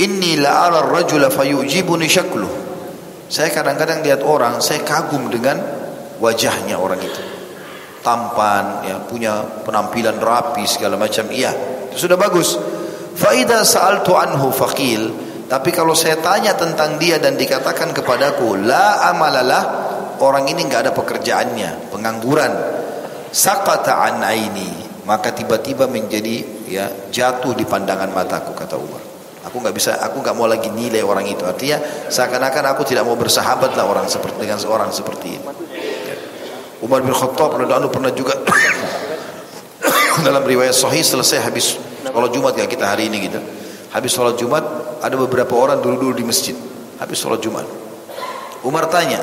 Inni 0.00 0.40
la'ara 0.40 0.88
rajula 0.88 1.28
fayujibuni 1.28 2.08
syaklu. 2.08 2.48
Saya 3.28 3.52
kadang-kadang 3.52 4.00
lihat 4.00 4.24
orang, 4.24 4.60
saya 4.64 4.80
kagum 4.80 5.28
dengan 5.28 5.60
wajahnya 6.20 6.80
orang 6.80 7.00
itu. 7.00 7.22
Tampan, 8.00 8.88
ya, 8.88 8.96
punya 9.04 9.44
penampilan 9.62 10.16
rapi 10.16 10.64
segala 10.64 10.96
macam. 10.96 11.28
Iya, 11.28 11.52
itu 11.92 12.08
sudah 12.08 12.16
bagus. 12.16 12.56
Faida 13.12 13.64
sa'altu 13.64 14.16
anhu 14.16 14.48
faqil. 14.48 15.02
Tapi 15.48 15.68
kalau 15.68 15.92
saya 15.92 16.16
tanya 16.24 16.56
tentang 16.56 16.96
dia 16.96 17.20
dan 17.20 17.36
dikatakan 17.36 17.92
kepadaku, 17.92 18.56
la 18.64 19.12
amalalah, 19.12 19.64
orang 20.24 20.48
ini 20.48 20.64
nggak 20.64 20.88
ada 20.88 20.92
pekerjaannya, 20.96 21.92
pengangguran. 21.92 22.52
Sakata 23.28 24.08
an 24.08 24.24
aini, 24.24 24.72
maka 25.04 25.32
tiba-tiba 25.36 25.84
menjadi 25.88 26.64
ya 26.68 26.88
jatuh 27.12 27.52
di 27.52 27.68
pandangan 27.68 28.08
mataku 28.12 28.56
kata 28.56 28.76
Umar. 28.80 29.11
Aku 29.50 29.58
nggak 29.58 29.74
bisa, 29.74 29.98
aku 29.98 30.22
nggak 30.22 30.38
mau 30.38 30.46
lagi 30.46 30.70
nilai 30.70 31.02
orang 31.02 31.26
itu. 31.26 31.42
Artinya 31.42 31.82
seakan-akan 32.06 32.74
aku 32.74 32.86
tidak 32.86 33.02
mau 33.02 33.18
bersahabat 33.18 33.74
lah 33.74 33.90
orang 33.90 34.06
seperti 34.06 34.38
dengan 34.38 34.58
seorang 34.62 34.94
seperti 34.94 35.34
ini. 35.34 35.46
Umar 36.82 37.02
bin 37.02 37.14
Khattab 37.14 37.58
radhiyallahu 37.58 37.90
pernah 37.90 38.10
juga 38.14 38.38
dalam 40.26 40.42
riwayat 40.42 40.74
Sahih 40.74 41.02
selesai 41.02 41.42
habis 41.42 41.78
kalau 42.06 42.26
Jumat 42.30 42.54
ya 42.54 42.66
kita 42.66 42.86
hari 42.86 43.10
ini 43.10 43.30
gitu. 43.30 43.38
Habis 43.92 44.10
sholat 44.14 44.40
Jumat 44.40 44.64
ada 45.04 45.14
beberapa 45.14 45.52
orang 45.58 45.82
dulu-dulu 45.82 46.16
di 46.16 46.24
masjid. 46.24 46.56
Habis 47.02 47.18
sholat 47.18 47.42
Jumat. 47.42 47.66
Umar 48.62 48.86
tanya, 48.88 49.20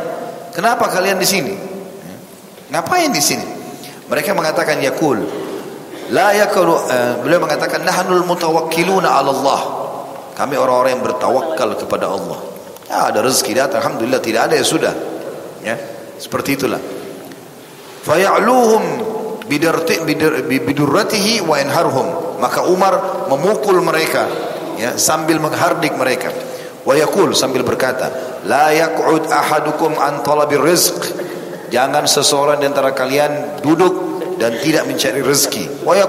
kenapa 0.51 0.91
kalian 0.91 1.15
di 1.15 1.27
sini? 1.27 1.55
Ngapain 2.69 3.09
di 3.09 3.23
sini? 3.23 3.45
Mereka 4.11 4.35
mengatakan 4.35 4.77
yakul. 4.83 5.25
La 6.13 6.35
yakulu. 6.37 6.75
Uh, 6.75 7.13
beliau 7.25 7.41
mengatakan 7.41 7.81
nahnul 7.81 8.25
mutawakkiluna 8.29 9.09
Allah. 9.09 9.78
Kami 10.39 10.55
orang-orang 10.55 10.95
yang 10.95 11.03
bertawakal 11.03 11.75
kepada 11.75 12.07
Allah. 12.07 12.39
Ya, 12.87 13.11
ada 13.11 13.19
rezeki 13.19 13.59
datang, 13.59 13.83
alhamdulillah 13.83 14.23
tidak 14.23 14.47
ada 14.47 14.55
ya 14.55 14.63
sudah. 14.63 14.95
Ya, 15.59 15.75
seperti 16.15 16.55
itulah. 16.55 16.79
Faya'luhum 18.07 18.83
bidurratihi 20.63 21.43
wa 21.43 21.59
inharhum. 21.59 22.39
Maka 22.39 22.63
Umar 22.71 23.27
memukul 23.27 23.83
mereka 23.83 24.31
ya 24.79 24.95
sambil 24.95 25.43
menghardik 25.43 25.91
mereka 25.99 26.31
wa 26.87 26.95
sambil 27.35 27.67
berkata 27.67 28.39
la 28.47 28.71
yaq'ud 28.71 29.27
ahadukum 29.27 29.99
an 29.99 30.23
talabir 30.23 30.63
rizq 30.63 30.95
jangan 31.67 32.07
seseorang 32.07 32.63
di 32.63 32.65
antara 32.65 32.95
kalian 32.95 33.59
duduk 33.59 34.23
dan 34.39 34.55
tidak 34.63 34.87
mencari 34.87 35.19
rezeki 35.19 35.83
wa 35.83 35.99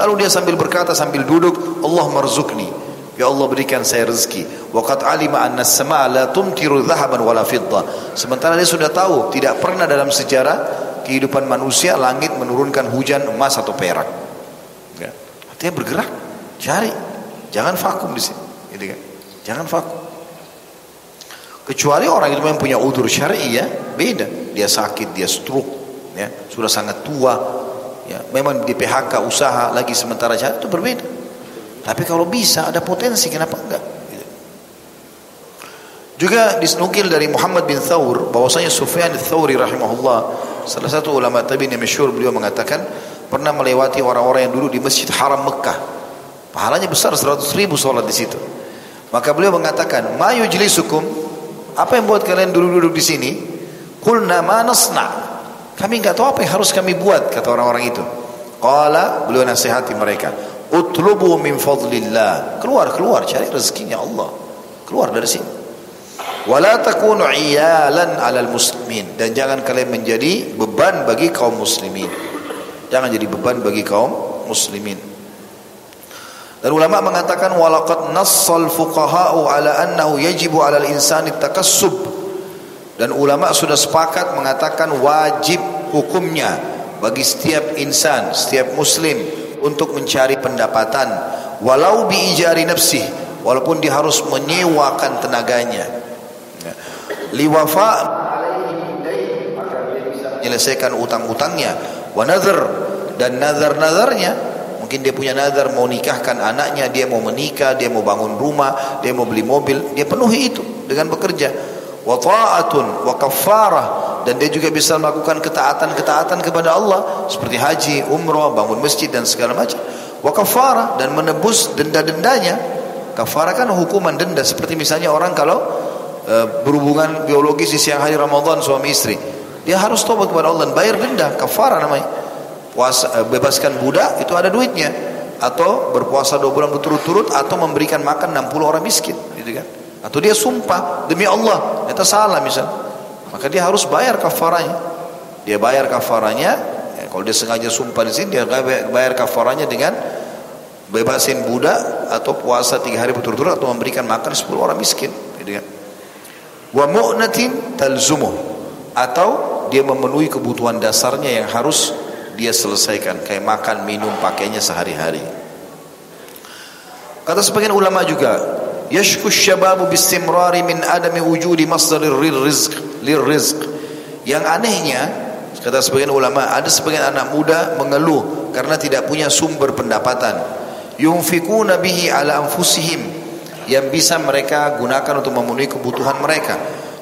lalu 0.00 0.12
dia 0.22 0.30
sambil 0.30 0.54
berkata 0.54 0.94
sambil 0.94 1.26
duduk 1.26 1.82
Allah 1.82 2.06
marzuqni 2.14 2.79
ya 3.20 3.28
Allah 3.28 3.44
berikan 3.52 3.84
saya 3.84 4.08
rezeki 4.08 4.72
waqad 4.72 5.04
alima 5.04 5.44
anna 5.44 5.60
as-samaa 5.60 6.08
la 6.08 6.24
tumtiru 6.32 6.80
dhahaban 6.88 7.20
wala 7.20 7.44
fidda 7.44 8.16
sementara 8.16 8.56
dia 8.56 8.64
sudah 8.64 8.88
tahu 8.88 9.28
tidak 9.28 9.60
pernah 9.60 9.84
dalam 9.84 10.08
sejarah 10.08 10.56
kehidupan 11.04 11.44
manusia 11.44 12.00
langit 12.00 12.32
menurunkan 12.32 12.88
hujan 12.88 13.28
emas 13.28 13.60
atau 13.60 13.76
perak 13.76 14.08
ya. 14.96 15.12
artinya 15.52 15.72
bergerak 15.76 16.08
cari 16.56 17.10
Jangan 17.50 17.74
vakum 17.74 18.14
di 18.14 18.22
sini. 18.22 18.42
Gitu 18.74 18.84
kan? 18.94 19.00
Jangan 19.42 19.66
vakum. 19.66 19.98
Kecuali 21.66 22.06
orang 22.10 22.34
itu 22.34 22.42
memang 22.42 22.58
punya 22.58 22.78
udur 22.78 23.06
syar'i 23.06 23.58
ya, 23.58 23.66
beda. 23.94 24.54
Dia 24.54 24.66
sakit, 24.66 25.14
dia 25.14 25.30
stroke, 25.30 25.70
ya, 26.18 26.26
sudah 26.50 26.66
sangat 26.66 27.06
tua, 27.06 27.38
ya, 28.10 28.18
memang 28.34 28.66
di 28.66 28.74
PHK 28.74 29.22
usaha 29.22 29.70
lagi 29.70 29.94
sementara 29.94 30.34
jalan 30.34 30.58
itu 30.58 30.66
berbeda. 30.66 31.06
Tapi 31.80 32.02
kalau 32.04 32.28
bisa 32.28 32.68
ada 32.68 32.84
potensi, 32.84 33.32
kenapa 33.32 33.56
enggak? 33.56 33.84
Juga 36.20 36.60
disenukil 36.60 37.08
dari 37.08 37.32
Muhammad 37.32 37.64
bin 37.64 37.80
Thawr 37.80 38.28
bahwasanya 38.28 38.68
Sufyan 38.68 39.08
Thawri 39.16 39.56
rahimahullah 39.56 40.18
salah 40.68 40.90
satu 40.92 41.16
ulama 41.16 41.40
tabi'in 41.40 41.72
yang 41.72 41.80
masyhur 41.80 42.12
beliau 42.12 42.28
mengatakan 42.28 42.84
pernah 43.32 43.56
melewati 43.56 44.04
orang-orang 44.04 44.44
yang 44.44 44.52
dulu 44.52 44.68
di 44.68 44.84
Masjid 44.84 45.08
Haram 45.16 45.48
Mekah 45.48 46.00
Pahalanya 46.50 46.90
besar 46.90 47.14
100 47.14 47.46
ribu 47.54 47.78
sholat 47.78 48.02
di 48.02 48.14
situ. 48.14 48.34
Maka 49.14 49.30
beliau 49.34 49.54
mengatakan, 49.54 50.18
"Ma 50.18 50.34
yujlisukum?" 50.34 51.02
Apa 51.78 52.02
yang 52.02 52.10
buat 52.10 52.26
kalian 52.26 52.50
duduk-duduk 52.50 52.90
di 52.98 53.02
sini? 53.02 53.30
Qulna 54.02 54.42
ma 54.42 54.66
nasna. 54.66 55.06
Kami 55.78 56.02
enggak 56.02 56.18
tahu 56.18 56.34
apa 56.34 56.42
yang 56.42 56.58
harus 56.58 56.74
kami 56.74 56.98
buat 56.98 57.30
kata 57.30 57.46
orang-orang 57.46 57.94
itu. 57.94 58.02
Qala 58.60 59.24
beliau 59.24 59.46
nasihati 59.46 59.96
mereka, 59.96 60.34
"Utlubu 60.70 61.38
min 61.38 61.58
fadlillah." 61.58 62.62
Keluar, 62.62 62.94
keluar 62.94 63.26
cari 63.26 63.50
rezekinya 63.50 63.98
Allah. 63.98 64.30
Keluar 64.86 65.14
dari 65.14 65.26
sini. 65.26 65.60
Wala 66.48 66.80
takunu 66.80 67.28
iyalan 67.28 68.16
alal 68.16 68.48
muslimin 68.48 69.14
dan 69.20 69.36
jangan 69.36 69.60
kalian 69.60 69.92
menjadi 69.92 70.56
beban 70.56 71.04
bagi 71.04 71.28
kaum 71.28 71.60
muslimin. 71.60 72.08
Jangan 72.88 73.12
jadi 73.12 73.28
beban 73.28 73.60
bagi 73.60 73.84
kaum 73.84 74.48
muslimin. 74.48 74.96
Dan 76.60 76.76
ulama 76.76 77.00
mengatakan 77.00 77.56
walaqad 77.56 78.12
nassal 78.12 78.68
fuqaha'u 78.68 79.48
ala 79.48 79.84
annahu 79.84 80.20
yajibu 80.20 80.60
'alal 80.60 80.88
insani 80.88 81.32
takassub. 81.36 81.92
Dan 83.00 83.16
ulama 83.16 83.48
sudah 83.56 83.80
sepakat 83.80 84.36
mengatakan 84.36 84.92
wajib 85.00 85.60
hukumnya 85.88 86.56
bagi 87.00 87.24
setiap 87.24 87.80
insan, 87.80 88.36
setiap 88.36 88.76
muslim 88.76 89.16
untuk 89.60 89.92
mencari 89.96 90.40
pendapatan 90.40 91.08
walau 91.60 92.08
bi 92.08 92.34
ijari 92.34 92.64
nafsih 92.64 93.04
walaupun 93.44 93.80
dia 93.80 93.96
harus 93.96 94.20
menyewakan 94.28 95.20
tenaganya 95.20 95.84
ya. 96.64 96.72
liwafa 97.36 97.90
menyelesaikan 100.40 100.96
utang-utangnya 100.96 101.76
wa 102.16 102.24
nazar 102.24 102.58
dan 103.20 103.36
nazar-nazarnya 103.36 104.32
mungkin 104.80 105.04
dia 105.04 105.12
punya 105.12 105.36
nazar 105.36 105.70
mau 105.76 105.84
nikahkan 105.84 106.40
anaknya 106.40 106.88
dia 106.88 107.04
mau 107.04 107.20
menikah 107.20 107.76
dia 107.76 107.92
mau 107.92 108.00
bangun 108.00 108.40
rumah 108.40 108.98
dia 109.04 109.12
mau 109.12 109.28
beli 109.28 109.44
mobil 109.44 109.92
dia 109.92 110.08
penuhi 110.08 110.48
itu 110.48 110.64
dengan 110.88 111.12
bekerja 111.12 111.69
wa 112.04 112.16
ta'atun 112.16 113.04
wa 113.04 113.14
kaffarah 113.20 113.86
dan 114.24 114.36
dia 114.36 114.52
juga 114.52 114.68
bisa 114.68 115.00
melakukan 115.00 115.40
ketaatan-ketaatan 115.40 116.38
kepada 116.44 116.76
Allah 116.76 117.28
seperti 117.28 117.56
haji, 117.56 117.96
umrah, 118.12 118.52
bangun 118.52 118.80
masjid 118.80 119.08
dan 119.08 119.24
segala 119.24 119.56
macam. 119.56 119.80
Wa 120.20 120.32
kaffarah 120.32 121.00
dan 121.00 121.16
menebus 121.16 121.72
denda-dendanya. 121.72 122.78
Kafarah 123.16 123.52
kan 123.56 123.68
hukuman 123.72 124.16
denda 124.16 124.40
seperti 124.44 124.76
misalnya 124.78 125.12
orang 125.12 125.32
kalau 125.34 125.60
e, 126.24 126.64
berhubungan 126.64 127.26
biologis 127.26 127.74
di 127.74 127.80
siang 127.80 128.00
hari 128.00 128.16
Ramadan 128.16 128.60
suami 128.60 128.92
istri. 128.92 129.16
Dia 129.64 129.76
harus 129.76 130.00
tobat 130.04 130.32
kepada 130.32 130.48
Allah 130.48 130.70
dan 130.70 130.72
bayar 130.72 130.96
denda, 130.96 131.36
kafarah 131.36 131.80
namanya. 131.80 132.06
Puasa 132.72 133.20
e, 133.20 133.28
bebaskan 133.28 133.80
budak 133.82 134.20
itu 134.24 134.32
ada 134.36 134.48
duitnya 134.48 134.88
atau 135.40 135.90
berpuasa 135.96 136.36
dua 136.36 136.52
bulan 136.52 136.68
berturut-turut 136.68 137.32
atau 137.32 137.56
memberikan 137.56 138.04
makan 138.04 138.36
60 138.36 138.60
orang 138.60 138.84
miskin 138.84 139.16
gitu 139.40 139.56
kan. 139.56 139.79
Atau 140.00 140.18
dia 140.24 140.32
sumpah 140.32 141.04
demi 141.06 141.28
Allah, 141.28 141.86
itu 141.88 142.00
salah 142.04 142.40
misal. 142.40 142.64
Maka 143.30 143.46
dia 143.52 143.62
harus 143.68 143.84
bayar 143.84 144.16
kafaranya. 144.16 144.76
Dia 145.44 145.60
bayar 145.60 145.86
kafaranya. 145.92 146.56
Ya, 146.96 147.04
kalau 147.08 147.22
dia 147.24 147.36
sengaja 147.36 147.68
sumpah 147.68 148.02
di 148.08 148.12
sini, 148.12 148.34
dia 148.36 148.48
bayar 148.88 149.12
kafaranya 149.12 149.68
dengan 149.68 149.92
bebasin 150.90 151.46
budak 151.46 152.10
atau 152.10 152.34
puasa 152.34 152.82
tiga 152.82 153.06
hari 153.06 153.14
berturut-turut 153.14 153.54
atau 153.54 153.70
memberikan 153.70 154.02
makan 154.08 154.34
sepuluh 154.34 154.66
orang 154.66 154.80
miskin. 154.80 155.12
Wa 156.70 156.86
mu'natin 156.86 157.74
talzumuh 157.74 158.30
atau 158.94 159.28
dia 159.70 159.86
memenuhi 159.86 160.26
kebutuhan 160.26 160.82
dasarnya 160.82 161.42
yang 161.42 161.46
harus 161.50 161.94
dia 162.34 162.50
selesaikan 162.50 163.22
kayak 163.22 163.42
makan, 163.42 163.86
minum, 163.86 164.10
pakainya 164.18 164.58
sehari-hari. 164.58 165.22
Kata 167.22 167.42
sebagian 167.44 167.70
ulama 167.70 168.02
juga, 168.02 168.59
syababu 168.90 169.86
bistimrari 169.86 170.66
min 170.66 170.82
adami 170.82 171.22
wujudi 171.22 171.64
masdarir 171.66 172.14
rizq 172.18 172.74
lirrizq 173.06 173.58
yang 174.26 174.44
anehnya 174.44 175.30
kata 175.60 175.80
sebagian 175.80 176.12
ulama 176.12 176.56
ada 176.56 176.68
sebagian 176.68 177.08
anak 177.12 177.32
muda 177.32 177.76
mengeluh 177.80 178.52
karena 178.52 178.76
tidak 178.76 179.06
punya 179.06 179.30
sumber 179.30 179.72
pendapatan. 179.72 180.36
Yunfikuna 181.00 181.80
bihi 181.80 182.12
ala 182.12 182.44
anfusihim. 182.44 183.22
Yang 183.70 183.86
bisa 183.94 184.18
mereka 184.18 184.76
gunakan 184.82 185.22
untuk 185.22 185.30
memenuhi 185.30 185.70
kebutuhan 185.70 186.18
mereka. 186.18 186.58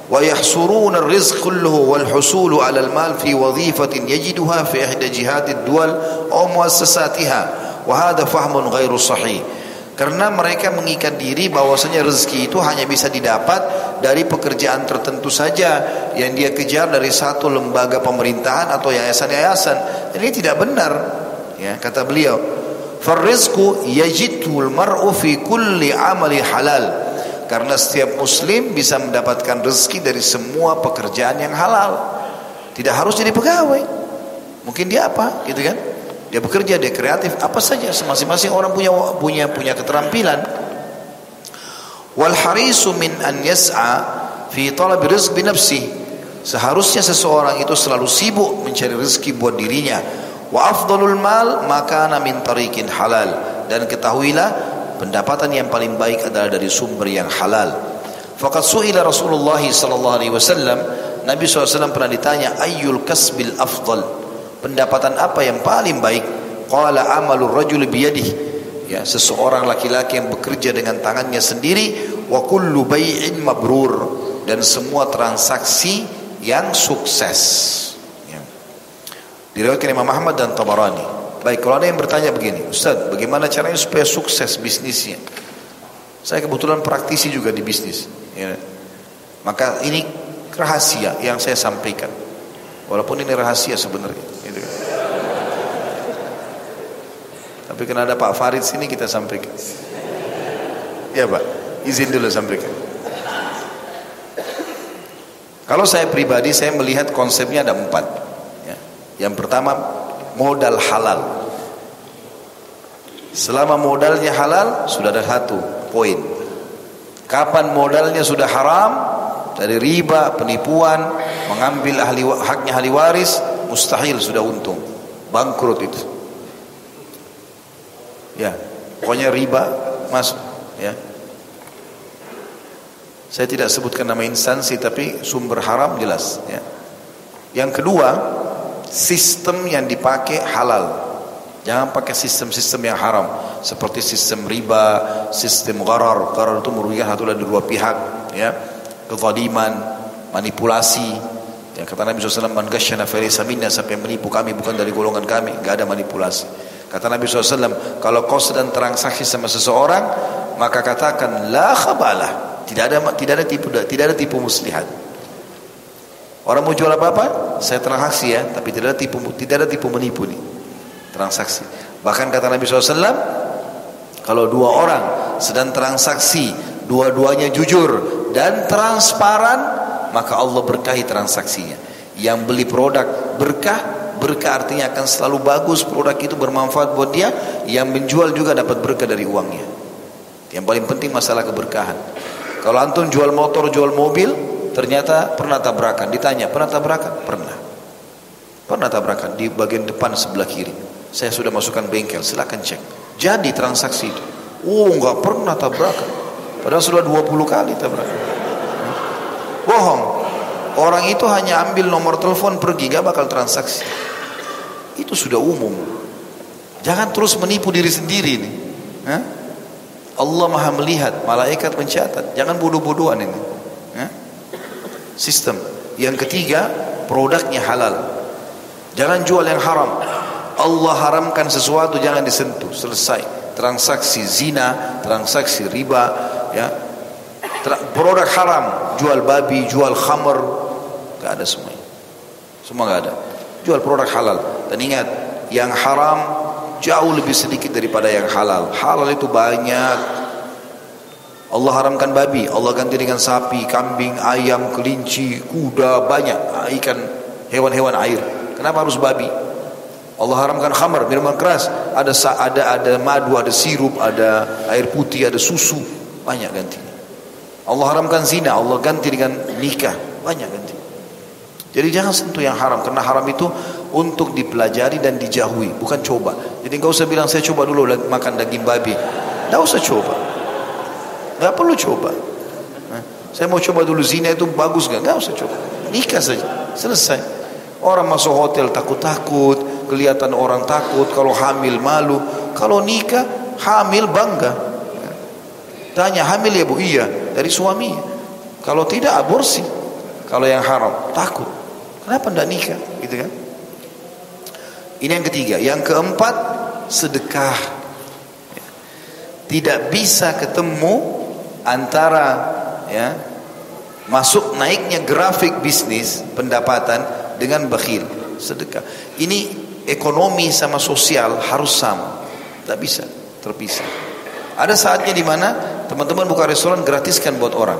Wa 0.09 0.21
yahsuruna 0.21 1.05
ar-rizq 1.05 1.41
kulluhu 1.41 1.93
wal 1.97 2.07
husulu 2.09 2.61
ala 2.61 2.81
al-mal 2.81 3.17
fi 3.21 3.33
wadhifatin 3.33 4.09
yajiduha 4.09 4.65
fi 4.69 4.85
ihda 4.85 5.09
jihadid 5.09 5.69
dual 5.69 5.93
aw 6.33 6.49
muassasatiha 6.49 7.41
wa 7.85 7.93
hadha 7.93 8.25
fahmun 8.25 8.73
ghairu 8.73 8.97
sahih 8.97 9.45
karena 9.99 10.31
mereka 10.31 10.71
mengikat 10.71 11.19
diri 11.19 11.51
bahwasanya 11.51 12.07
rezeki 12.07 12.47
itu 12.47 12.63
hanya 12.63 12.87
bisa 12.87 13.11
didapat 13.11 13.59
dari 13.99 14.23
pekerjaan 14.31 14.87
tertentu 14.87 15.27
saja 15.27 15.83
yang 16.15 16.39
dia 16.39 16.55
kejar 16.55 16.87
dari 16.87 17.11
satu 17.11 17.51
lembaga 17.51 17.99
pemerintahan 17.99 18.71
atau 18.79 18.95
yayasan-yayasan. 18.95 19.77
Ini 20.15 20.29
tidak 20.31 20.63
benar. 20.63 20.93
Ya, 21.59 21.83
kata 21.83 22.07
beliau, 22.07 22.39
"Farizqu 23.03 23.91
yajidul 23.91 24.71
mar'u 24.71 25.11
fi 25.11 25.43
kulli 25.43 25.91
amali 25.91 26.39
halal." 26.47 27.11
Karena 27.51 27.75
setiap 27.75 28.23
muslim 28.23 28.79
bisa 28.79 29.03
mendapatkan 29.03 29.67
rezeki 29.67 29.99
dari 29.99 30.23
semua 30.23 30.79
pekerjaan 30.79 31.43
yang 31.43 31.51
halal. 31.59 32.23
Tidak 32.71 32.95
harus 32.95 33.19
jadi 33.19 33.35
pegawai. 33.35 33.83
Mungkin 34.63 34.87
dia 34.87 35.11
apa, 35.11 35.43
gitu 35.43 35.59
kan? 35.59 35.88
Dia 36.29 36.45
bekerja, 36.45 36.77
dia 36.77 36.93
kreatif, 36.93 37.41
apa 37.41 37.57
saja. 37.61 37.89
Masing-masing 37.89 38.53
orang 38.53 38.77
punya 38.77 38.93
punya 39.17 39.49
punya 39.49 39.73
keterampilan. 39.73 40.45
Wal 42.19 42.37
harisu 42.37 42.93
min 43.01 43.13
an 43.25 43.41
yas'a 43.41 43.93
fi 44.53 44.69
talab 44.77 45.01
rizq 45.09 45.33
bi. 45.33 45.45
Seharusnya 46.45 47.01
seseorang 47.05 47.61
itu 47.61 47.73
selalu 47.73 48.09
sibuk 48.09 48.65
mencari 48.65 48.93
rezeki 48.93 49.37
buat 49.37 49.57
dirinya. 49.57 50.01
Wa 50.49 50.73
afdalul 50.73 51.17
mal 51.17 51.65
maka 51.65 52.09
min 52.21 52.41
tariqin 52.45 52.89
halal. 52.89 53.65
Dan 53.69 53.89
ketahuilah 53.89 54.49
pendapatan 55.01 55.53
yang 55.53 55.69
paling 55.73 55.97
baik 55.97 56.29
adalah 56.29 56.49
dari 56.53 56.69
sumber 56.69 57.09
yang 57.09 57.29
halal. 57.29 57.73
Faqad 58.37 58.65
su'ila 58.65 59.01
Rasulullah 59.05 59.61
sallallahu 59.61 60.17
alaihi 60.21 60.33
wasallam 60.33 60.79
Nabi 61.27 61.45
SAW 61.45 61.93
pernah 61.93 62.09
ditanya 62.09 62.57
ayyul 62.63 63.03
kasbil 63.05 63.53
afdal 63.59 64.28
pendapatan 64.61 65.15
apa 65.19 65.41
yang 65.45 65.63
paling 65.63 65.99
baik? 66.03 66.25
Qala 66.69 67.17
amalur 67.19 67.55
rajul 67.55 67.85
biyadihi. 67.89 68.49
Ya 68.89 69.05
seseorang 69.05 69.69
laki-laki 69.69 70.17
yang 70.17 70.33
bekerja 70.33 70.73
dengan 70.73 70.97
tangannya 71.05 71.41
sendiri 71.41 72.17
wa 72.29 72.45
kullu 72.45 72.85
bai'in 72.89 73.41
mabrur. 73.41 74.27
Dan 74.49 74.65
semua 74.65 75.13
transaksi 75.13 76.09
yang 76.41 76.73
sukses. 76.73 77.41
Ya. 78.33 78.41
diriwayatkan 79.53 79.93
Imam 79.93 80.09
Ahmad 80.09 80.41
dan 80.41 80.57
Tabarani. 80.57 81.19
Baik 81.39 81.63
kalau 81.63 81.79
ada 81.79 81.87
yang 81.87 81.99
bertanya 81.99 82.35
begini 82.35 82.67
Ustaz 82.67 83.15
bagaimana 83.15 83.47
caranya 83.47 83.79
supaya 83.79 84.03
sukses 84.03 84.59
bisnisnya? 84.59 85.21
Saya 86.27 86.43
kebetulan 86.43 86.83
praktisi 86.83 87.31
juga 87.31 87.55
di 87.55 87.63
bisnis 87.63 88.11
ya. 88.35 88.53
maka 89.47 89.81
ini 89.87 90.03
rahasia 90.53 91.23
yang 91.23 91.39
saya 91.39 91.55
sampaikan 91.55 92.11
walaupun 92.89 93.21
ini 93.23 93.33
rahasia 93.37 93.77
sebenarnya 93.77 94.39
Tapi 97.79 97.87
karena 97.87 98.11
ada 98.11 98.19
Pak 98.19 98.35
Farid 98.35 98.67
sini 98.67 98.91
kita 98.91 99.07
sampaikan. 99.07 99.55
Ya 101.15 101.31
Pak, 101.31 101.47
izin 101.87 102.11
dulu 102.11 102.27
sampaikan. 102.27 102.75
Kalau 105.63 105.87
saya 105.87 106.11
pribadi 106.11 106.51
saya 106.51 106.75
melihat 106.75 107.15
konsepnya 107.15 107.63
ada 107.63 107.79
empat. 107.79 108.03
Ya. 108.67 108.77
Yang 109.23 109.39
pertama 109.39 109.79
modal 110.35 110.75
halal. 110.75 111.47
Selama 113.31 113.79
modalnya 113.79 114.35
halal 114.35 114.91
sudah 114.91 115.15
ada 115.15 115.23
satu 115.23 115.63
poin. 115.95 116.19
Kapan 117.31 117.79
modalnya 117.79 118.27
sudah 118.27 118.51
haram 118.51 118.91
dari 119.59 119.75
riba, 119.83 120.39
penipuan, 120.39 121.19
mengambil 121.51 121.99
ahli 121.99 122.23
haknya 122.23 122.79
ahli 122.79 122.91
waris, 122.95 123.43
mustahil 123.67 124.23
sudah 124.23 124.39
untung. 124.39 124.79
Bangkrut 125.35 125.83
itu. 125.83 126.01
Ya, 128.39 128.55
pokoknya 129.03 129.35
riba 129.35 129.63
masuk. 130.15 130.39
Ya. 130.79 130.95
Saya 133.29 133.51
tidak 133.51 133.69
sebutkan 133.69 134.07
nama 134.07 134.23
instansi 134.23 134.79
tapi 134.79 135.27
sumber 135.27 135.59
haram 135.61 135.99
jelas. 135.99 136.39
Ya. 136.47 136.63
Yang 137.53 137.83
kedua, 137.83 138.09
sistem 138.87 139.67
yang 139.67 139.91
dipakai 139.91 140.39
halal. 140.39 141.11
Jangan 141.67 141.93
pakai 141.93 142.15
sistem-sistem 142.15 142.81
yang 142.89 142.97
haram 142.97 143.27
seperti 143.61 144.01
sistem 144.01 144.47
riba, 144.47 145.29
sistem 145.35 145.83
gharar. 145.83 146.33
Gharar 146.33 146.63
itu 146.63 146.71
merugikan 146.73 147.11
satu 147.11 147.29
dari 147.29 147.43
dua 147.43 147.61
pihak, 147.67 147.97
ya. 148.33 148.78
Kezaliman, 149.09 149.73
manipulasi. 150.31 151.17
Ya, 151.79 151.87
kata 151.87 152.05
Nabi 152.05 152.21
SAW, 152.21 152.53
"Man 152.53 152.69
ghasyana 152.69 153.09
falaysa 153.09 153.47
minna" 153.47 153.73
sampai 153.73 153.97
menipu 153.97 154.29
kami 154.29 154.53
bukan 154.53 154.75
dari 154.77 154.93
golongan 154.93 155.25
kami, 155.25 155.63
enggak 155.63 155.81
ada 155.81 155.85
manipulasi. 155.89 156.45
Kata 156.89 157.13
Nabi 157.13 157.29
SAW, 157.29 158.01
kalau 158.01 158.25
kau 158.25 158.41
sedang 158.41 158.73
transaksi 158.73 159.23
sama 159.23 159.45
seseorang, 159.45 160.05
maka 160.57 160.81
katakan 160.81 161.53
la 161.53 161.77
khabalah. 161.77 162.65
Tidak 162.65 162.85
ada 162.85 163.01
tidak 163.17 163.41
ada 163.41 163.47
tipu 163.49 163.73
tidak 163.73 164.13
ada 164.13 164.17
tipu 164.17 164.37
muslihat. 164.41 164.85
Orang 166.49 166.65
mau 166.65 166.73
jual 166.73 166.89
apa-apa, 166.89 167.61
saya 167.61 167.81
transaksi 167.81 168.33
ya, 168.33 168.45
tapi 168.53 168.73
tidak 168.73 168.97
ada 168.97 168.99
tipu 168.99 169.21
tidak 169.37 169.65
ada 169.65 169.69
tipu 169.69 169.93
menipu 169.93 170.25
nih. 170.25 170.41
Transaksi. 171.13 171.65
Bahkan 172.01 172.33
kata 172.33 172.49
Nabi 172.49 172.65
SAW, 172.65 173.17
kalau 174.25 174.49
dua 174.49 174.69
orang 174.73 175.05
sedang 175.41 175.73
transaksi, 175.73 176.53
dua-duanya 176.89 177.53
jujur 177.53 178.28
dan 178.33 178.69
transparan, 178.69 179.61
maka 180.13 180.37
Allah 180.37 180.63
berkahi 180.65 181.05
transaksinya. 181.05 181.77
Yang 182.19 182.39
beli 182.51 182.65
produk 182.67 183.39
berkah, 183.39 183.79
berkah 184.19 184.63
artinya 184.63 184.91
akan 184.91 185.07
selalu 185.07 185.39
bagus 185.47 185.87
produk 185.87 186.19
itu 186.19 186.35
bermanfaat 186.35 186.99
buat 186.99 187.15
dia 187.15 187.31
yang 187.71 187.95
menjual 187.95 188.35
juga 188.35 188.59
dapat 188.59 188.83
berkah 188.83 189.07
dari 189.07 189.23
uangnya. 189.23 189.67
Yang 190.51 190.65
paling 190.65 190.85
penting 190.89 191.11
masalah 191.15 191.47
keberkahan. 191.47 191.95
Kalau 192.59 192.79
antum 192.83 193.07
jual 193.07 193.31
motor 193.31 193.71
jual 193.71 193.95
mobil 193.95 194.35
ternyata 194.75 195.39
pernah 195.39 195.63
tabrakan? 195.63 196.11
Ditanya 196.11 196.51
pernah 196.51 196.67
tabrakan? 196.67 197.13
Pernah. 197.23 197.57
Pernah 198.67 198.89
tabrakan? 198.91 199.39
Di 199.39 199.47
bagian 199.49 199.87
depan 199.87 200.19
sebelah 200.19 200.49
kiri. 200.49 200.75
Saya 201.15 201.31
sudah 201.31 201.55
masukkan 201.55 201.87
bengkel 201.87 202.21
silakan 202.27 202.61
cek. 202.61 202.81
Jadi 203.17 203.55
transaksi 203.55 204.11
itu. 204.11 204.25
Oh 204.67 204.91
nggak 204.91 205.23
pernah 205.23 205.55
tabrakan 205.55 206.28
Padahal 206.63 206.83
sudah 206.83 207.03
20 207.07 207.27
kali 207.47 207.73
tabrak. 207.79 208.09
Bohong. 209.69 210.03
Orang 210.79 211.11
itu 211.11 211.27
hanya 211.27 211.67
ambil 211.67 211.91
nomor 211.91 212.23
telepon 212.23 212.63
pergi, 212.63 212.87
gak 212.87 213.03
bakal 213.03 213.27
transaksi. 213.27 213.83
Itu 214.95 215.19
sudah 215.19 215.39
umum. 215.39 215.75
Jangan 216.87 217.11
terus 217.11 217.35
menipu 217.37 217.75
diri 217.75 217.91
sendiri 217.91 218.31
ini. 218.39 218.51
Hah? 219.05 219.23
Allah 220.19 220.47
maha 220.47 220.71
melihat, 220.79 221.27
malaikat 221.27 221.75
mencatat. 221.75 222.39
Jangan 222.39 222.59
bodoh-bodohan 222.63 223.27
ini. 223.27 223.41
Hah? 223.99 224.11
Sistem. 225.19 225.59
Yang 225.99 226.27
ketiga, 226.27 226.71
produknya 227.11 227.59
halal. 227.59 228.23
Jangan 228.95 229.27
jual 229.27 229.43
yang 229.47 229.59
haram. 229.59 229.99
Allah 230.59 230.95
haramkan 230.95 231.51
sesuatu 231.51 231.99
jangan 231.99 232.23
disentuh. 232.23 232.71
Selesai. 232.71 233.55
Transaksi 233.59 234.23
zina, 234.23 235.03
transaksi 235.03 235.67
riba, 235.67 236.38
ya. 236.59 236.69
Produk 237.95 238.27
haram, 238.35 238.97
jual 238.99 239.23
babi, 239.23 239.67
jual 239.71 239.95
khamr, 239.95 240.39
gak 241.23 241.39
ada 241.39 241.45
semuanya. 241.47 241.85
Semua 242.67 242.85
gak 242.91 243.01
ada. 243.07 243.13
Jual 243.63 243.79
produk 243.83 244.09
halal. 244.09 244.39
Dan 244.73 244.79
ingat, 244.83 245.07
yang 245.49 245.73
haram 245.73 246.19
jauh 246.79 247.13
lebih 247.15 247.35
sedikit 247.35 247.75
daripada 247.75 248.09
yang 248.09 248.29
halal. 248.29 248.71
Halal 248.73 249.09
itu 249.13 249.27
banyak. 249.29 249.99
Allah 251.49 251.73
haramkan 251.73 252.13
babi, 252.13 252.45
Allah 252.45 252.77
ganti 252.77 253.01
dengan 253.01 253.17
sapi, 253.17 253.65
kambing, 253.65 254.21
ayam, 254.21 254.69
kelinci, 254.77 255.41
kuda, 255.49 256.05
banyak 256.05 256.37
ikan, 256.77 256.99
hewan-hewan 257.49 257.97
air. 258.05 258.21
Kenapa 258.53 258.85
harus 258.85 259.01
babi? 259.01 259.25
Allah 260.19 260.37
haramkan 260.45 260.77
khamar, 260.77 261.09
minuman 261.09 261.41
keras. 261.41 261.73
Ada 261.97 262.13
ada 262.37 262.63
ada 262.77 262.93
madu, 263.01 263.41
ada 263.41 263.49
sirup, 263.49 263.97
ada 263.97 264.45
air 264.69 264.93
putih, 264.93 265.25
ada 265.25 265.41
susu, 265.41 265.81
banyak 266.29 266.51
ganti. 266.53 266.77
Allah 267.65 267.87
haramkan 267.89 268.29
zina, 268.29 268.61
Allah 268.61 268.77
ganti 268.85 269.09
dengan 269.09 269.33
nikah, 269.57 269.97
banyak 270.21 270.45
ganti. 270.45 270.77
Jadi 271.73 271.89
jangan 271.89 272.13
sentuh 272.13 272.45
yang 272.45 272.57
haram 272.57 272.85
karena 272.85 273.01
haram 273.01 273.25
itu 273.29 273.49
untuk 273.97 274.37
dipelajari 274.37 275.01
dan 275.01 275.17
dijauhi, 275.17 275.73
bukan 275.81 276.05
coba. 276.05 276.37
Jadi 276.61 276.77
enggak 276.77 276.93
usah 276.93 277.09
bilang 277.09 277.29
saya 277.29 277.41
coba 277.41 277.65
dulu 277.65 277.89
makan 278.13 278.37
daging 278.37 278.65
babi. 278.65 278.93
Enggak 279.49 279.61
usah 279.65 279.81
coba. 279.81 280.13
Enggak 281.41 281.53
perlu 281.57 281.73
coba. 281.73 282.13
Saya 283.33 283.47
mau 283.49 283.61
coba 283.61 283.85
dulu 283.85 284.01
zina 284.01 284.33
itu 284.33 284.49
bagus 284.53 284.89
enggak? 284.89 285.01
Enggak 285.05 285.17
usah 285.25 285.35
coba. 285.37 285.57
Nikah 285.89 286.21
saja, 286.21 286.73
selesai. 286.77 287.21
Orang 287.81 288.11
masuk 288.11 288.33
hotel 288.35 288.69
takut-takut, 288.73 289.89
kelihatan 289.89 290.37
orang 290.37 290.69
takut 290.69 291.09
kalau 291.17 291.33
hamil 291.33 291.81
malu 291.81 292.21
kalau 292.53 292.85
nikah 292.85 293.25
hamil 293.57 294.11
bangga 294.13 294.78
tanya 295.95 296.25
hamil 296.25 296.53
ya 296.53 296.65
bu? 296.65 296.77
Iya. 296.81 297.35
Dari 297.37 297.51
suami? 297.53 297.93
Kalau 298.65 298.85
tidak 298.85 299.15
aborsi. 299.25 299.65
Kalau 300.29 300.45
yang 300.45 300.65
haram. 300.65 301.13
Takut. 301.17 301.49
Kenapa 302.05 302.29
tidak 302.33 302.47
nikah? 302.49 302.81
Gitu 303.05 303.15
kan. 303.21 303.31
Ini 304.99 305.13
yang 305.13 305.27
ketiga. 305.27 305.57
Yang 305.61 305.81
keempat 305.93 306.35
sedekah. 306.89 307.57
Tidak 309.49 309.89
bisa 309.89 310.37
ketemu 310.37 311.25
antara 311.65 312.27
ya 312.89 313.17
masuk 314.09 314.57
naiknya 314.57 315.05
grafik 315.05 315.61
bisnis 315.61 316.25
pendapatan 316.37 317.05
dengan 317.37 317.69
bakhil 317.69 318.05
sedekah. 318.41 318.85
Ini 319.21 319.39
ekonomi 319.89 320.53
sama 320.53 320.77
sosial 320.77 321.41
harus 321.41 321.73
sama. 321.73 322.25
Tidak 322.65 322.79
bisa 322.81 323.05
terpisah. 323.41 324.18
Ada 324.59 324.75
saatnya 324.75 325.15
di 325.15 325.23
mana 325.23 325.55
teman-teman 325.87 326.27
buka 326.27 326.51
restoran 326.51 326.83
gratiskan 326.83 327.39
buat 327.39 327.55
orang. 327.55 327.79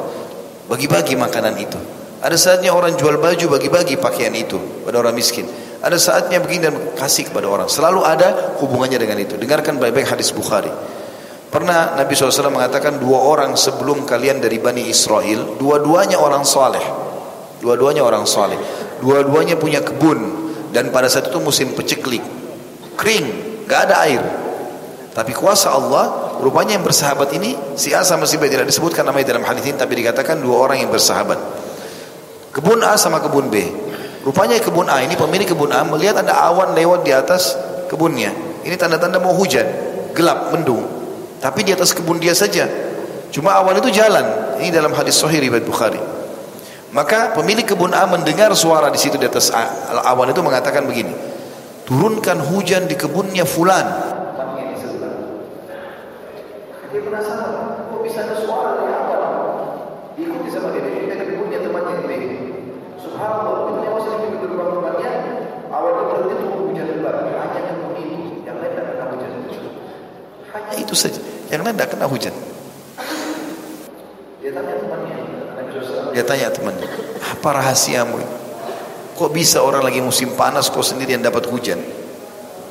Bagi-bagi 0.71 1.19
makanan 1.19 1.55
itu. 1.59 1.79
Ada 2.23 2.35
saatnya 2.39 2.71
orang 2.75 2.95
jual 2.95 3.19
baju 3.19 3.59
bagi-bagi 3.59 3.99
pakaian 3.99 4.31
itu 4.35 4.59
pada 4.87 5.03
orang 5.03 5.15
miskin. 5.15 5.47
Ada 5.83 5.99
saatnya 5.99 6.39
begini 6.39 6.71
dan 6.71 6.75
kasih 6.95 7.31
kepada 7.31 7.47
orang. 7.51 7.67
Selalu 7.67 8.07
ada 8.07 8.59
hubungannya 8.63 8.99
dengan 8.99 9.19
itu. 9.19 9.35
Dengarkan 9.35 9.79
baik-baik 9.79 10.07
hadis 10.15 10.31
Bukhari. 10.31 10.71
Pernah 11.49 11.97
Nabi 11.97 12.13
SAW 12.13 12.53
mengatakan 12.53 13.01
dua 13.01 13.25
orang 13.27 13.55
sebelum 13.59 14.05
kalian 14.07 14.43
dari 14.43 14.61
Bani 14.61 14.87
Israel, 14.87 15.57
dua-duanya 15.57 16.21
orang 16.21 16.43
soleh. 16.43 16.83
Dua-duanya 17.59 18.05
orang 18.05 18.27
soleh. 18.29 18.59
Dua-duanya 19.01 19.57
punya 19.57 19.81
kebun, 19.81 20.49
dan 20.73 20.93
pada 20.93 21.09
saat 21.09 21.33
itu 21.33 21.41
musim 21.41 21.73
peceklik 21.73 22.21
kering 22.99 23.27
gak 23.65 23.89
ada 23.89 23.95
air 24.05 24.23
tapi 25.17 25.33
kuasa 25.33 25.73
Allah 25.73 26.28
rupanya 26.41 26.79
yang 26.79 26.85
bersahabat 26.87 27.31
ini 27.35 27.55
si 27.75 27.95
A 27.95 28.03
sama 28.03 28.25
si 28.25 28.39
B 28.41 28.47
tidak 28.51 28.67
disebutkan 28.67 29.07
namanya 29.07 29.37
dalam 29.37 29.45
hadis 29.47 29.67
ini 29.67 29.77
tapi 29.77 29.99
dikatakan 29.99 30.39
dua 30.39 30.65
orang 30.69 30.83
yang 30.83 30.91
bersahabat. 30.91 31.39
Kebun 32.55 32.83
A 32.83 32.99
sama 32.99 33.23
kebun 33.23 33.53
B. 33.53 33.63
Rupanya 34.27 34.59
kebun 34.59 34.91
A 34.91 35.05
ini 35.05 35.15
pemilik 35.15 35.47
kebun 35.47 35.71
A 35.71 35.87
melihat 35.87 36.21
ada 36.21 36.35
awan 36.51 36.75
lewat 36.75 37.07
di 37.07 37.13
atas 37.15 37.55
kebunnya. 37.87 38.35
Ini 38.67 38.75
tanda-tanda 38.75 39.23
mau 39.23 39.33
hujan 39.33 39.65
gelap 40.13 40.51
mendung. 40.51 40.83
Tapi 41.39 41.63
di 41.63 41.71
atas 41.71 41.95
kebun 41.95 42.19
dia 42.19 42.35
saja. 42.35 42.67
Cuma 43.31 43.55
awan 43.55 43.79
itu 43.79 43.95
jalan. 43.95 44.59
Ini 44.59 44.75
dalam 44.75 44.91
hadis 44.91 45.15
sahih 45.15 45.39
riwayat 45.39 45.63
Bukhari. 45.63 46.01
Maka 46.91 47.37
pemilik 47.37 47.69
kebun 47.69 47.93
A 47.93 48.09
mendengar 48.09 48.51
suara 48.57 48.89
di 48.89 48.99
situ 48.99 49.21
di 49.21 49.29
atas 49.29 49.53
awan 49.53 50.33
itu 50.33 50.41
mengatakan 50.41 50.89
begini, 50.89 51.13
turunkan 51.85 52.41
hujan 52.43 52.89
di 52.89 52.97
kebunnya 52.97 53.45
fulan. 53.45 54.18
Dia 56.99 57.07
penasaran, 57.07 57.95
kok 57.95 58.03
bisa 58.03 58.27
ada 58.27 58.35
suara 58.43 58.75
dari 58.75 58.91
awan? 58.91 59.23
Diikuti 60.19 60.51
sama 60.51 60.75
dia, 60.75 60.83
dia 60.83 61.15
ke 61.15 61.31
kebunnya 61.31 61.63
temannya 61.63 62.11
ini. 62.11 62.39
Subhanallah, 62.99 63.71
itu 63.71 63.87
yang 63.87 63.95
masih 63.95 64.11
di 64.19 64.27
awan 65.71 65.93
itu 65.95 66.03
berhenti 66.11 66.35
turun 66.43 66.75
hujan 66.75 66.87
lebat. 66.91 67.23
Hanya 67.23 67.61
kebun 67.71 67.95
ini, 68.03 68.43
yang 68.43 68.59
lain 68.59 68.75
tidak 68.75 68.87
kena 68.91 69.05
hujan. 69.15 69.31
Hanya 70.51 70.75
itu 70.75 70.95
saja, 70.99 71.23
yang 71.55 71.63
lain 71.63 71.79
tidak 71.79 71.91
kena 71.95 72.07
hujan. 72.11 72.35
Dia 74.43 74.51
tanya 74.51 74.75
temannya, 74.83 75.17
dia 76.11 76.25
tanya 76.27 76.51
temannya, 76.51 76.89
apa 77.23 77.49
rahasiamu? 77.63 78.19
Kok 79.15 79.31
bisa 79.31 79.63
orang 79.63 79.87
lagi 79.87 80.03
musim 80.03 80.35
panas 80.35 80.67
kok 80.67 80.83
sendiri 80.83 81.15
yang 81.15 81.23
dapat 81.23 81.47
hujan? 81.47 81.79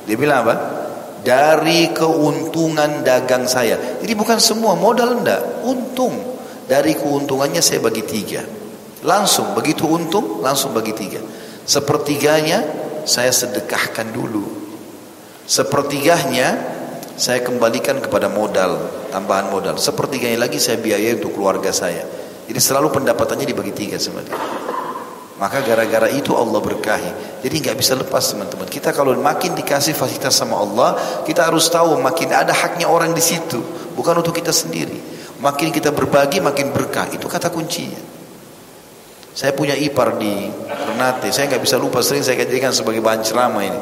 Dia 0.04 0.20
bilang 0.20 0.44
apa? 0.44 0.84
Dari 1.28 1.92
keuntungan 1.92 3.04
dagang 3.04 3.44
saya. 3.44 4.00
Jadi 4.00 4.16
bukan 4.16 4.40
semua 4.40 4.72
modal 4.72 5.20
enggak, 5.20 5.60
untung. 5.60 6.16
Dari 6.64 6.96
keuntungannya 6.96 7.60
saya 7.60 7.84
bagi 7.84 8.00
tiga. 8.00 8.40
Langsung 9.04 9.52
begitu 9.52 9.84
untung, 9.84 10.40
langsung 10.40 10.72
bagi 10.72 10.96
tiga. 10.96 11.20
Sepertiganya 11.68 12.64
saya 13.04 13.28
sedekahkan 13.28 14.08
dulu. 14.08 14.40
Sepertiganya 15.44 16.56
saya 17.20 17.44
kembalikan 17.44 18.00
kepada 18.00 18.32
modal, 18.32 18.88
tambahan 19.12 19.52
modal. 19.52 19.76
Sepertiganya 19.76 20.48
lagi 20.48 20.56
saya 20.56 20.80
biayai 20.80 21.20
untuk 21.20 21.36
keluarga 21.36 21.76
saya. 21.76 22.08
Jadi 22.48 22.56
selalu 22.56 22.88
pendapatannya 22.88 23.44
dibagi 23.44 23.76
tiga 23.76 24.00
sama 24.00 24.24
dia. 24.24 24.67
Maka 25.38 25.62
gara-gara 25.62 26.10
itu 26.10 26.34
Allah 26.34 26.58
berkahi. 26.58 27.40
Jadi 27.46 27.54
nggak 27.62 27.76
bisa 27.78 27.94
lepas 27.94 28.34
teman-teman. 28.34 28.66
Kita 28.66 28.90
kalau 28.90 29.14
makin 29.14 29.54
dikasih 29.54 29.94
fasilitas 29.94 30.34
sama 30.34 30.58
Allah, 30.58 31.22
kita 31.22 31.46
harus 31.46 31.70
tahu 31.70 31.94
makin 32.02 32.34
ada 32.34 32.50
haknya 32.50 32.90
orang 32.90 33.14
di 33.14 33.22
situ, 33.22 33.62
bukan 33.94 34.18
untuk 34.18 34.34
kita 34.34 34.50
sendiri. 34.50 34.98
Makin 35.38 35.70
kita 35.70 35.94
berbagi, 35.94 36.42
makin 36.42 36.74
berkah. 36.74 37.06
Itu 37.14 37.30
kata 37.30 37.54
kuncinya. 37.54 38.02
Saya 39.30 39.54
punya 39.54 39.78
ipar 39.78 40.18
di 40.18 40.50
Ternate. 40.66 41.30
Saya 41.30 41.46
nggak 41.54 41.62
bisa 41.62 41.78
lupa 41.78 42.02
sering 42.02 42.26
saya 42.26 42.34
kajikan 42.42 42.74
sebagai 42.74 42.98
bahan 42.98 43.22
ceramah 43.22 43.62
ini. 43.62 43.80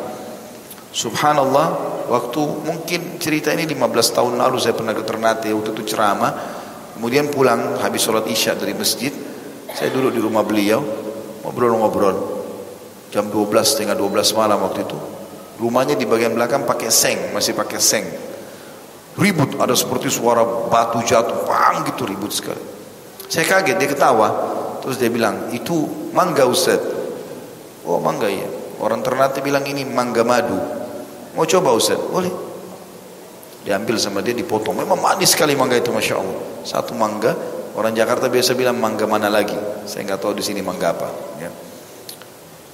Subhanallah, 0.92 1.66
waktu 2.12 2.40
mungkin 2.68 3.16
cerita 3.16 3.56
ini 3.56 3.64
15 3.64 3.80
tahun 4.12 4.36
lalu 4.36 4.60
saya 4.60 4.76
pernah 4.76 4.92
ke 4.92 5.00
Ternate 5.08 5.48
waktu 5.56 5.72
itu 5.72 5.96
ceramah. 5.96 6.32
Kemudian 7.00 7.32
pulang 7.32 7.80
habis 7.80 8.04
sholat 8.04 8.28
isya 8.28 8.52
dari 8.52 8.76
masjid, 8.76 9.12
saya 9.72 9.88
duduk 9.92 10.16
di 10.16 10.20
rumah 10.20 10.44
beliau, 10.44 10.80
ngobrol-ngobrol. 11.47 12.43
Jam 13.14 13.31
12, 13.31 13.47
setengah 13.62 13.94
12 13.94 14.35
malam 14.35 14.59
waktu 14.66 14.82
itu. 14.82 14.98
Rumahnya 15.62 15.94
di 15.94 16.05
bagian 16.05 16.35
belakang 16.35 16.66
pakai 16.66 16.90
seng, 16.90 17.31
masih 17.31 17.55
pakai 17.55 17.78
seng. 17.78 18.05
Ribut, 19.16 19.56
ada 19.56 19.73
seperti 19.73 20.12
suara 20.12 20.44
batu 20.68 21.01
jatuh, 21.01 21.48
pang 21.48 21.86
gitu 21.86 22.05
ribut 22.05 22.35
sekali. 22.35 22.60
Saya 23.31 23.48
kaget, 23.48 23.78
dia 23.81 23.89
ketawa. 23.89 24.28
Terus 24.85 25.01
dia 25.01 25.09
bilang, 25.09 25.48
itu 25.56 25.89
mangga 26.12 26.44
Ustaz. 26.44 26.78
Oh 27.86 28.02
mangga 28.02 28.28
ya. 28.28 28.44
Orang 28.82 29.01
Ternate 29.01 29.40
bilang 29.40 29.64
ini 29.64 29.86
mangga 29.89 30.27
madu. 30.27 30.59
Mau 31.32 31.47
coba 31.48 31.73
Ustaz? 31.73 31.97
Boleh. 31.97 32.28
Diambil 33.64 33.97
sama 33.97 34.20
dia 34.20 34.36
dipotong. 34.36 34.77
Memang 34.77 35.01
manis 35.01 35.32
sekali 35.32 35.56
mangga 35.56 35.81
itu 35.81 35.89
Masya 35.90 36.14
Allah. 36.20 36.39
Satu 36.66 36.93
mangga. 36.93 37.32
Orang 37.77 37.93
Jakarta 37.93 38.32
biasa 38.32 38.57
bilang 38.57 38.81
mangga 38.81 39.05
mana 39.05 39.28
lagi. 39.28 39.57
Saya 39.85 40.09
nggak 40.09 40.20
tahu 40.20 40.32
di 40.32 40.44
sini 40.44 40.65
mangga 40.65 40.97
apa. 40.97 41.09
Ya. 41.36 41.53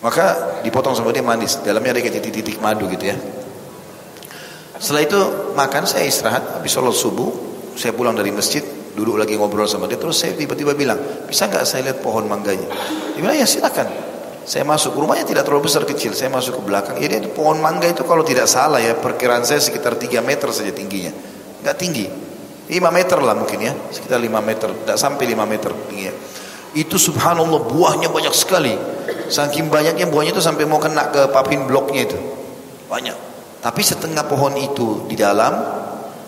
Maka 0.03 0.59
dipotong 0.63 0.95
sama 0.95 1.11
dia 1.11 1.27
manis. 1.27 1.59
Dalamnya 1.61 1.99
ada 1.99 2.07
titik-titik 2.07 2.63
madu 2.63 2.87
gitu 2.87 3.11
ya. 3.11 3.19
Setelah 4.79 5.03
itu 5.03 5.21
makan 5.59 5.85
saya 5.91 6.07
istirahat. 6.07 6.63
Habis 6.63 6.71
sholat 6.71 6.95
subuh. 6.95 7.31
Saya 7.75 7.91
pulang 7.93 8.15
dari 8.15 8.31
masjid. 8.31 8.63
duduk 8.93 9.17
lagi 9.17 9.41
ngobrol 9.41 9.65
sama 9.65 9.89
dia 9.89 9.97
terus 9.97 10.21
saya 10.21 10.37
tiba-tiba 10.37 10.77
bilang 10.77 11.01
bisa 11.25 11.49
nggak 11.49 11.65
saya 11.65 11.89
lihat 11.89 12.05
pohon 12.05 12.29
mangganya 12.29 12.69
dia 13.17 13.21
bilang 13.25 13.41
ya 13.41 13.49
silakan 13.49 13.89
saya 14.45 14.69
masuk 14.69 14.93
rumahnya 14.99 15.25
tidak 15.25 15.49
terlalu 15.49 15.71
besar 15.71 15.89
kecil 15.89 16.13
saya 16.13 16.29
masuk 16.29 16.61
ke 16.61 16.63
belakang 16.69 17.01
ya 17.01 17.09
dia 17.09 17.25
pohon 17.33 17.57
mangga 17.63 17.89
itu 17.89 18.05
kalau 18.05 18.21
tidak 18.21 18.45
salah 18.45 18.85
ya 18.85 18.93
perkiraan 18.93 19.49
saya 19.49 19.65
sekitar 19.65 19.97
3 19.97 20.21
meter 20.21 20.53
saja 20.53 20.77
tingginya 20.77 21.09
nggak 21.65 21.77
tinggi 21.81 22.07
5 22.73 22.89
meter 22.89 23.19
lah 23.21 23.37
mungkin 23.37 23.61
ya. 23.61 23.77
Sekitar 23.93 24.17
5 24.17 24.41
meter. 24.41 24.73
Tidak 24.73 24.97
sampai 24.97 25.29
5 25.29 25.45
meter. 25.45 25.71
Tingginya 25.93 26.15
itu 26.73 26.97
subhanallah 26.97 27.69
buahnya 27.69 28.09
banyak 28.09 28.33
sekali. 28.33 28.73
Saking 29.29 29.69
banyaknya 29.69 30.09
buahnya 30.09 30.33
itu 30.37 30.45
sampai 30.45 30.65
mau 30.65 30.81
kena 30.81 31.13
ke 31.13 31.29
papin 31.29 31.69
bloknya 31.69 32.09
itu. 32.09 32.19
Banyak. 32.89 33.17
Tapi 33.61 33.81
setengah 33.85 34.25
pohon 34.27 34.57
itu 34.59 35.07
di 35.07 35.15
dalam 35.15 35.53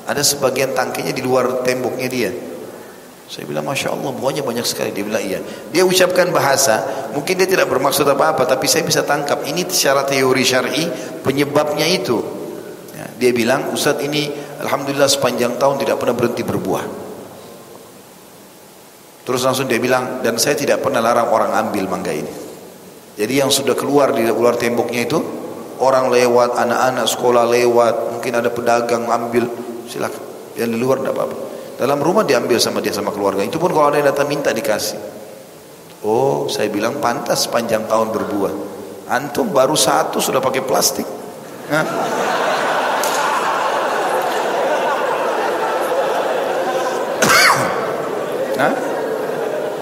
ada 0.04 0.22
sebagian 0.22 0.76
tangkinya 0.76 1.10
di 1.10 1.22
luar 1.24 1.64
temboknya 1.64 2.08
dia. 2.08 2.30
Saya 3.24 3.48
bilang 3.48 3.64
Masya 3.64 3.88
Allah 3.88 4.12
buahnya 4.12 4.44
banyak 4.44 4.68
sekali. 4.68 4.92
Dia 4.92 5.04
bilang 5.04 5.24
iya. 5.24 5.40
Dia 5.72 5.80
ucapkan 5.88 6.28
bahasa 6.28 7.08
Mungkin 7.16 7.40
dia 7.40 7.48
tidak 7.48 7.72
bermaksud 7.72 8.04
apa-apa 8.04 8.44
Tapi 8.44 8.68
saya 8.68 8.84
bisa 8.84 9.00
tangkap. 9.00 9.48
Ini 9.48 9.64
secara 9.64 10.04
teori 10.04 10.44
syari 10.44 10.84
Penyebabnya 11.24 11.88
itu 11.88 12.20
Dia 13.18 13.30
bilang 13.30 13.70
Ustaz 13.70 14.02
ini 14.02 14.26
Alhamdulillah 14.60 15.10
sepanjang 15.10 15.58
tahun 15.58 15.82
tidak 15.82 15.96
pernah 16.02 16.14
berhenti 16.14 16.42
berbuah 16.42 16.84
Terus 19.24 19.40
langsung 19.46 19.70
dia 19.70 19.78
bilang 19.78 20.20
Dan 20.20 20.36
saya 20.36 20.58
tidak 20.58 20.82
pernah 20.84 21.00
larang 21.00 21.30
orang 21.30 21.54
ambil 21.54 21.88
mangga 21.88 22.12
ini 22.12 22.32
Jadi 23.14 23.34
yang 23.40 23.50
sudah 23.50 23.78
keluar 23.78 24.12
di 24.12 24.26
luar 24.26 24.58
temboknya 24.58 25.06
itu 25.06 25.18
Orang 25.78 26.10
lewat, 26.10 26.54
anak-anak 26.54 27.06
sekolah 27.10 27.44
lewat 27.50 27.94
Mungkin 28.18 28.32
ada 28.38 28.50
pedagang 28.50 29.06
ambil 29.10 29.50
Silakan 29.90 30.22
Yang 30.54 30.68
di 30.74 30.78
luar 30.78 31.02
tidak 31.02 31.14
apa-apa 31.18 31.44
dalam 31.74 31.98
rumah 31.98 32.22
diambil 32.22 32.62
sama 32.62 32.78
dia 32.78 32.94
sama 32.94 33.10
keluarga. 33.10 33.42
Itu 33.42 33.58
pun 33.58 33.74
kalau 33.74 33.90
ada 33.90 33.98
yang 33.98 34.08
datang 34.14 34.30
minta 34.30 34.54
dikasih. 34.54 34.98
Oh, 36.06 36.46
saya 36.46 36.70
bilang 36.70 37.02
pantas 37.02 37.50
panjang 37.50 37.88
tahun 37.90 38.14
berbuah. 38.14 38.54
Antum 39.10 39.50
baru 39.50 39.74
satu 39.74 40.22
sudah 40.22 40.38
pakai 40.38 40.62
plastik. 40.62 41.06
Hah? 41.72 41.84
Hah? 48.58 48.72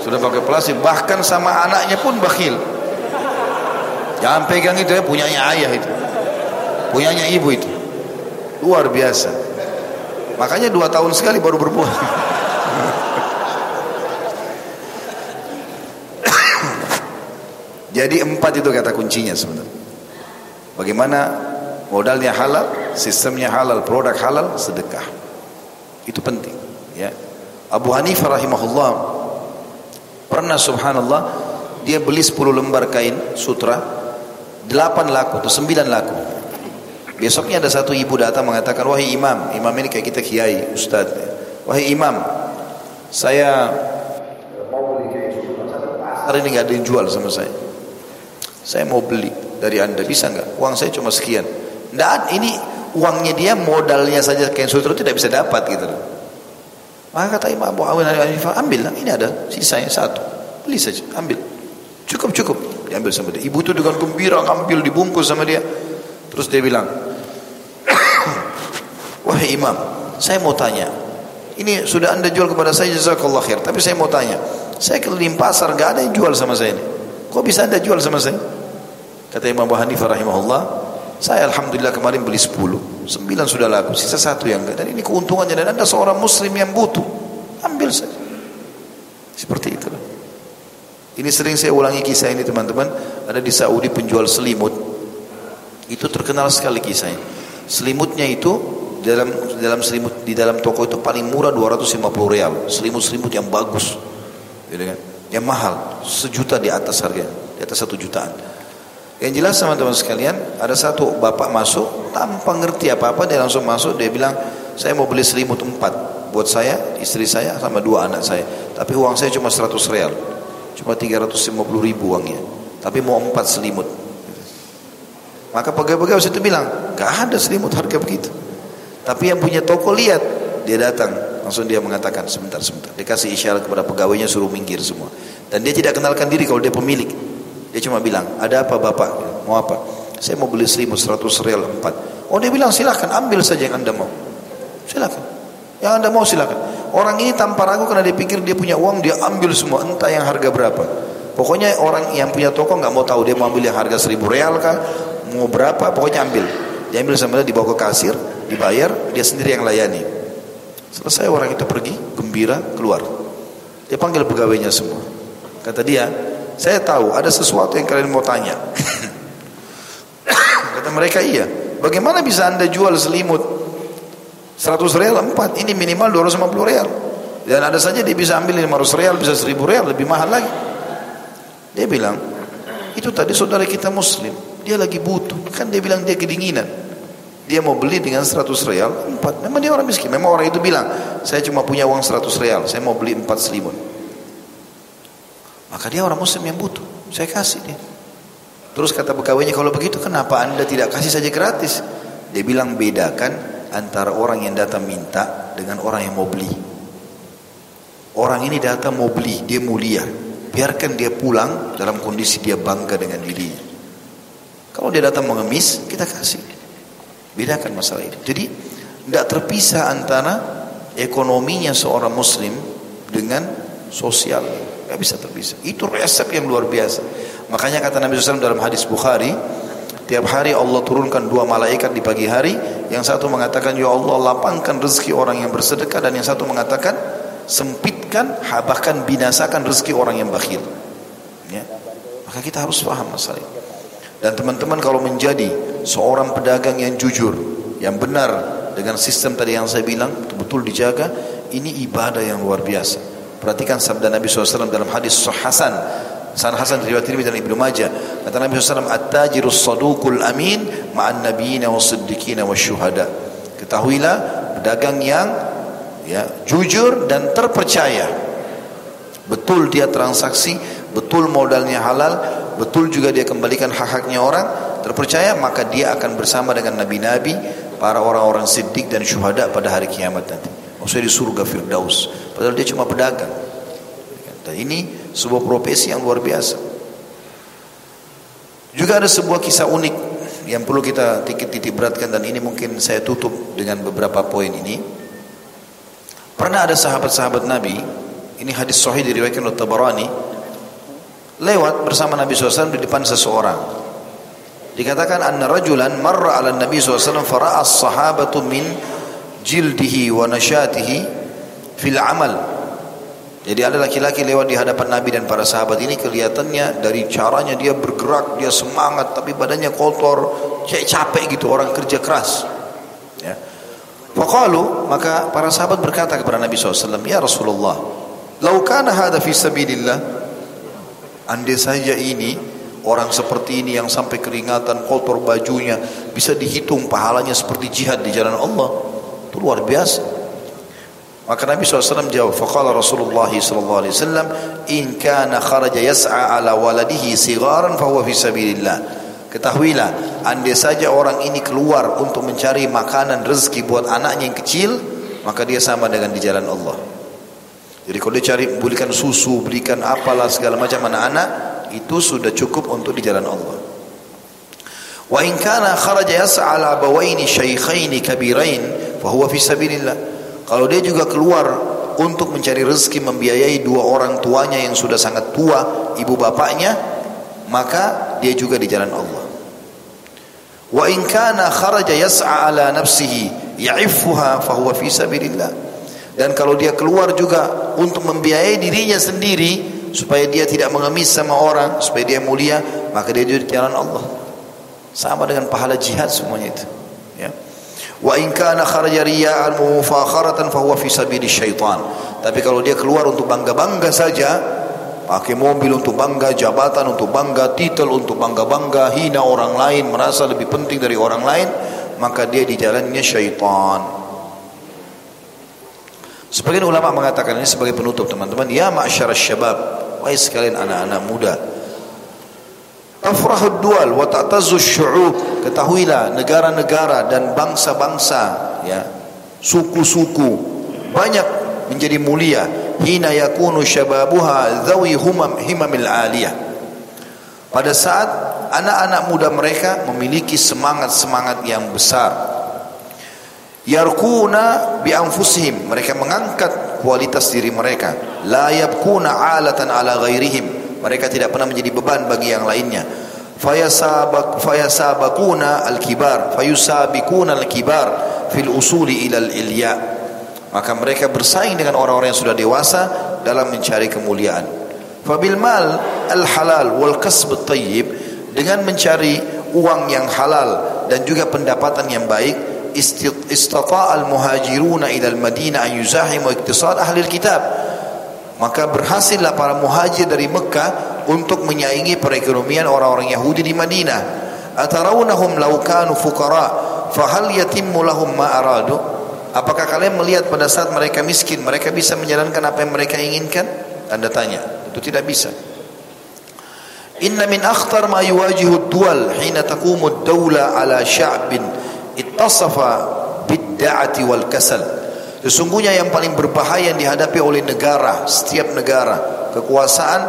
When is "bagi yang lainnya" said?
452.10-452.82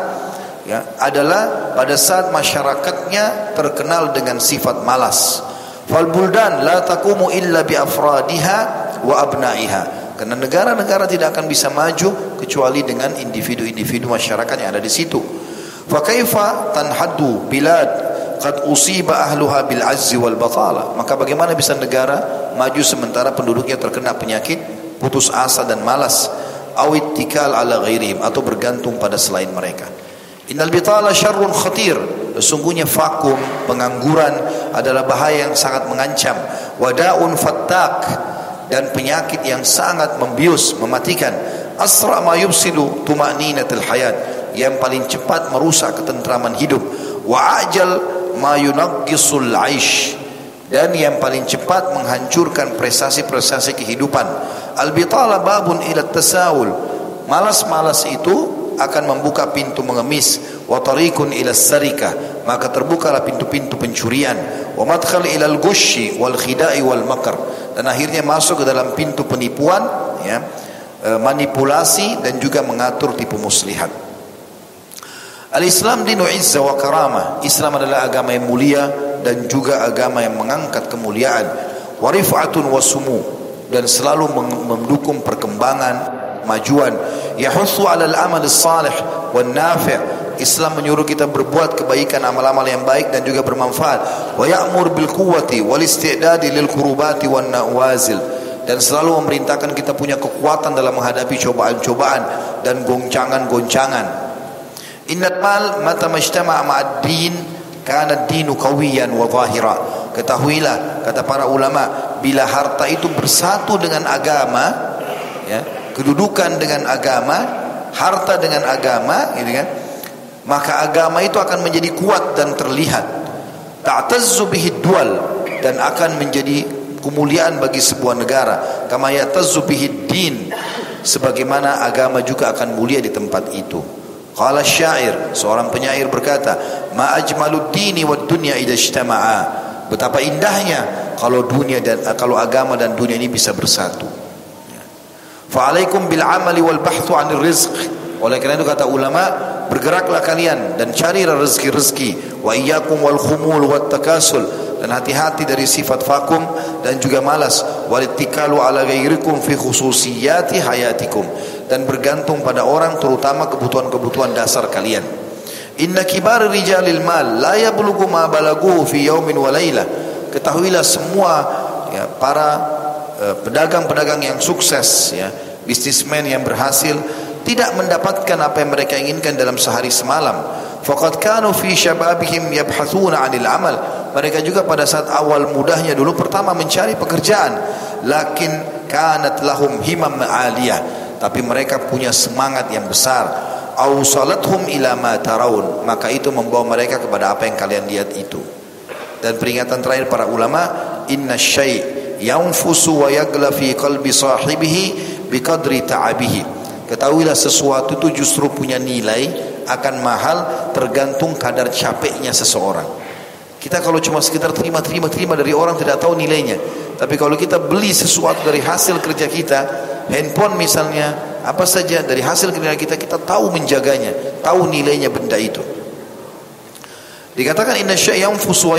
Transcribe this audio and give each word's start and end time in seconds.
ya, 0.66 0.98
adalah 0.98 1.74
pada 1.78 1.94
saat 1.94 2.34
masyarakatnya 2.34 3.54
terkenal 3.54 4.10
dengan 4.10 4.42
sifat 4.42 4.82
malas. 4.82 5.46
Fal 5.86 6.10
buldan 6.10 6.66
la 6.66 6.82
takumu 6.82 7.30
illa 7.30 7.62
bi 7.62 7.78
afradiha 7.78 8.58
wa 9.06 9.22
abnaiha. 9.22 10.18
Karena 10.18 10.34
negara-negara 10.34 11.06
tidak 11.06 11.38
akan 11.38 11.46
bisa 11.46 11.70
maju 11.70 12.42
kecuali 12.42 12.82
dengan 12.82 13.14
individu-individu 13.14 14.10
masyarakat 14.10 14.56
yang 14.66 14.74
ada 14.74 14.82
di 14.82 14.90
situ. 14.90 15.22
Fa 15.86 16.02
kaifa 16.02 16.74
tanhaddu 16.74 17.46
bilad 17.54 17.90
qad 18.42 18.66
usiba 18.66 19.30
ahluha 19.30 19.70
bil 19.70 19.86
azzi 19.86 20.18
wal 20.18 20.42
batala. 20.42 20.98
Maka 20.98 21.14
bagaimana 21.14 21.54
bisa 21.54 21.78
negara 21.78 22.50
maju 22.58 22.82
sementara 22.82 23.30
penduduknya 23.38 23.78
terkena 23.78 24.18
penyakit 24.18 24.58
putus 25.04 25.28
asa 25.28 25.68
dan 25.68 25.84
malas 25.84 26.32
awit 26.80 27.12
tikal 27.12 27.52
ala 27.52 27.84
ghairihim 27.84 28.24
atau 28.24 28.40
bergantung 28.40 28.96
pada 28.96 29.20
selain 29.20 29.52
mereka. 29.52 29.86
Innal 30.48 30.72
bitala 30.72 31.12
syarrun 31.12 31.52
khatir. 31.52 31.96
Sesungguhnya 32.34 32.90
vakum, 32.90 33.38
pengangguran 33.70 34.34
adalah 34.74 35.06
bahaya 35.06 35.46
yang 35.46 35.54
sangat 35.54 35.86
mengancam. 35.86 36.34
Wadaun 36.82 37.38
fattak 37.38 38.10
dan 38.74 38.90
penyakit 38.90 39.46
yang 39.46 39.62
sangat 39.62 40.18
membius, 40.18 40.74
mematikan. 40.82 41.30
Asra 41.78 42.26
ma 42.26 42.34
yubsilu 42.34 43.06
tuma'ninatul 43.06 43.86
hayat 43.86 44.16
yang 44.58 44.82
paling 44.82 45.06
cepat 45.06 45.54
merusak 45.54 46.02
ketentraman 46.02 46.58
hidup. 46.58 46.82
Wa 47.22 47.62
ajal 47.62 48.02
ma 48.42 48.58
yunaqqisul 48.58 49.54
aish 49.54 50.23
dan 50.72 50.96
yang 50.96 51.20
paling 51.20 51.44
cepat 51.44 51.92
menghancurkan 51.92 52.80
prestasi-prestasi 52.80 53.76
kehidupan. 53.76 54.26
Al-bitala 54.80 55.44
babun 55.44 55.84
ila 55.84 56.08
tasawul. 56.08 56.72
Malas-malas 57.28 58.08
itu 58.08 58.36
akan 58.80 59.04
membuka 59.06 59.52
pintu 59.52 59.84
mengemis. 59.84 60.40
Wa 60.66 60.80
tariqun 60.80 61.36
ila 61.36 61.52
sarika 61.52 62.42
maka 62.48 62.72
terbukalah 62.72 63.22
pintu-pintu 63.22 63.76
pencurian. 63.76 64.36
Wa 64.74 64.88
madkhal 64.88 65.28
ila 65.28 65.46
al-gushi 65.46 66.18
wal 66.18 66.40
khida'i 66.40 66.80
wal 66.80 67.04
makar. 67.06 67.36
Dan 67.76 67.86
akhirnya 67.86 68.24
masuk 68.24 68.64
ke 68.64 68.66
dalam 68.66 68.96
pintu 68.98 69.26
penipuan 69.26 69.82
ya 70.24 70.42
e, 71.02 71.10
manipulasi 71.20 72.22
dan 72.22 72.38
juga 72.40 72.62
mengatur 72.62 73.18
tipu 73.18 73.36
muslihat. 73.38 73.90
Al-Islam 75.54 76.02
dinu 76.02 76.26
izza 76.26 76.66
wa 76.66 76.74
karamah 76.74 77.46
Islam 77.46 77.78
adalah 77.78 78.10
agama 78.10 78.34
yang 78.34 78.50
mulia 78.50 78.90
dan 79.24 79.48
juga 79.48 79.88
agama 79.88 80.22
yang 80.22 80.36
mengangkat 80.36 80.92
kemuliaan. 80.92 81.48
Wa 81.98 82.12
rif'atun 82.12 82.68
wa 82.68 82.84
sumu. 82.84 83.20
Dan 83.72 83.88
selalu 83.90 84.30
mendukung 84.68 85.24
perkembangan 85.26 85.96
majuan. 86.46 86.94
Yahussu 87.40 87.88
'ala 87.88 88.06
al-amal 88.06 88.44
salih 88.46 88.94
wan 89.34 89.56
nafi' 89.56 90.22
Islam 90.38 90.82
menyuruh 90.82 91.06
kita 91.06 91.30
berbuat 91.30 91.78
kebaikan 91.78 92.26
amal-amal 92.26 92.66
yang 92.66 92.82
baik 92.84 93.14
dan 93.14 93.22
juga 93.22 93.46
bermanfaat. 93.46 94.34
Wa 94.38 94.46
ya'mur 94.46 94.94
bil 94.94 95.10
quwwati 95.10 95.62
wal 95.62 95.82
isti'dadi 95.82 96.50
lil 96.50 96.70
kurubati 96.70 97.30
wan 97.30 97.54
nawazil. 97.54 98.18
Dan 98.64 98.80
selalu 98.80 99.20
memerintahkan 99.24 99.76
kita 99.76 99.92
punya 99.92 100.16
kekuatan 100.16 100.72
dalam 100.72 100.96
menghadapi 100.96 101.36
cobaan-cobaan 101.36 102.22
dan 102.64 102.88
goncangan-goncangan. 102.88 104.06
Innat 105.12 105.44
mal 105.44 105.84
mata 105.84 106.08
majtama'a 106.08 106.64
ma'ad 106.64 106.90
din 107.04 107.36
kana 107.84 108.26
dinu 108.26 108.56
qawiyan 108.56 109.12
wa 109.14 109.28
zahira. 109.28 109.76
Ketahuilah 110.16 111.06
kata 111.06 111.22
para 111.28 111.46
ulama 111.48 112.18
bila 112.24 112.48
harta 112.48 112.88
itu 112.88 113.12
bersatu 113.12 113.76
dengan 113.78 114.08
agama 114.08 114.96
ya, 115.48 115.60
kedudukan 115.92 116.58
dengan 116.58 116.88
agama, 116.88 117.38
harta 117.92 118.40
dengan 118.40 118.64
agama 118.66 119.36
gitu 119.38 119.52
kan 119.52 119.68
maka 120.44 120.84
agama 120.84 121.24
itu 121.24 121.40
akan 121.40 121.64
menjadi 121.64 121.96
kuat 121.96 122.36
dan 122.36 122.56
terlihat. 122.60 123.06
Ta'tazzu 123.84 124.48
bihi 124.48 124.80
dual 124.84 125.20
dan 125.64 125.80
akan 125.80 126.20
menjadi 126.20 126.68
kemuliaan 127.00 127.60
bagi 127.60 127.80
sebuah 127.80 128.16
negara. 128.16 128.88
Kama 128.88 129.12
yatazzu 129.12 129.64
bihi 129.64 130.08
din 130.08 130.52
sebagaimana 131.04 131.84
agama 131.84 132.24
juga 132.24 132.52
akan 132.56 132.80
mulia 132.80 133.04
di 133.04 133.12
tempat 133.12 133.52
itu 133.52 134.03
qala 134.34 134.66
syair 134.66 135.34
seorang 135.38 135.70
penyair 135.70 136.10
berkata 136.10 136.58
ma 136.98 137.14
ajmalud 137.18 137.70
dini 137.70 138.02
wad 138.06 138.26
dunya 138.26 138.58
idza 138.58 138.74
ijtama'a. 138.74 139.40
Betapa 139.94 140.24
indahnya 140.24 141.14
kalau 141.20 141.46
dunia 141.46 141.78
dan 141.84 142.02
kalau 142.18 142.34
agama 142.40 142.74
dan 142.74 142.98
dunia 142.98 143.14
ini 143.14 143.30
bisa 143.30 143.54
bersatu. 143.54 144.10
Fa 145.54 145.70
alaikum 145.70 146.10
bil 146.10 146.24
amali 146.26 146.66
wal 146.66 146.82
bahthu 146.82 147.14
'anil 147.14 147.44
rizq. 147.44 147.70
Oleh 148.24 148.40
karena 148.40 148.58
itu 148.58 148.66
kata 148.66 148.90
ulama 148.90 149.22
bergeraklah 149.70 150.24
kalian 150.24 150.80
dan 150.82 150.96
carilah 150.96 151.38
rezeki-rezeki. 151.38 152.42
Wa 152.42 152.58
iyyakum 152.58 153.04
wal 153.06 153.20
khumul 153.22 153.70
wat 153.70 153.94
takasul. 153.94 154.42
Dan 154.82 154.92
hati-hati 154.92 155.48
dari 155.48 155.64
sifat 155.64 156.04
vakum 156.04 156.44
dan 156.84 157.00
juga 157.00 157.24
malas. 157.24 157.64
Walittikalu 157.88 158.60
ala 158.60 158.84
ghairikum 158.84 159.40
fi 159.40 159.56
khususiyati 159.56 160.60
hayatikum 160.60 161.24
dan 161.74 161.90
bergantung 161.90 162.46
pada 162.46 162.62
orang 162.62 163.02
terutama 163.02 163.50
kebutuhan-kebutuhan 163.50 164.38
dasar 164.38 164.70
kalian 164.70 165.02
inna 165.82 166.06
kibar 166.06 166.46
rijalil 166.54 167.02
mal 167.02 167.42
la 167.42 167.58
yablughu 167.58 168.06
ma 168.06 168.30
balaguhu 168.30 168.86
fi 168.86 169.10
yaumin 169.10 169.42
wa 169.42 169.50
lailah 169.50 169.86
ketahuilah 170.30 170.86
semua 170.86 171.34
ya, 171.90 172.06
para 172.22 172.50
eh, 173.18 173.36
pedagang-pedagang 173.42 174.22
uh, 174.22 174.28
yang 174.30 174.38
sukses 174.38 175.18
ya 175.18 175.34
bisnismen 175.66 176.30
yang 176.30 176.46
berhasil 176.46 176.94
tidak 177.44 177.76
mendapatkan 177.76 178.40
apa 178.40 178.64
yang 178.64 178.72
mereka 178.72 178.96
inginkan 178.96 179.36
dalam 179.36 179.60
sehari 179.60 179.92
semalam. 179.92 180.64
Faqad 180.84 181.20
kanu 181.20 181.52
fi 181.52 181.76
syababihim 181.76 182.52
yabhathuna 182.52 183.24
'anil 183.24 183.48
amal. 183.48 183.76
Mereka 184.16 184.44
juga 184.44 184.64
pada 184.64 184.88
saat 184.88 185.12
awal 185.12 185.52
mudahnya 185.52 185.96
dulu 185.96 186.16
pertama 186.16 186.56
mencari 186.56 186.96
pekerjaan, 186.96 187.52
lakin 188.08 188.52
kanat 188.88 189.44
lahum 189.44 189.80
himam 189.84 190.20
'aliyah. 190.24 191.03
Tapi 191.24 191.40
mereka 191.40 191.80
punya 191.88 192.12
semangat 192.12 192.68
yang 192.68 192.84
besar. 192.92 193.32
Awsalathum 193.80 194.68
ila 194.68 195.00
ma 195.00 195.16
tarawun. 195.24 195.88
Maka 195.88 196.12
itu 196.12 196.28
membawa 196.36 196.76
mereka 196.76 197.00
kepada 197.00 197.32
apa 197.32 197.48
yang 197.48 197.56
kalian 197.56 197.88
lihat 197.88 198.12
itu. 198.20 198.44
Dan 199.24 199.40
peringatan 199.40 199.80
terakhir 199.80 200.12
para 200.12 200.28
ulama, 200.28 200.68
inna 201.08 201.40
syai' 201.40 202.20
yanfusu 202.20 203.08
wa 203.08 203.08
yagla 203.08 203.56
fi 203.56 203.72
qalbi 203.72 204.12
sahibihi 204.12 204.84
biqadri 205.32 205.88
ta'abihi. 205.88 206.42
Ketahuilah 206.92 207.40
sesuatu 207.40 207.96
itu 208.04 208.20
justru 208.20 208.52
punya 208.52 208.76
nilai 208.76 209.32
akan 209.64 210.04
mahal 210.04 210.38
tergantung 210.76 211.40
kadar 211.40 211.72
capeknya 211.72 212.36
seseorang. 212.36 213.00
Kita 213.64 213.80
kalau 213.80 214.04
cuma 214.04 214.20
sekitar 214.20 214.52
terima 214.52 214.84
terima 214.84 215.08
terima 215.08 215.40
dari 215.40 215.56
orang 215.56 215.80
tidak 215.80 216.04
tahu 216.04 216.20
nilainya. 216.20 216.60
Tapi 217.00 217.16
kalau 217.16 217.40
kita 217.40 217.64
beli 217.64 217.96
sesuatu 217.96 218.44
dari 218.44 218.60
hasil 218.60 219.00
kerja 219.00 219.32
kita, 219.32 219.60
handphone 220.12 220.60
misalnya, 220.60 221.40
apa 221.44 221.68
saja 221.68 222.00
dari 222.04 222.24
hasil 222.24 222.56
kerja 222.56 222.76
kita 222.80 222.96
kita 222.96 223.18
tahu 223.22 223.52
menjaganya, 223.52 224.42
tahu 224.44 224.72
nilainya 224.72 225.12
benda 225.12 225.36
itu. 225.36 225.60
Dikatakan 227.34 227.82
inna 227.82 227.98
syai'an 227.98 228.38
fusu 228.38 228.78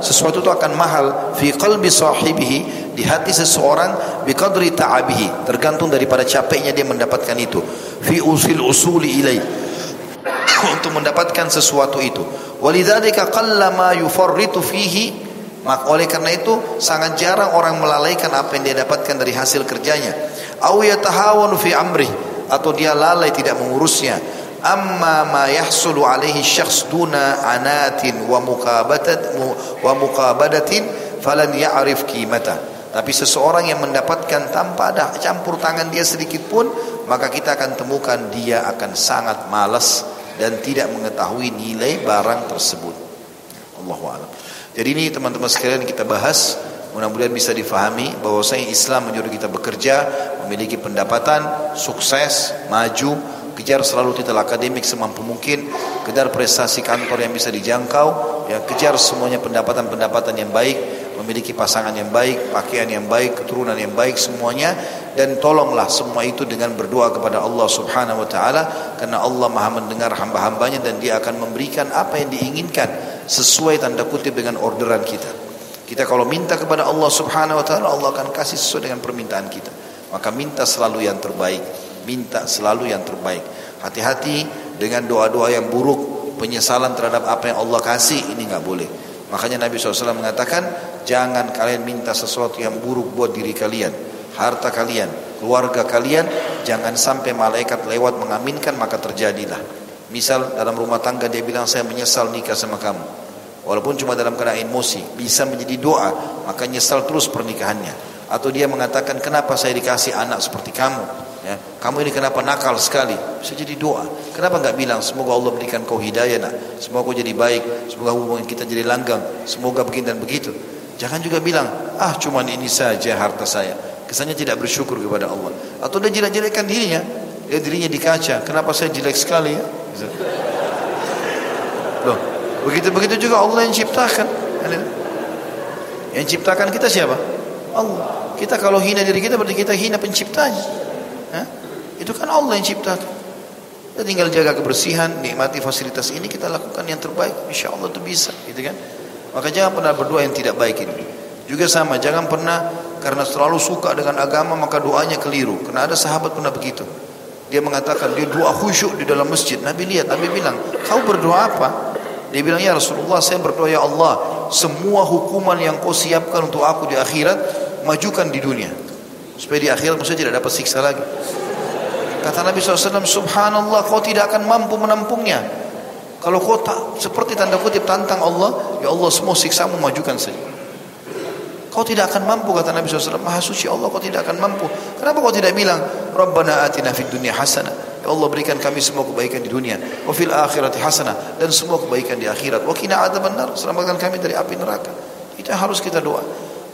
sesuatu 0.00 0.40
itu 0.40 0.48
akan 0.48 0.72
mahal 0.72 1.36
fi 1.36 1.52
qalbi 1.52 1.92
sahibihi 1.92 2.58
di 2.96 3.04
hati 3.04 3.36
seseorang 3.36 4.24
bi 4.24 4.32
qadri 4.32 4.72
ta'abihi, 4.72 5.44
tergantung 5.44 5.92
daripada 5.92 6.24
capeknya 6.24 6.72
dia 6.72 6.88
mendapatkan 6.88 7.36
itu. 7.36 7.60
Fi 8.00 8.16
usil 8.24 8.64
usuli 8.64 9.20
ilai 9.20 9.36
untuk 10.72 10.90
mendapatkan 10.96 11.52
sesuatu 11.52 12.00
itu. 12.00 12.24
Walidzalika 12.64 13.28
qallama 13.28 13.92
yufarritu 14.00 14.64
fihi 14.64 15.31
maka 15.62 15.94
oleh 15.94 16.10
karena 16.10 16.34
itu 16.34 16.82
sangat 16.82 17.14
jarang 17.14 17.54
orang 17.54 17.78
melalaikan 17.78 18.34
apa 18.34 18.58
yang 18.58 18.66
dia 18.66 18.76
dapatkan 18.82 19.14
dari 19.14 19.30
hasil 19.30 19.62
kerjanya. 19.62 20.10
Au 20.58 20.82
yatahawanu 20.82 21.54
fi 21.54 21.70
amri 21.70 22.10
atau 22.50 22.74
dia 22.74 22.98
lalai 22.98 23.30
tidak 23.30 23.54
mengurusnya. 23.62 24.18
Amma 24.62 25.26
ma 25.26 25.44
yahsulu 25.50 26.06
alaihi 26.06 26.42
syakhs 26.42 26.86
duna 26.90 27.46
anatin 27.46 28.26
wa 28.26 28.38
muqabatat 28.42 29.38
wa 29.82 29.92
muqabadatin 29.94 30.82
falan 31.22 31.54
ya'rif 31.54 32.10
qimata. 32.10 32.58
Tapi 32.90 33.10
seseorang 33.14 33.70
yang 33.70 33.80
mendapatkan 33.82 34.50
tanpa 34.50 34.92
ada 34.92 35.14
campur 35.18 35.56
tangan 35.62 35.88
dia 35.94 36.02
sedikit 36.02 36.42
pun 36.50 36.68
maka 37.06 37.30
kita 37.30 37.54
akan 37.54 37.78
temukan 37.78 38.18
dia 38.34 38.66
akan 38.66 38.98
sangat 38.98 39.46
malas 39.46 40.04
dan 40.36 40.58
tidak 40.58 40.90
mengetahui 40.90 41.54
nilai 41.54 42.02
barang 42.02 42.50
tersebut. 42.50 42.94
Allahu 43.82 44.04
a'lam 44.10 44.41
jadi 44.72 44.88
ini 44.96 45.12
teman-teman 45.12 45.52
sekalian 45.52 45.84
kita 45.84 46.08
bahas. 46.08 46.56
Mudah-mudahan 46.96 47.32
bisa 47.32 47.52
difahami 47.56 48.20
bahwasanya 48.20 48.68
Islam 48.68 49.08
menyuruh 49.08 49.32
kita 49.32 49.48
bekerja 49.48 49.96
memiliki 50.44 50.76
pendapatan 50.76 51.72
sukses 51.72 52.52
maju 52.68 53.16
kejar 53.56 53.80
selalu 53.80 54.16
titel 54.16 54.36
akademik 54.36 54.84
semampu 54.84 55.24
mungkin 55.24 55.72
kejar 56.04 56.28
prestasi 56.28 56.84
kantor 56.84 57.24
yang 57.24 57.32
bisa 57.32 57.48
dijangkau 57.48 58.08
ya 58.48 58.60
kejar 58.68 58.96
semuanya 59.00 59.40
pendapatan-pendapatan 59.40 60.36
yang 60.36 60.52
baik 60.52 60.76
memiliki 61.16 61.56
pasangan 61.56 61.96
yang 61.96 62.12
baik 62.12 62.52
pakaian 62.52 62.88
yang 62.88 63.08
baik 63.08 63.40
keturunan 63.40 63.76
yang 63.76 63.92
baik 63.92 64.16
semuanya. 64.16 64.72
Dan 65.12 65.36
tolonglah 65.36 65.92
semua 65.92 66.24
itu 66.24 66.48
dengan 66.48 66.72
berdoa 66.72 67.12
kepada 67.12 67.44
Allah 67.44 67.68
Subhanahu 67.68 68.24
wa 68.24 68.28
taala 68.28 68.96
karena 68.96 69.20
Allah 69.20 69.48
Maha 69.52 69.84
mendengar 69.84 70.08
hamba-hambanya 70.16 70.80
dan 70.80 70.96
dia 70.96 71.20
akan 71.20 71.36
memberikan 71.36 71.92
apa 71.92 72.16
yang 72.16 72.32
diinginkan 72.32 73.11
sesuai 73.28 73.82
tanda 73.82 74.06
kutip 74.08 74.34
dengan 74.34 74.58
orderan 74.58 75.04
kita 75.04 75.30
kita 75.86 76.08
kalau 76.08 76.24
minta 76.24 76.56
kepada 76.56 76.88
Allah 76.88 77.10
Subhanahu 77.12 77.60
wa 77.60 77.64
taala 77.66 77.92
Allah 77.92 78.10
akan 78.14 78.32
kasih 78.32 78.56
sesuai 78.56 78.88
dengan 78.88 79.00
permintaan 79.04 79.46
kita 79.52 79.82
Maka 80.12 80.28
minta 80.28 80.68
selalu 80.68 81.08
yang 81.08 81.16
terbaik. 81.16 81.64
Minta 82.04 82.44
selalu 82.44 82.92
yang 82.92 83.00
terbaik. 83.00 83.40
Hati-hati 83.80 84.44
dengan 84.76 85.08
doa-doa 85.08 85.48
yang 85.48 85.72
buruk, 85.72 86.36
penyesalan 86.36 86.92
terhadap 86.92 87.24
apa 87.24 87.50
yang 87.50 87.58
Allah 87.64 87.80
kasih, 87.80 88.20
ini 88.36 88.44
nggak 88.46 88.62
boleh. 88.62 88.88
Makanya 89.32 89.64
Nabi 89.66 89.80
SAW 89.80 90.12
mengatakan, 90.12 90.62
jangan 91.08 91.48
kalian 91.56 91.82
minta 91.88 92.12
sesuatu 92.12 92.60
yang 92.60 92.76
buruk 92.84 93.16
buat 93.16 93.32
diri 93.32 93.56
kalian, 93.56 93.90
harta 94.36 94.68
kalian, 94.68 95.08
keluarga 95.40 95.88
kalian, 95.88 96.28
jangan 96.68 96.92
sampai 96.92 97.32
malaikat 97.32 97.88
lewat 97.88 98.20
mengaminkan 98.20 98.76
maka 98.76 99.00
terjadilah. 99.00 99.81
Misal 100.12 100.52
dalam 100.52 100.76
rumah 100.76 101.00
tangga 101.00 101.26
dia 101.26 101.40
bilang 101.40 101.64
saya 101.64 101.88
menyesal 101.88 102.28
nikah 102.28 102.54
sama 102.54 102.76
kamu. 102.76 103.24
Walaupun 103.64 103.96
cuma 103.96 104.12
dalam 104.12 104.36
keadaan 104.36 104.68
emosi, 104.68 105.16
bisa 105.16 105.48
menjadi 105.48 105.80
doa, 105.80 106.10
maka 106.44 106.68
nyesal 106.68 107.08
terus 107.08 107.32
pernikahannya. 107.32 108.12
Atau 108.28 108.52
dia 108.52 108.68
mengatakan 108.68 109.16
kenapa 109.24 109.56
saya 109.56 109.72
dikasih 109.72 110.12
anak 110.12 110.44
seperti 110.44 110.72
kamu? 110.72 111.04
Ya 111.42 111.56
kamu 111.82 112.06
ini 112.06 112.14
kenapa 112.14 112.38
nakal 112.46 112.78
sekali? 112.78 113.18
Bisa 113.42 113.58
jadi 113.58 113.74
doa. 113.74 114.06
Kenapa 114.30 114.62
nggak 114.62 114.78
bilang 114.78 115.02
semoga 115.02 115.34
Allah 115.34 115.50
berikan 115.50 115.82
kau 115.82 115.98
hidayah 115.98 116.38
nak. 116.38 116.78
Semoga 116.78 117.10
kau 117.10 117.14
jadi 117.18 117.34
baik. 117.34 117.90
Semoga 117.90 118.14
hubungan 118.14 118.46
kita 118.46 118.62
jadi 118.62 118.86
langgang 118.86 119.18
semoga 119.50 119.82
begini 119.82 120.14
dan 120.14 120.22
begitu. 120.22 120.54
Jangan 120.94 121.18
juga 121.18 121.42
bilang 121.42 121.66
ah 121.98 122.14
cuma 122.22 122.46
ini 122.46 122.70
saja 122.70 123.18
harta 123.18 123.42
saya. 123.42 123.74
Kesannya 124.06 124.38
tidak 124.38 124.62
bersyukur 124.62 124.94
kepada 124.94 125.26
Allah. 125.26 125.50
Atau 125.82 125.98
dia 125.98 126.14
jelek-jelekkan 126.14 126.70
dirinya. 126.70 127.02
Dia 127.50 127.58
dirinya 127.58 127.90
di 127.90 127.98
kaca 127.98 128.46
kenapa 128.46 128.70
saya 128.70 128.94
jelek 128.94 129.18
sekali 129.18 129.52
ya 129.58 129.81
loh 132.06 132.18
begitu 132.66 132.88
begitu 132.94 133.14
juga 133.28 133.42
Allah 133.42 133.66
yang 133.66 133.74
ciptakan 133.74 134.26
yang 136.12 136.26
ciptakan 136.28 136.68
kita 136.70 136.86
siapa 136.90 137.16
Allah 137.72 138.22
kita 138.42 138.58
kalau 138.58 138.82
hina 138.82 139.06
diri 139.06 139.22
kita 139.22 139.38
berarti 139.38 139.54
kita 139.54 139.70
hina 139.70 140.02
penciptanya. 140.02 140.66
Itu 142.02 142.10
kan 142.10 142.26
Allah 142.26 142.58
yang 142.58 142.66
ciptakan. 142.66 143.10
Kita 143.94 144.02
tinggal 144.02 144.26
jaga 144.34 144.58
kebersihan, 144.58 145.22
nikmati 145.22 145.62
fasilitas 145.62 146.10
ini 146.10 146.26
kita 146.26 146.50
lakukan 146.50 146.82
yang 146.82 146.98
terbaik. 146.98 147.46
Insya 147.46 147.70
Allah 147.70 147.86
itu 147.86 148.02
bisa, 148.02 148.34
gitu 148.50 148.66
kan? 148.66 148.74
Maka 149.30 149.54
jangan 149.54 149.78
pernah 149.78 149.94
berdoa 149.94 150.26
yang 150.26 150.34
tidak 150.34 150.58
baik 150.58 150.82
ini. 150.82 151.06
Juga 151.46 151.70
sama, 151.70 152.02
jangan 152.02 152.26
pernah 152.26 152.66
karena 152.98 153.22
terlalu 153.22 153.62
suka 153.62 153.94
dengan 153.94 154.18
agama 154.18 154.58
maka 154.58 154.82
doanya 154.82 155.22
keliru. 155.22 155.62
Karena 155.62 155.86
ada 155.86 155.94
sahabat 155.94 156.34
pernah 156.34 156.50
begitu. 156.50 156.82
Dia 157.52 157.60
mengatakan 157.60 158.16
dia 158.16 158.24
doa 158.24 158.48
khusyuk 158.56 158.96
di 158.96 159.04
dalam 159.04 159.28
masjid. 159.28 159.60
Nabi 159.60 159.84
lihat, 159.84 160.08
Nabi 160.08 160.32
bilang, 160.32 160.56
kau 160.88 161.04
berdoa 161.04 161.52
apa? 161.52 161.68
Dia 162.32 162.40
bilang, 162.40 162.64
ya 162.64 162.72
Rasulullah 162.72 163.20
saya 163.20 163.44
berdoa 163.44 163.68
ya 163.68 163.84
Allah. 163.84 164.48
Semua 164.48 165.04
hukuman 165.04 165.60
yang 165.60 165.76
kau 165.84 165.92
siapkan 165.92 166.48
untuk 166.48 166.64
aku 166.64 166.88
di 166.88 166.96
akhirat 166.96 167.36
majukan 167.84 168.30
di 168.32 168.40
dunia 168.40 168.70
supaya 169.36 169.58
di 169.58 169.68
akhirat 169.70 169.98
maksudnya 169.98 170.28
tidak 170.28 170.34
dapat 170.38 170.52
siksa 170.54 170.78
lagi 170.78 171.02
kata 172.22 172.46
Nabi 172.46 172.62
SAW 172.62 173.02
subhanallah 173.02 173.82
kau 173.90 173.98
tidak 173.98 174.30
akan 174.30 174.46
mampu 174.46 174.78
menampungnya 174.78 175.42
kalau 176.22 176.38
kau 176.38 176.62
tak 176.62 177.02
seperti 177.02 177.34
tanda 177.34 177.58
kutip 177.58 177.82
tantang 177.82 178.22
Allah 178.22 178.78
ya 178.78 178.94
Allah 178.94 179.10
semua 179.10 179.34
siksamu 179.34 179.74
majukan 179.82 180.14
saja 180.14 180.38
kau 181.72 181.80
tidak 181.80 182.12
akan 182.12 182.28
mampu 182.28 182.52
kata 182.52 182.76
Nabi 182.76 182.84
SAW 182.84 183.16
maha 183.16 183.40
suci 183.40 183.64
Allah 183.64 183.88
kau 183.88 183.98
tidak 183.98 184.28
akan 184.28 184.36
mampu 184.36 184.68
kenapa 185.00 185.18
kau 185.24 185.32
tidak 185.32 185.56
bilang 185.56 185.80
Rabbana 186.12 186.68
atina 186.68 186.92
fid 186.92 187.08
dunia 187.08 187.32
hasanah 187.32 187.90
Ya 188.02 188.10
Allah 188.10 188.26
berikan 188.26 188.58
kami 188.58 188.82
semua 188.82 189.06
kebaikan 189.06 189.38
di 189.38 189.46
dunia. 189.46 189.78
Wa 189.78 190.10
fil 190.10 190.34
akhirati 190.34 190.82
hasanah 190.82 191.38
dan 191.38 191.54
semua 191.54 191.78
kebaikan 191.78 192.18
di 192.18 192.26
akhirat. 192.26 192.66
Wa 192.66 192.74
qina 192.74 192.98
adzabannar. 192.98 193.54
Selamatkan 193.54 193.94
kami 193.94 194.18
dari 194.18 194.34
api 194.34 194.58
neraka. 194.58 194.90
Itu 195.38 195.54
harus 195.54 195.78
kita 195.78 196.02
doa 196.02 196.18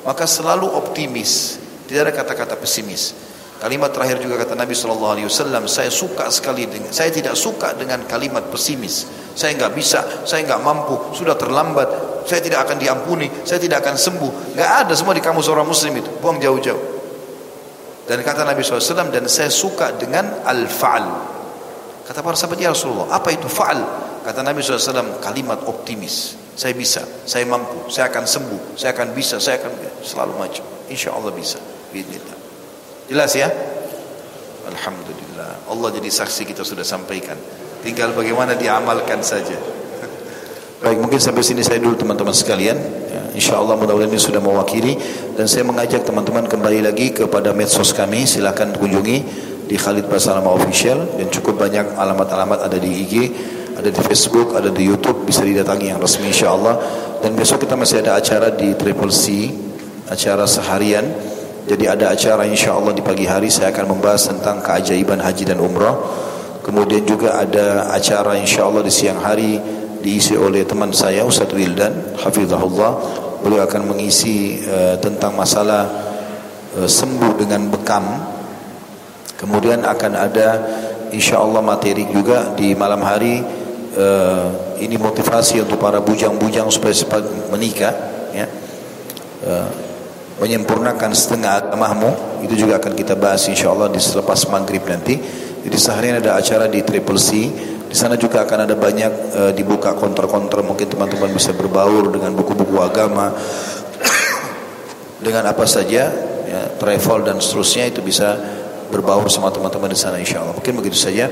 maka 0.09 0.25
selalu 0.25 0.65
optimis 0.73 1.61
tidak 1.85 2.09
ada 2.09 2.13
kata-kata 2.25 2.55
pesimis 2.57 3.13
kalimat 3.61 3.93
terakhir 3.93 4.23
juga 4.25 4.41
kata 4.41 4.55
Nabi 4.55 4.73
Shallallahu 4.73 5.13
Alaihi 5.19 5.29
Wasallam 5.29 5.69
saya 5.69 5.91
suka 5.93 6.33
sekali 6.33 6.65
dengan 6.65 6.89
saya 6.95 7.13
tidak 7.13 7.35
suka 7.35 7.75
dengan 7.75 8.07
kalimat 8.09 8.49
pesimis 8.49 9.05
saya 9.35 9.53
nggak 9.59 9.73
bisa 9.77 10.25
saya 10.25 10.49
nggak 10.49 10.65
mampu 10.65 10.97
sudah 11.13 11.35
terlambat 11.35 12.18
saya 12.29 12.45
tidak 12.45 12.69
akan 12.69 12.77
diampuni 12.77 13.33
saya 13.49 13.57
tidak 13.57 13.81
akan 13.81 13.97
sembuh 13.97 14.55
nggak 14.55 14.71
ada 14.85 14.93
semua 14.93 15.17
di 15.17 15.25
kamu 15.25 15.41
seorang 15.41 15.65
muslim 15.65 15.97
itu 15.97 16.11
buang 16.21 16.37
jauh-jauh 16.37 17.01
dan 18.05 18.21
kata 18.21 18.45
Nabi 18.45 18.61
SAW 18.61 19.09
dan 19.09 19.25
saya 19.25 19.49
suka 19.49 19.97
dengan 19.97 20.45
al-fa'al 20.45 21.07
kata 22.05 22.21
para 22.21 22.37
sahabat 22.37 22.61
ya 22.61 22.77
Rasulullah 22.77 23.09
apa 23.09 23.33
itu 23.33 23.49
fa'al 23.49 23.81
kata 24.29 24.45
Nabi 24.45 24.61
SAW 24.61 25.25
kalimat 25.25 25.65
optimis 25.65 26.37
saya 26.59 26.75
bisa, 26.75 27.07
saya 27.23 27.47
mampu, 27.47 27.87
saya 27.87 28.11
akan 28.11 28.27
sembuh, 28.27 28.75
saya 28.75 28.91
akan 28.91 29.15
bisa, 29.15 29.39
saya 29.39 29.63
akan 29.63 30.03
selalu 30.03 30.35
maju. 30.43 30.63
Insya 30.91 31.15
Allah 31.15 31.31
bisa. 31.31 31.63
Bismillah. 31.95 32.35
Jelas 33.07 33.31
ya? 33.39 33.47
Alhamdulillah. 34.67 35.71
Allah 35.71 35.89
jadi 35.95 36.11
saksi 36.11 36.43
kita 36.51 36.67
sudah 36.67 36.83
sampaikan. 36.83 37.39
Tinggal 37.87 38.11
bagaimana 38.11 38.59
diamalkan 38.59 39.23
saja. 39.23 39.55
Baik, 40.79 41.03
mungkin 41.03 41.19
sampai 41.19 41.43
sini 41.43 41.67
saya 41.67 41.83
dulu 41.83 41.99
teman-teman 41.99 42.31
sekalian. 42.31 42.79
Ya, 43.11 43.23
insya 43.35 43.59
Allah 43.59 43.75
mudah-mudahan 43.75 44.15
ini 44.15 44.23
sudah 44.23 44.39
mewakili. 44.39 44.95
Dan 45.35 45.51
saya 45.51 45.67
mengajak 45.67 46.07
teman-teman 46.07 46.47
kembali 46.47 46.87
lagi 46.87 47.11
kepada 47.11 47.51
medsos 47.51 47.91
kami. 47.91 48.31
Silahkan 48.31 48.71
kunjungi 48.79 49.19
di 49.67 49.75
Khalid 49.75 50.07
Basalama 50.07 50.55
Official. 50.55 51.19
Dan 51.19 51.35
cukup 51.35 51.67
banyak 51.67 51.99
alamat-alamat 51.99 52.63
ada 52.63 52.79
di 52.79 52.91
IG 52.95 53.15
ada 53.79 53.95
di 53.95 54.01
Facebook, 54.03 54.59
ada 54.59 54.75
di 54.75 54.91
YouTube, 54.91 55.23
bisa 55.23 55.47
didatangi 55.47 55.95
yang 55.95 56.03
resmi 56.03 56.35
insya 56.35 56.51
Allah. 56.51 56.83
Dan 57.23 57.39
besok 57.39 57.63
kita 57.63 57.79
masih 57.79 58.03
ada 58.03 58.19
acara 58.19 58.51
di 58.51 58.75
Triple 58.75 59.15
C, 59.15 59.55
acara 60.11 60.51
seharian. 60.51 61.07
Jadi 61.63 61.87
ada 61.87 62.11
acara 62.11 62.43
insya 62.43 62.75
Allah 62.75 62.91
di 62.91 63.07
pagi 63.07 63.23
hari 63.31 63.47
saya 63.55 63.71
akan 63.71 63.95
membahas 63.95 64.35
tentang 64.35 64.59
keajaiban 64.67 65.23
haji 65.23 65.47
dan 65.47 65.63
umrah. 65.63 65.95
Kemudian 66.67 67.07
juga 67.07 67.39
ada 67.39 67.95
acara 67.95 68.35
insya 68.35 68.67
Allah 68.67 68.83
di 68.83 68.91
siang 68.91 69.23
hari 69.23 69.63
diisi 70.09 70.33
oleh 70.41 70.65
teman 70.65 70.89
saya 70.97 71.21
Ustaz 71.29 71.53
Wildan, 71.53 72.17
Hafizahullah. 72.17 72.93
Beliau 73.45 73.69
akan 73.69 73.93
mengisi 73.93 74.65
uh, 74.65 74.97
tentang 74.97 75.37
masalah 75.37 75.85
uh, 76.81 76.89
sembuh 76.89 77.37
dengan 77.37 77.69
bekam. 77.69 78.09
Kemudian 79.37 79.85
akan 79.85 80.13
ada 80.17 80.49
insya 81.13 81.45
Allah 81.45 81.61
materi 81.61 82.09
juga 82.09 82.57
di 82.57 82.73
malam 82.73 83.05
hari. 83.05 83.45
Uh, 83.93 84.79
ini 84.81 84.97
motivasi 84.97 85.61
untuk 85.61 85.77
para 85.77 86.01
bujang-bujang 86.01 86.73
supaya 86.73 86.97
cepat 86.97 87.53
menikah 87.53 87.93
ya. 88.33 88.47
Uh, 89.45 89.71
menyempurnakan 90.39 91.11
setengah 91.13 91.67
agamamu 91.67 92.15
itu 92.47 92.63
juga 92.65 92.79
akan 92.79 92.95
kita 92.95 93.19
bahas 93.19 93.43
insyaallah 93.51 93.93
di 93.93 94.01
selepas 94.01 94.49
maghrib 94.49 94.83
nanti. 94.89 95.21
Jadi 95.67 95.77
seharian 95.77 96.17
ada 96.23 96.39
acara 96.39 96.71
di 96.71 96.81
Triple 96.81 97.19
C 97.19 97.51
di 97.89 97.97
sana 97.97 98.21
juga 98.21 98.45
akan 98.45 98.69
ada 98.69 98.77
banyak 98.77 99.13
uh, 99.33 99.53
dibuka 99.57 99.97
konter-konter. 99.97 100.61
Mungkin 100.61 100.87
teman-teman 100.93 101.33
bisa 101.33 101.57
berbaur 101.57 102.13
dengan 102.13 102.37
buku-buku 102.37 102.77
agama. 102.79 103.33
Dengan 105.25 105.51
apa 105.51 105.67
saja 105.67 106.15
ya, 106.47 106.63
travel 106.79 107.27
dan 107.27 107.43
seterusnya 107.43 107.91
itu 107.91 107.99
bisa 108.07 108.39
berbaur 108.89 109.29
sama 109.29 109.53
teman-teman 109.53 109.93
di 109.93 109.99
sana 110.01 110.17
insyaallah 110.17 110.57
mungkin 110.57 110.81
begitu 110.81 110.97
saja 110.97 111.29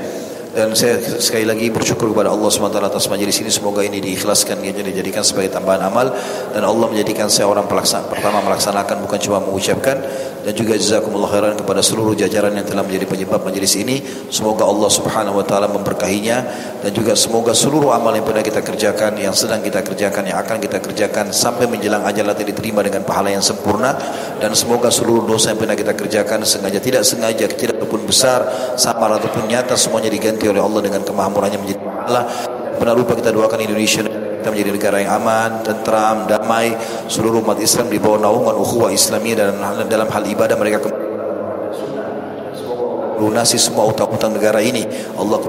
dan 0.55 0.71
saya 0.73 0.97
sekali 1.19 1.43
lagi 1.43 1.67
bersyukur 1.67 2.15
kepada 2.15 2.31
Allah 2.31 2.47
SWT 2.47 2.79
atas 2.79 3.05
majelis 3.11 3.35
ini. 3.43 3.51
Semoga 3.51 3.83
ini 3.83 3.99
diikhlaskan 3.99 4.63
dan 4.63 4.85
dijadikan 4.85 5.25
sebagai 5.25 5.51
tambahan 5.51 5.83
amal. 5.85 6.13
Dan 6.55 6.63
Allah 6.63 6.87
menjadikan 6.87 7.27
saya 7.27 7.51
orang 7.51 7.67
pelaksana, 7.67 8.07
pertama 8.07 8.39
melaksanakan 8.45 9.03
bukan 9.03 9.19
cuma 9.19 9.43
mengucapkan. 9.43 9.99
Dan 10.47 10.55
juga 10.55 10.79
jazakumullah 10.79 11.27
khairan 11.27 11.59
kepada 11.59 11.83
seluruh 11.83 12.15
jajaran 12.15 12.55
yang 12.55 12.63
telah 12.63 12.79
menjadi 12.79 13.03
penyebab 13.03 13.43
majelis 13.43 13.75
ini. 13.75 13.99
Semoga 14.31 14.63
Allah 14.63 14.87
Subhanahu 14.87 15.43
wa 15.43 15.45
taala 15.45 15.67
memberkahinya. 15.67 16.37
Dan 16.79 16.95
juga 16.95 17.19
semoga 17.19 17.51
seluruh 17.51 17.91
amal 17.91 18.15
yang 18.15 18.23
pernah 18.23 18.45
kita 18.45 18.63
kerjakan 18.63 19.19
yang 19.19 19.35
sedang 19.35 19.59
kita 19.59 19.83
kerjakan 19.83 20.23
yang 20.23 20.39
akan 20.39 20.63
kita 20.63 20.79
kerjakan 20.79 21.35
sampai 21.35 21.67
menjelang 21.67 22.05
ajal 22.07 22.23
nanti 22.23 22.47
diterima 22.47 22.79
dengan 22.79 23.03
pahala 23.03 23.33
yang 23.33 23.43
sempurna. 23.43 23.97
Dan 24.39 24.55
semoga 24.55 24.87
seluruh 24.87 25.27
dosa 25.27 25.51
yang 25.51 25.59
pernah 25.59 25.75
kita 25.75 25.91
kerjakan 25.91 26.47
sengaja 26.47 26.79
tidak 26.79 27.03
sengaja 27.03 27.45
kecil 27.49 27.75
ataupun 27.75 28.07
besar 28.07 28.47
samar 28.79 29.19
ataupun 29.19 29.51
nyata 29.51 29.75
semuanya 29.75 30.07
diganti 30.07 30.36
oleh 30.45 30.61
Allah 30.61 30.81
dengan 30.85 31.01
kemahamurannya 31.01 31.57
menjadi 31.57 31.81
pahala. 31.81 32.21
Pernah 32.77 32.93
lupa 32.93 33.17
kita 33.17 33.33
doakan 33.33 33.57
Indonesia 33.65 34.05
kita 34.05 34.53
menjadi 34.53 34.71
negara 34.77 34.97
yang 35.01 35.11
aman, 35.17 35.65
tentram, 35.65 36.29
damai, 36.29 36.77
seluruh 37.09 37.41
umat 37.41 37.57
Islam 37.57 37.89
di 37.89 37.97
bawah 37.97 38.21
naungan 38.21 38.55
ukhuwah 38.61 38.93
Islamiyah 38.93 39.35
dan 39.35 39.89
dalam 39.89 40.07
hal 40.07 40.23
ibadah 40.23 40.55
mereka 40.55 40.87
lunasi 43.17 43.57
semua 43.57 43.89
utang-utang 43.89 44.37
negara 44.37 44.61
ini. 44.61 44.85
Allah 45.17 45.41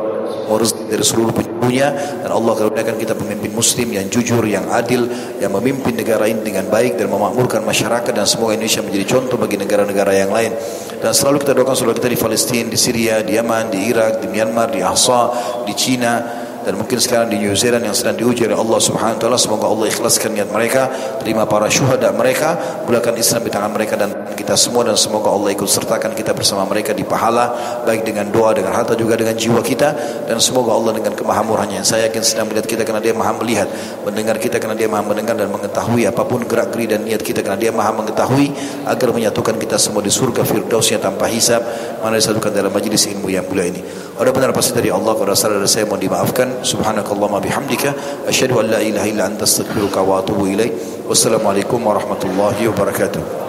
urus 0.48 0.72
dari 0.88 1.05
seluruh 1.05 1.34
penjulunya 1.34 1.92
dan 2.24 2.30
Allah 2.32 2.52
karuniakan 2.56 2.96
kita 2.96 3.12
pemimpin 3.18 3.52
muslim 3.52 3.88
yang 3.92 4.06
jujur, 4.09 4.40
yang 4.48 4.68
adil, 4.72 5.05
yang 5.42 5.52
memimpin 5.52 5.92
negara 5.92 6.24
ini 6.24 6.40
dengan 6.40 6.70
baik 6.72 6.96
dan 6.96 7.12
memakmurkan 7.12 7.66
masyarakat 7.66 8.12
dan 8.14 8.24
semoga 8.24 8.56
Indonesia 8.56 8.80
menjadi 8.80 9.06
contoh 9.18 9.36
bagi 9.36 9.56
negara-negara 9.60 10.12
yang 10.14 10.30
lain. 10.32 10.52
Dan 10.98 11.12
selalu 11.14 11.44
kita 11.44 11.52
doakan 11.55 11.74
saudara 11.74 11.96
kita 11.98 12.10
di 12.10 12.18
Palestina, 12.18 12.66
di 12.70 12.78
Syria, 12.78 13.20
di 13.22 13.34
Yaman, 13.34 13.70
di 13.70 13.90
Irak, 13.90 14.22
di 14.22 14.26
Myanmar, 14.30 14.72
di 14.72 14.80
Ahsa, 14.82 15.30
di 15.62 15.74
Cina, 15.76 16.38
dan 16.66 16.74
mungkin 16.78 16.98
sekarang 16.98 17.28
di 17.30 17.39
New 17.43 17.55
Zealand 17.55 17.85
yang 17.86 17.97
sedang 17.97 18.16
diuji 18.18 18.47
oleh 18.47 18.59
Allah 18.59 18.78
Subhanahu 18.78 19.16
wa 19.18 19.22
taala 19.22 19.39
semoga 19.39 19.66
Allah 19.68 19.86
ikhlaskan 19.90 20.30
niat 20.35 20.51
mereka 20.51 20.90
terima 21.22 21.44
para 21.44 21.70
syuhada 21.70 22.10
mereka 22.14 22.82
mulakan 22.86 23.14
Islam 23.18 23.44
di 23.47 23.51
tangan 23.51 23.70
mereka 23.74 23.94
dan 23.98 24.10
kita 24.39 24.55
semua 24.55 24.86
dan 24.86 24.94
semoga 24.94 25.35
Allah 25.35 25.51
ikut 25.51 25.66
sertakan 25.66 26.14
kita 26.14 26.30
bersama 26.30 26.62
mereka 26.62 26.94
di 26.94 27.02
pahala 27.02 27.51
baik 27.82 28.06
dengan 28.06 28.30
doa 28.30 28.55
dengan 28.55 28.70
harta 28.70 28.94
juga 28.94 29.18
dengan 29.18 29.35
jiwa 29.35 29.59
kita. 29.59 29.90
Dan 30.30 30.39
semoga 30.39 30.78
Allah 30.78 30.94
dengan 30.94 31.18
kemahamurahnya 31.18 31.82
saya 31.82 32.06
yakin 32.06 32.22
sedang 32.22 32.47
melihat 32.47 32.70
kita 32.70 32.82
karena 32.86 33.02
dia 33.02 33.12
maha 33.12 33.35
melihat 33.35 33.66
mendengar 34.06 34.39
kita 34.39 34.62
karena 34.62 34.78
dia 34.78 34.86
maha 34.86 35.02
mendengar 35.02 35.35
dan 35.35 35.51
mengetahui 35.51 36.06
apa 36.06 36.22
pun 36.22 36.47
gerak 36.47 36.70
geri 36.70 36.86
dan 36.86 37.02
niat 37.02 37.20
kita 37.20 37.43
karena 37.43 37.59
dia 37.59 37.74
maha 37.74 37.90
mengetahui 37.93 38.55
agar 38.86 39.09
menyatukan 39.10 39.59
kita 39.59 39.76
semua 39.76 40.01
di 40.01 40.12
surga 40.14 40.47
firdausnya 40.47 41.02
tanpa 41.02 41.26
hisab. 41.26 41.60
Mana 41.98 42.16
disatukan 42.16 42.55
dalam 42.55 42.70
majlis 42.70 43.10
ilmu 43.10 43.28
yang 43.28 43.44
mulia 43.51 43.68
ini 43.68 44.07
ada 44.18 44.34
benar 44.34 44.50
pasti 44.50 44.74
dari 44.74 44.90
Allah 44.90 45.14
kalau 45.14 45.30
salah 45.38 45.62
dari 45.62 45.70
saya 45.70 45.86
mohon 45.86 46.02
dimaafkan 46.02 46.66
subhanakallahumma 46.66 47.38
bihamdika 47.38 47.94
asyhadu 48.26 48.58
an 48.58 48.74
la 48.74 48.82
ilaha 48.82 49.06
illa 49.06 49.30
anta 49.30 49.46
astaghfiruka 49.46 50.02
wa 50.02 50.18
atubu 50.18 50.50
ilaik 50.50 50.74
wassalamualaikum 51.06 51.78
warahmatullahi 51.78 52.66
wabarakatuh 52.66 53.47